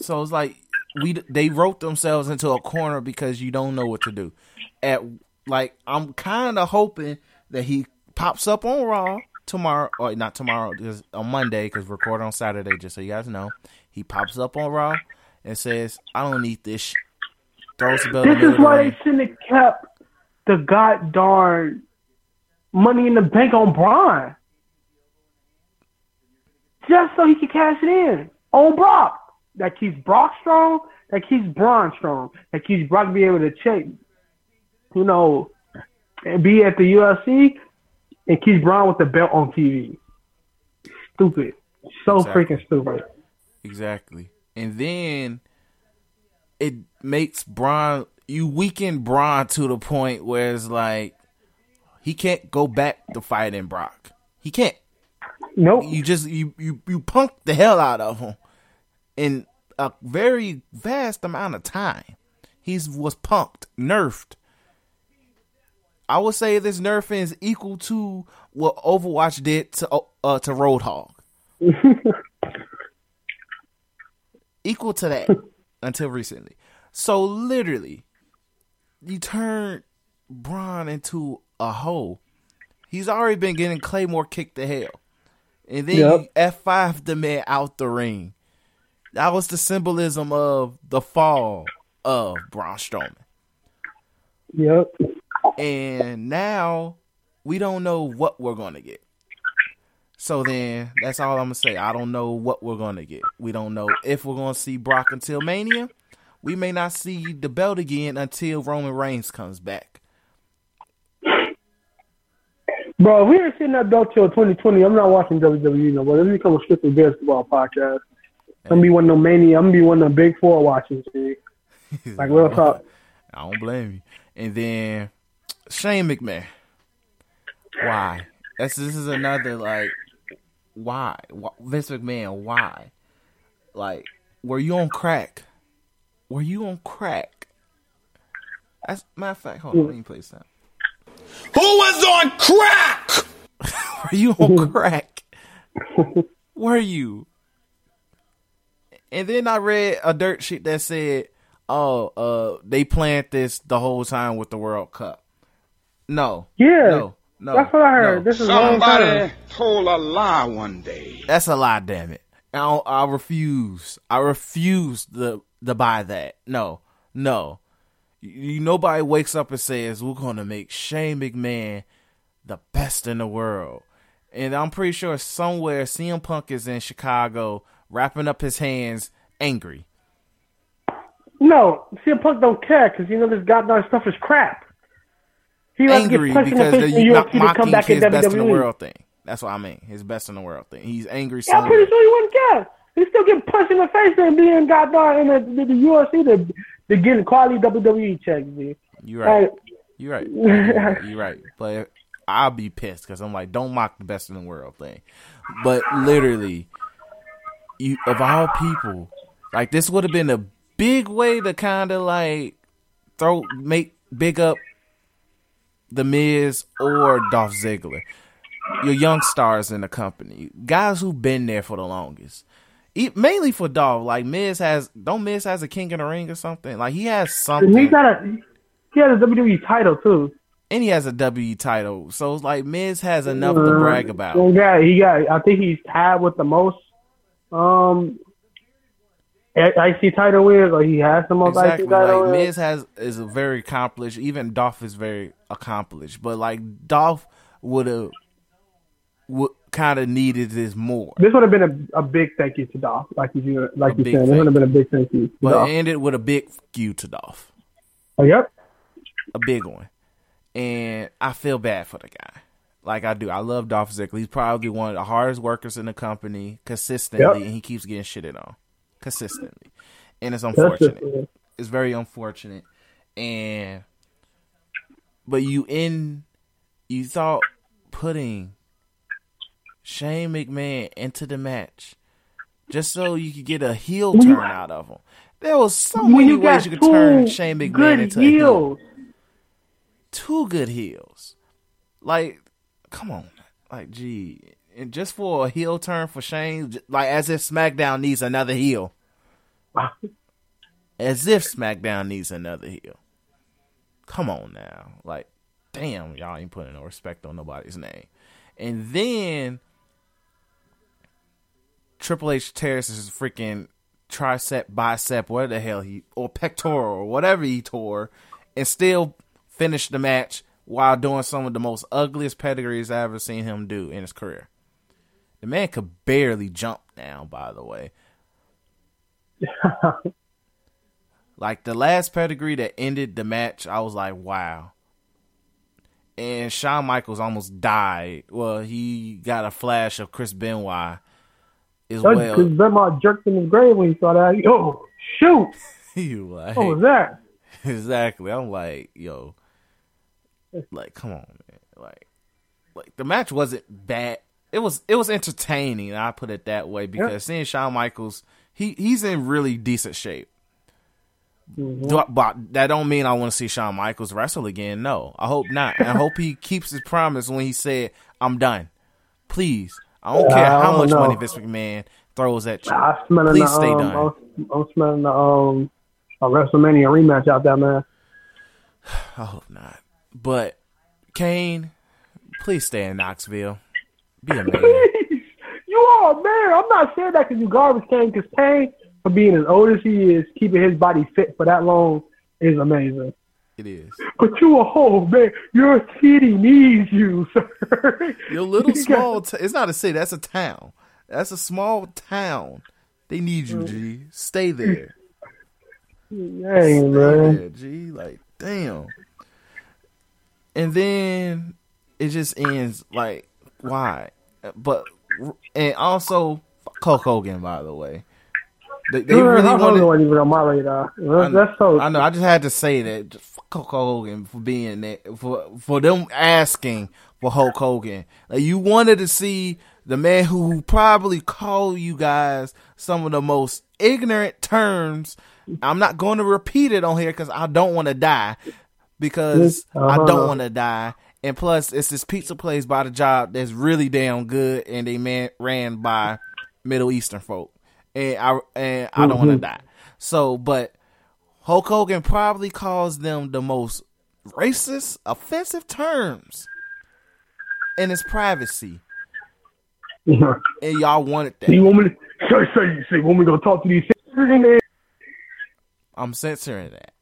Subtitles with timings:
[0.00, 0.56] So it's like
[1.00, 4.32] we they wrote themselves into a corner because you don't know what to do.
[4.82, 5.02] At
[5.46, 7.18] like I'm kind of hoping
[7.50, 11.96] that he pops up on Raw tomorrow, or not tomorrow, just on Monday, because we're
[11.96, 13.50] recording on Saturday, just so you guys know.
[13.90, 14.94] He pops up on Raw
[15.44, 16.96] and says, I don't need this shit.
[17.78, 19.86] Throws the belt This is why they shouldn't have kept
[20.46, 21.82] the god darn
[22.72, 24.36] money in the bank on Braun.
[26.88, 29.18] Just so he could cash it in on Brock.
[29.56, 30.80] That keeps Brock strong,
[31.10, 33.84] that keeps Braun strong, that keeps Brock be able to check,
[34.94, 35.50] you know,
[36.24, 37.58] and be at the UFC
[38.26, 39.96] and keeps Braun with the belt on TV.
[41.14, 41.54] Stupid.
[42.04, 42.44] So Exactly.
[42.44, 43.04] freaking stupid.
[43.64, 44.30] Exactly.
[44.56, 45.40] And then
[46.58, 51.16] it makes Braun you weaken Braun to the point where it's like
[52.00, 54.12] he can't go back to fighting Brock.
[54.38, 54.76] He can't.
[55.56, 55.84] Nope.
[55.86, 58.36] You just you you you punk the hell out of him
[59.16, 59.46] in
[59.78, 62.16] a very vast amount of time.
[62.60, 64.34] He's was punked, nerfed.
[66.10, 69.88] I would say this nerfing is equal to what Overwatch did to
[70.24, 71.12] uh, to Roadhog.
[74.64, 75.28] equal to that
[75.82, 76.56] until recently.
[76.90, 78.02] So literally,
[79.00, 79.84] you turn
[80.28, 82.18] Braun into a hoe.
[82.88, 85.00] He's already been getting Claymore kicked to hell.
[85.68, 85.96] And then
[86.34, 86.34] Yep.
[86.64, 88.34] F5 the man out the ring.
[89.12, 91.66] That was the symbolism of the fall
[92.04, 93.14] of Braun Strowman.
[94.54, 94.88] Yep.
[95.60, 96.96] And now
[97.44, 99.02] we don't know what we're going to get.
[100.16, 101.76] So then that's all I'm going to say.
[101.76, 103.22] I don't know what we're going to get.
[103.38, 105.88] We don't know if we're going to see Brock until Mania.
[106.42, 110.00] We may not see the belt again until Roman Reigns comes back.
[112.98, 116.18] Bro, if we ain't sitting that belt till 2020, I'm not watching WWE no more.
[116.18, 118.00] Let me become a strictly basketball podcast.
[118.66, 119.56] I'm gonna be one of the mania.
[119.56, 121.02] I'm gonna be one of the big four watching.
[122.06, 122.84] Like real talk.
[123.34, 124.00] I don't blame you.
[124.36, 125.10] And then
[125.70, 126.44] Shane McMahon.
[127.82, 128.26] Why?
[128.58, 129.90] That's this is another like
[130.74, 131.18] why?
[131.32, 132.92] Wh- Vince McMahon, why?
[133.74, 134.04] Like,
[134.42, 135.44] were you on crack?
[136.28, 137.48] Were you on crack?
[138.86, 140.32] As matter of fact, hold on, let me play this.
[141.54, 143.10] Who was on crack?
[144.10, 145.22] Were you on crack?
[146.54, 147.26] Were you?
[149.12, 151.28] And then I read a dirt sheet that said,
[151.68, 155.22] "Oh, uh, they planned this the whole time with the World Cup."
[156.10, 156.90] No, Yeah.
[156.90, 157.54] no, no.
[157.54, 158.18] That's what I heard.
[158.18, 158.30] no.
[158.30, 159.00] This is a long time.
[159.00, 161.22] Somebody told a lie one day.
[161.26, 162.22] That's a lie, damn it.
[162.52, 163.96] I, I refuse.
[164.10, 166.36] I refuse to to buy that.
[166.46, 166.80] No,
[167.14, 167.60] no.
[168.20, 171.84] You, you- nobody wakes up and says we're gonna make Shane McMahon
[172.44, 173.82] the best in the world.
[174.32, 179.10] And I'm pretty sure somewhere CM Punk is in Chicago wrapping up his hands,
[179.40, 179.86] angry.
[181.40, 184.64] No, CM Punk don't care because you know this goddamn stuff is crap.
[185.80, 187.38] He like to angry get punched in because the they're face in not UFC to
[187.38, 188.92] come mocking back in his best in the world thing.
[189.24, 189.80] That's what I mean.
[189.86, 190.82] His best in the world thing.
[190.82, 191.42] He's angry.
[191.46, 192.68] Yeah, I'm pretty sure he wouldn't care.
[192.96, 196.24] He's still getting punched in the face and being goddamn in the, the, the UFC
[196.24, 196.54] to,
[196.88, 198.46] to getting quality WWE checks.
[198.46, 198.76] Dude.
[199.02, 199.42] You're right.
[199.42, 199.52] Like,
[199.96, 200.30] You're right.
[201.04, 201.38] You're right.
[201.56, 201.90] But
[202.28, 205.00] I'll be pissed because I'm like, don't mock the best in the world thing.
[205.64, 206.68] But literally,
[207.78, 209.08] you of all people,
[209.52, 210.44] like this would have been a
[210.76, 212.56] big way to kind of like
[213.18, 214.56] throw make big up
[215.90, 218.02] the Miz or Dolph Ziggler.
[218.84, 222.44] Your young stars in the company, guys who've been there for the longest.
[222.94, 226.30] E- mainly for Dolph, like Miz has, don't Miz has a King in the Ring
[226.30, 226.78] or something?
[226.78, 227.76] Like he has something.
[227.76, 228.36] he got a
[228.94, 230.32] he has a WWE title too.
[230.70, 232.10] and he has a W title.
[232.12, 234.36] So it's like Miz has enough to brag about.
[234.36, 235.28] Uh, He he got.
[235.30, 236.76] I think he's tied with the most
[237.52, 238.18] um
[239.56, 241.84] IC title wins, or he has the most Exactly.
[241.84, 242.46] IC title Like wins.
[242.46, 244.18] Miz has is a very accomplished.
[244.18, 246.22] Even Dolph is very accomplished.
[246.22, 247.26] But like Dolph
[247.62, 248.10] would have
[249.28, 251.12] would kind of needed this more.
[251.18, 253.98] This would have been a, a big thank you to Dolph, like you like A
[253.98, 254.22] you said.
[254.22, 255.30] This would have been a big thank you.
[255.40, 255.68] But Dolph.
[255.68, 257.52] it ended with a big fuck you to Dolph.
[258.18, 258.50] Oh, yep.
[259.34, 259.88] A big one.
[260.54, 262.40] And I feel bad for the guy.
[262.82, 263.30] Like I do.
[263.30, 264.18] I love Dolph Ziggler.
[264.18, 267.36] He's probably one of the hardest workers in the company consistently, Yep.
[267.36, 268.56] and he keeps getting shitted on
[269.00, 269.72] consistently.
[270.22, 271.28] And it's unfortunate.
[271.58, 272.64] it's very unfortunate
[273.16, 273.84] and
[275.26, 276.24] but you in
[276.88, 277.42] you thought
[277.90, 278.54] putting
[279.82, 281.94] Shane McMahon into the match
[282.70, 284.98] just so you could get a heel turn out of him.
[285.40, 288.76] There was so when many ways you could turn Shane McMahon into a heel.
[288.76, 288.78] heels.
[290.12, 291.36] Two good heels.
[292.00, 292.40] Like,
[292.90, 293.30] come on.
[293.70, 294.54] Like, gee.
[294.80, 298.94] And just for a heel turn for Shane, like as if SmackDown needs another heel.
[300.98, 302.98] as if SmackDown needs another heel.
[304.06, 304.92] Come on now.
[305.04, 305.28] Like,
[305.74, 308.06] damn, y'all ain't putting no respect on nobody's name.
[308.56, 309.60] And then
[311.98, 313.68] Triple H tears his freaking
[314.08, 318.10] tricep, bicep, whatever the hell he, or pectoral, or whatever he tore,
[318.56, 319.14] and still
[319.46, 323.66] finished the match while doing some of the most ugliest pedigrees I ever seen him
[323.66, 324.48] do in his career.
[325.40, 327.92] The man could barely jump now, by the way.
[331.38, 334.72] like the last pedigree that ended the match, I was like, wow.
[336.18, 338.24] And Shawn Michaels almost died.
[338.30, 340.98] Well, he got a flash of Chris Benoit
[341.88, 342.36] as That's well.
[342.36, 344.36] because Benoit jerked in his grave when he saw that.
[344.36, 344.84] Yo,
[345.18, 345.50] shoot!
[345.96, 347.20] you like, What was that?
[347.64, 348.30] exactly.
[348.30, 349.34] I'm like, yo,
[350.70, 351.58] like, come on, man.
[351.76, 352.06] Like,
[352.74, 354.18] like the match wasn't bad.
[354.52, 355.94] It was it was entertaining.
[355.94, 358.22] I put it that way because seeing Shawn Michaels,
[358.52, 360.28] he he's in really decent shape.
[361.56, 364.82] Do I- but that don't mean I want to see Shawn Michaels wrestle again.
[364.82, 365.80] No, I hope not.
[365.80, 367.90] I hope he keeps his promise when he said,
[368.20, 368.68] "I'm done."
[369.28, 371.00] Please, I don't care I how don't much know.
[371.00, 371.84] money Vince McMahon
[372.16, 372.72] throws at you.
[372.72, 373.96] I'm Please the, stay um, done.
[373.96, 375.70] I'm, I'm smelling the um,
[376.22, 377.84] a WrestleMania rematch out there, man.
[379.16, 379.80] I hope not.
[380.14, 380.58] But
[381.14, 381.70] Kane,
[382.40, 383.58] please stay in Knoxville.
[384.24, 384.50] Be a man.
[384.52, 385.22] Please.
[385.66, 386.52] you are a man.
[386.58, 388.10] I'm not saying that because you garbage can.
[388.10, 388.72] Because Kane,
[389.02, 392.02] for being as old as he is, keeping his body fit for that long
[392.40, 393.12] is amazing.
[393.56, 393.90] It is.
[394.18, 395.32] But you a whole man.
[395.52, 398.16] Your city needs you, sir.
[398.30, 399.20] Your little small.
[399.20, 399.98] T- it's not a city.
[399.98, 400.72] That's a town.
[401.08, 402.62] That's a small town.
[403.08, 404.02] They need you, G.
[404.12, 404.94] Stay there.
[406.10, 407.36] Dang, Stay man.
[407.36, 407.90] there, G.
[407.90, 408.86] Like, damn.
[410.54, 411.54] And then
[411.98, 413.28] it just ends like,
[413.62, 414.10] why?
[414.56, 414.84] But
[415.54, 416.40] and also
[416.82, 418.04] Hulk Hogan, by the way.
[418.92, 419.80] They, they really Hulk wanted.
[419.80, 420.92] Hogan wasn't even on my radar.
[420.96, 421.78] That's, that's so.
[421.80, 422.00] I know.
[422.00, 423.20] I just had to say that.
[423.20, 426.88] Fuck Hulk Hogan for being there for for them asking
[427.20, 428.04] for Hulk Hogan.
[428.28, 433.22] Like you wanted to see the man who probably called you guys some of the
[433.22, 435.16] most ignorant terms.
[435.62, 438.36] I'm not going to repeat it on here because I don't want to die.
[438.98, 440.04] Because I Uh-huh.
[440.06, 440.94] don't want to die.
[441.22, 444.96] And plus, it's this pizza place by the job that's really damn good, and they
[444.96, 446.18] man ran by
[446.64, 447.54] Middle Eastern folk,
[447.94, 449.42] and I and I don't want to mm-hmm.
[449.42, 449.60] die.
[449.98, 450.74] So, but
[451.42, 453.82] Hulk Hogan probably calls them the most
[454.28, 456.46] racist, offensive terms
[457.76, 458.80] in his privacy,
[460.06, 460.34] Yeah.
[460.62, 461.96] and y'all wanted So you want me to
[462.28, 463.84] so, so you say want me to go talk to these?
[465.94, 466.92] I'm censoring that,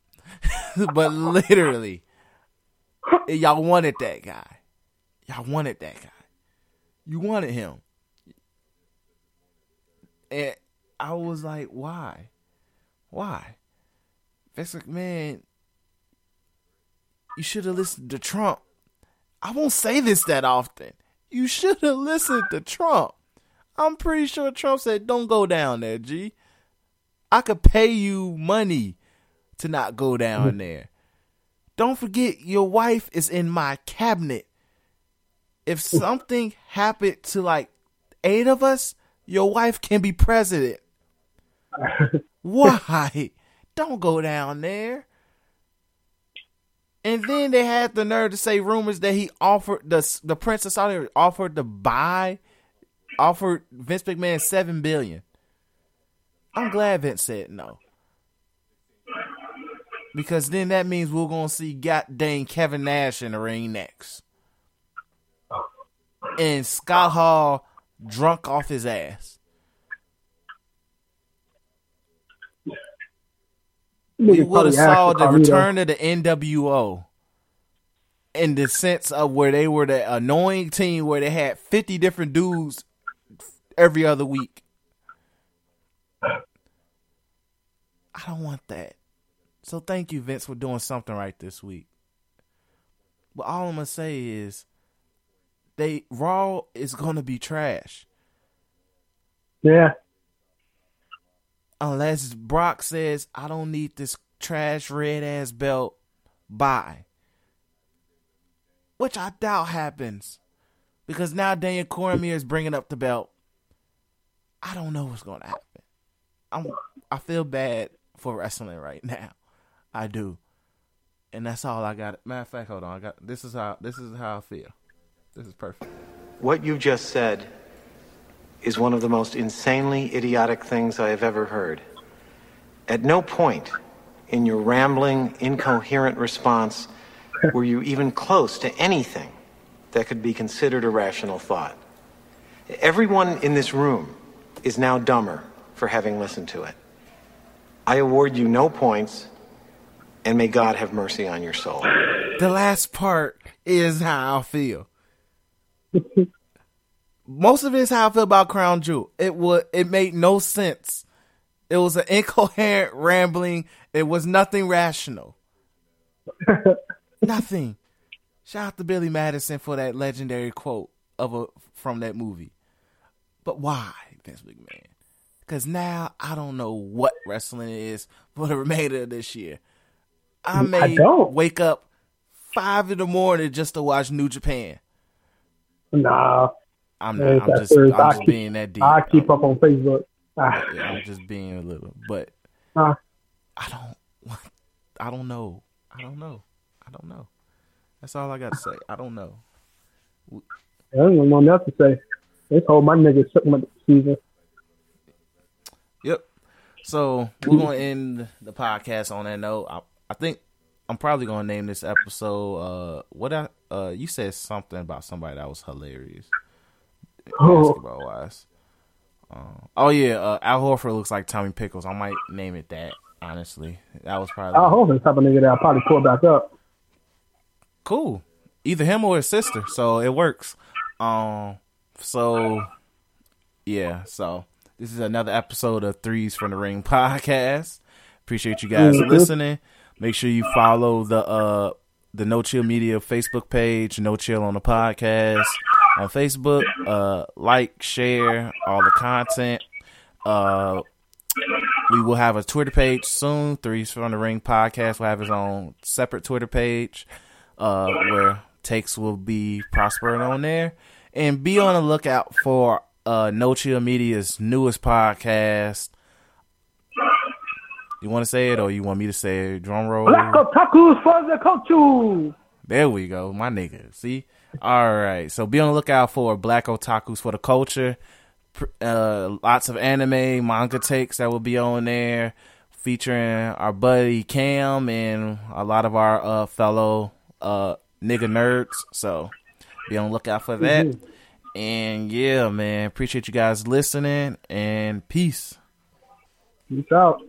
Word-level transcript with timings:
but 0.94 1.12
literally, 1.12 2.02
y'all 3.28 3.62
wanted 3.62 3.94
that 4.00 4.22
guy. 4.22 4.58
Y'all 5.26 5.44
wanted 5.44 5.78
that 5.80 6.00
guy. 6.00 6.10
You 7.06 7.20
wanted 7.20 7.50
him, 7.50 7.80
and 10.30 10.54
I 11.00 11.14
was 11.14 11.44
like, 11.44 11.68
why? 11.68 12.28
Why? 13.10 13.56
Vince 14.54 14.74
McMahon, 14.74 15.42
you 17.36 17.42
should 17.42 17.64
have 17.64 17.76
listened 17.76 18.10
to 18.10 18.18
Trump. 18.18 18.60
I 19.42 19.52
won't 19.52 19.72
say 19.72 20.00
this 20.00 20.24
that 20.24 20.44
often. 20.44 20.92
You 21.30 21.46
should 21.46 21.78
have 21.80 21.96
listened 21.96 22.44
to 22.50 22.60
Trump. 22.60 23.12
I'm 23.76 23.96
pretty 23.96 24.26
sure 24.26 24.50
Trump 24.50 24.80
said, 24.80 25.06
"Don't 25.06 25.28
go 25.28 25.46
down 25.46 25.80
there, 25.80 25.98
G. 25.98 26.32
I 27.30 27.42
could 27.42 27.62
pay 27.62 27.86
you 27.86 28.36
money 28.36 28.96
to 29.58 29.68
not 29.68 29.96
go 29.96 30.16
down 30.16 30.52
mm. 30.52 30.58
there. 30.58 30.88
Don't 31.78 31.96
forget, 31.96 32.40
your 32.40 32.68
wife 32.68 33.08
is 33.12 33.30
in 33.30 33.48
my 33.48 33.78
cabinet. 33.86 34.48
If 35.64 35.80
something 35.80 36.52
happened 36.70 37.22
to 37.22 37.40
like 37.40 37.70
eight 38.24 38.48
of 38.48 38.64
us, 38.64 38.96
your 39.26 39.54
wife 39.54 39.80
can 39.80 40.00
be 40.00 40.10
president. 40.10 40.80
Why? 42.42 43.30
Don't 43.76 44.00
go 44.00 44.20
down 44.20 44.60
there. 44.60 45.06
And 47.04 47.22
then 47.28 47.52
they 47.52 47.64
had 47.64 47.94
the 47.94 48.04
nerve 48.04 48.32
to 48.32 48.36
say 48.36 48.58
rumors 48.58 48.98
that 49.00 49.12
he 49.12 49.30
offered 49.40 49.88
the 49.88 50.20
the 50.24 50.34
Prince 50.34 50.66
of 50.66 50.72
Saudi 50.72 50.94
Arabia 50.94 51.10
offered 51.14 51.54
to 51.54 51.62
buy, 51.62 52.40
offered 53.20 53.62
Vince 53.70 54.02
McMahon 54.02 54.40
seven 54.40 54.82
billion. 54.82 55.22
I'm 56.54 56.70
glad 56.70 57.02
Vince 57.02 57.22
said 57.22 57.52
no. 57.52 57.78
Because 60.14 60.50
then 60.50 60.68
that 60.68 60.86
means 60.86 61.10
we're 61.10 61.28
gonna 61.28 61.48
see 61.48 61.74
goddamn 61.74 62.46
Kevin 62.46 62.84
Nash 62.84 63.22
in 63.22 63.32
the 63.32 63.38
ring 63.38 63.72
next. 63.72 64.22
And 66.38 66.66
Scott 66.66 67.12
Hall 67.12 67.66
drunk 68.04 68.48
off 68.48 68.68
his 68.68 68.86
ass. 68.86 69.38
We 74.18 74.42
would 74.42 74.66
have 74.66 74.74
saw 74.74 75.12
the 75.12 75.28
return 75.28 75.78
of 75.78 75.86
the 75.86 75.94
NWO 75.94 77.04
in 78.34 78.54
the 78.56 78.66
sense 78.68 79.10
of 79.12 79.32
where 79.32 79.52
they 79.52 79.68
were 79.68 79.86
the 79.86 80.12
annoying 80.12 80.70
team 80.70 81.06
where 81.06 81.20
they 81.20 81.30
had 81.30 81.58
50 81.58 81.98
different 81.98 82.32
dudes 82.32 82.84
every 83.76 84.04
other 84.04 84.24
week. 84.24 84.62
I 86.22 86.40
don't 88.26 88.42
want 88.42 88.60
that. 88.68 88.97
So 89.68 89.80
thank 89.80 90.12
you, 90.12 90.20
Vince, 90.22 90.46
for 90.46 90.54
doing 90.54 90.78
something 90.78 91.14
right 91.14 91.38
this 91.38 91.62
week. 91.62 91.86
But 93.36 93.44
all 93.46 93.68
I'm 93.68 93.74
gonna 93.74 93.86
say 93.86 94.24
is 94.26 94.64
they 95.76 96.04
Raw 96.10 96.62
is 96.74 96.94
gonna 96.94 97.22
be 97.22 97.38
trash. 97.38 98.06
Yeah. 99.62 99.92
unless 101.80 102.32
Brock 102.34 102.82
says, 102.82 103.28
I 103.34 103.48
don't 103.48 103.70
need 103.70 103.96
this 103.96 104.16
trash 104.40 104.90
red 104.90 105.22
ass 105.24 105.52
belt, 105.52 105.96
bye. 106.48 107.04
Which 108.96 109.16
I 109.16 109.32
doubt 109.40 109.68
happens. 109.68 110.38
Because 111.06 111.34
now 111.34 111.54
Daniel 111.54 111.84
Cormier 111.84 112.34
is 112.34 112.44
bringing 112.44 112.74
up 112.74 112.88
the 112.88 112.96
belt. 112.96 113.30
I 114.62 114.74
don't 114.74 114.92
know 114.92 115.06
what's 115.06 115.22
going 115.22 115.40
to 115.40 115.46
happen. 115.46 115.82
I'm, 116.52 116.66
I 117.10 117.18
feel 117.18 117.44
bad 117.44 117.90
for 118.16 118.36
wrestling 118.36 118.78
right 118.78 119.02
now. 119.04 119.30
I 119.92 120.06
do. 120.06 120.38
And 121.32 121.46
that's 121.46 121.64
all 121.64 121.84
I 121.84 121.94
got. 121.94 122.20
Matter 122.24 122.42
of 122.42 122.48
fact, 122.48 122.68
hold 122.68 122.84
on. 122.84 122.96
I 122.96 123.00
got 123.00 123.14
this 123.24 123.44
is 123.44 123.52
how 123.52 123.76
this 123.80 123.98
is 123.98 124.16
how 124.16 124.38
I 124.38 124.40
feel. 124.40 124.68
This 125.34 125.46
is 125.46 125.54
perfect. 125.54 125.90
What 126.40 126.64
you 126.64 126.78
just 126.78 127.06
said 127.06 127.46
is 128.62 128.78
one 128.78 128.92
of 128.92 129.00
the 129.00 129.08
most 129.08 129.36
insanely 129.36 130.14
idiotic 130.14 130.64
things 130.64 130.98
I 130.98 131.10
have 131.10 131.22
ever 131.22 131.44
heard. 131.44 131.80
At 132.88 133.02
no 133.02 133.22
point 133.22 133.70
in 134.28 134.46
your 134.46 134.58
rambling, 134.58 135.34
incoherent 135.40 136.18
response 136.18 136.88
were 137.52 137.64
you 137.64 137.82
even 137.82 138.10
close 138.10 138.58
to 138.60 138.74
anything 138.78 139.30
that 139.92 140.06
could 140.06 140.22
be 140.22 140.34
considered 140.34 140.84
a 140.84 140.88
rational 140.88 141.38
thought. 141.38 141.76
Everyone 142.80 143.38
in 143.38 143.54
this 143.54 143.72
room 143.72 144.14
is 144.62 144.78
now 144.78 144.98
dumber 144.98 145.44
for 145.74 145.88
having 145.88 146.18
listened 146.18 146.48
to 146.48 146.64
it. 146.64 146.74
I 147.86 147.96
award 147.96 148.36
you 148.36 148.48
no 148.48 148.68
points, 148.68 149.26
and 150.28 150.36
may 150.36 150.46
God 150.46 150.76
have 150.76 150.92
mercy 150.92 151.26
on 151.26 151.42
your 151.42 151.54
soul. 151.54 151.80
The 152.38 152.50
last 152.50 152.92
part 152.92 153.40
is 153.64 154.00
how 154.00 154.40
I 154.40 154.42
feel. 154.42 154.86
Most 157.26 157.64
of 157.64 157.74
it 157.74 157.78
is 157.78 157.88
how 157.88 158.08
I 158.08 158.12
feel 158.12 158.24
about 158.24 158.50
Crown 158.50 158.82
Jewel. 158.82 159.10
It 159.16 159.34
would 159.34 159.64
it 159.72 159.88
made 159.88 160.12
no 160.12 160.38
sense. 160.38 161.06
It 161.70 161.78
was 161.78 161.96
an 161.96 162.04
incoherent 162.10 162.92
rambling. 162.92 163.64
It 163.94 164.02
was 164.02 164.26
nothing 164.26 164.68
rational. 164.68 165.34
nothing. 167.22 167.78
Shout 168.44 168.66
out 168.66 168.76
to 168.76 168.84
Billy 168.84 169.08
Madison 169.08 169.58
for 169.58 169.76
that 169.76 169.94
legendary 169.94 170.50
quote 170.50 170.90
of 171.18 171.32
a 171.32 171.46
from 171.72 172.00
that 172.00 172.16
movie. 172.16 172.52
But 173.44 173.60
why, 173.60 173.92
Vince 174.26 174.42
McMahon? 174.42 174.88
Because 175.40 175.66
now 175.66 176.12
I 176.20 176.34
don't 176.34 176.58
know 176.58 176.74
what 176.74 177.14
wrestling 177.26 177.70
is 177.70 178.06
for 178.36 178.46
the 178.46 178.58
remainder 178.58 179.04
of 179.04 179.08
this 179.08 179.34
year. 179.34 179.60
I 180.48 180.62
may 180.62 180.78
I 180.80 180.94
don't. 180.94 181.32
wake 181.32 181.60
up 181.60 181.84
five 182.54 182.90
in 182.90 182.98
the 182.98 183.06
morning 183.06 183.52
just 183.52 183.74
to 183.74 183.82
watch 183.82 184.10
New 184.10 184.28
Japan. 184.28 184.78
Nah. 185.92 186.48
I'm 187.00 187.18
not. 187.18 187.42
I'm 187.42 187.58
just. 187.58 187.72
I'm 187.76 187.90
just 187.90 188.18
keep- 188.20 188.26
being 188.28 188.52
that 188.54 188.72
deep. 188.72 188.82
I 188.82 189.00
keep 189.02 189.30
up 189.30 189.42
on 189.44 189.56
Facebook. 189.56 190.04
Ah, 190.36 190.62
Yeah, 190.74 190.82
I'm 190.92 191.04
just 191.04 191.26
being 191.26 191.58
a 191.58 191.62
little, 191.62 191.94
but 192.08 192.30
ah. 192.76 192.96
I 193.56 193.68
don't. 193.68 194.38
I 195.00 195.10
don't 195.10 195.28
know. 195.28 195.62
I 195.90 196.00
don't 196.02 196.18
know. 196.18 196.42
I 196.86 196.90
don't 196.90 197.08
know. 197.08 197.28
That's 198.00 198.14
all 198.16 198.30
I 198.30 198.38
got 198.38 198.52
to 198.52 198.58
say. 198.58 198.70
I 198.88 198.96
don't 198.96 199.14
know. 199.14 199.34
I 200.32 200.96
don't 200.96 201.28
know 201.28 201.40
nothing 201.40 201.74
to 201.78 201.96
say. 201.96 202.00
They 202.50 202.60
told 202.60 202.84
my 202.84 202.96
niggas 202.96 203.30
took 203.32 203.44
my 203.46 203.60
season. 203.86 204.16
Yep. 206.04 206.24
So 206.84 207.30
we're 207.46 207.58
gonna 207.58 207.76
end 207.76 208.28
the 208.40 208.52
podcast 208.52 209.14
on 209.14 209.24
that 209.26 209.38
note. 209.38 209.66
I, 209.68 209.80
I 210.10 210.14
think 210.14 210.38
I'm 210.88 210.96
probably 210.96 211.26
gonna 211.26 211.44
name 211.46 211.66
this 211.66 211.82
episode. 211.84 212.56
Uh, 212.56 213.02
what? 213.10 213.32
I, 213.32 213.48
uh, 213.70 213.90
you 213.94 214.06
said 214.06 214.34
something 214.34 214.78
about 214.78 215.04
somebody 215.04 215.36
that 215.36 215.48
was 215.48 215.62
hilarious, 215.62 216.26
Oh. 217.38 217.62
basketball 217.64 218.06
wise. 218.06 218.46
Uh, 219.30 219.66
oh 219.76 219.88
yeah, 219.90 220.14
uh, 220.16 220.38
Al 220.40 220.62
Horford 220.62 220.94
looks 220.94 221.10
like 221.10 221.26
Tommy 221.26 221.50
Pickles. 221.52 221.84
I 221.84 221.92
might 221.92 222.14
name 222.30 222.54
it 222.54 222.68
that. 222.70 222.92
Honestly, 223.20 223.78
that 224.04 224.16
was 224.18 224.30
probably 224.30 224.56
Al 224.58 224.86
the 224.86 224.98
type 225.00 225.16
of 225.16 225.24
nigga 225.24 225.40
that 225.40 225.48
I'll 225.50 225.56
probably 225.58 225.82
pull 225.88 226.00
back 226.00 226.22
up. 226.24 226.54
cool. 227.84 228.22
Either 228.64 228.84
him 228.84 229.04
or 229.04 229.16
his 229.16 229.26
sister, 229.28 229.64
so 229.68 229.98
it 230.00 230.10
works. 230.14 230.56
Um, 231.00 231.58
so 231.98 232.62
yeah, 233.66 234.04
so 234.04 234.44
this 234.78 234.92
is 234.92 234.98
another 235.00 235.32
episode 235.32 235.84
of 235.84 236.00
Threes 236.02 236.34
from 236.34 236.50
the 236.50 236.56
Ring 236.56 236.82
podcast. 236.84 237.80
Appreciate 238.24 238.62
you 238.62 238.68
guys 238.68 238.94
Mhm. 238.96 239.08
listening. 239.08 239.58
Make 240.00 240.14
sure 240.14 240.30
you 240.30 240.44
follow 240.54 241.04
the 241.04 241.26
uh 241.26 241.70
the 242.14 242.24
No 242.24 242.42
Chill 242.42 242.62
Media 242.62 243.00
Facebook 243.00 243.50
page, 243.50 244.00
No 244.00 244.16
Chill 244.16 244.42
on 244.42 244.54
the 244.54 244.60
podcast 244.60 245.44
on 245.98 246.08
Facebook. 246.08 246.62
Uh, 246.86 247.26
like, 247.36 247.82
share 247.82 248.52
all 248.66 248.82
the 248.82 248.90
content. 248.90 249.62
Uh, 250.24 250.80
we 251.90 252.00
will 252.02 252.14
have 252.14 252.36
a 252.36 252.42
Twitter 252.42 252.70
page 252.70 253.04
soon. 253.04 253.56
Threes 253.56 253.90
from 253.90 254.12
the 254.12 254.18
Ring 254.18 254.40
podcast 254.40 254.98
will 254.98 255.06
have 255.06 255.20
its 255.20 255.30
own 255.30 255.74
separate 255.82 256.24
Twitter 256.24 256.46
page, 256.46 257.06
uh, 257.56 257.86
where 257.86 258.42
takes 258.62 258.98
will 258.98 259.16
be 259.16 259.62
prospering 259.72 260.20
on 260.20 260.42
there. 260.42 260.74
And 261.12 261.42
be 261.42 261.58
on 261.58 261.74
the 261.74 261.80
lookout 261.80 262.34
for 262.42 262.82
uh, 263.06 263.30
No 263.32 263.54
Chill 263.54 263.80
Media's 263.80 264.38
newest 264.38 264.82
podcast. 264.82 265.90
You 268.02 268.10
want 268.10 268.22
to 268.24 268.26
say 268.26 268.52
it, 268.52 268.60
or 268.60 268.70
you 268.70 268.82
want 268.82 268.98
me 268.98 269.06
to 269.06 269.12
say 269.12 269.54
it? 269.56 269.62
Drum 269.62 269.86
roll. 269.88 270.06
Black 270.06 270.32
otakus 270.32 271.02
for 271.02 271.22
the 271.28 271.38
culture. 271.42 272.34
There 272.66 272.88
we 272.88 273.08
go, 273.08 273.32
my 273.32 273.48
nigga. 273.50 273.94
See, 273.94 274.26
all 274.60 274.94
right. 274.94 275.32
So 275.32 275.46
be 275.46 275.58
on 275.58 275.68
the 275.68 275.74
lookout 275.74 276.10
for 276.10 276.36
Black 276.36 276.66
Otakus 276.66 277.18
for 277.18 277.32
the 277.32 277.38
culture. 277.38 277.96
Uh, 278.80 279.38
lots 279.42 279.68
of 279.68 279.76
anime, 279.78 280.46
manga 280.46 280.78
takes 280.78 281.16
that 281.16 281.30
will 281.30 281.40
be 281.40 281.56
on 281.56 281.84
there, 281.86 282.34
featuring 282.70 283.54
our 283.54 283.72
buddy 283.72 284.22
Cam 284.22 284.88
and 284.88 285.38
a 285.54 285.64
lot 285.64 285.84
of 285.86 285.96
our 285.96 286.22
uh, 286.22 286.46
fellow 286.46 287.12
uh, 287.40 287.76
nigga 288.02 288.26
nerds. 288.30 288.74
So 288.92 289.30
be 289.88 289.96
on 289.96 290.08
the 290.08 290.12
lookout 290.12 290.42
for 290.42 290.56
that. 290.58 290.86
Mhm. 290.86 291.00
And 291.56 292.12
yeah, 292.12 292.48
man, 292.50 292.86
appreciate 292.86 293.26
you 293.28 293.32
guys 293.32 293.66
listening 293.66 294.36
and 294.50 295.06
peace. 295.08 295.56
Peace 296.68 296.84
out. 296.92 297.22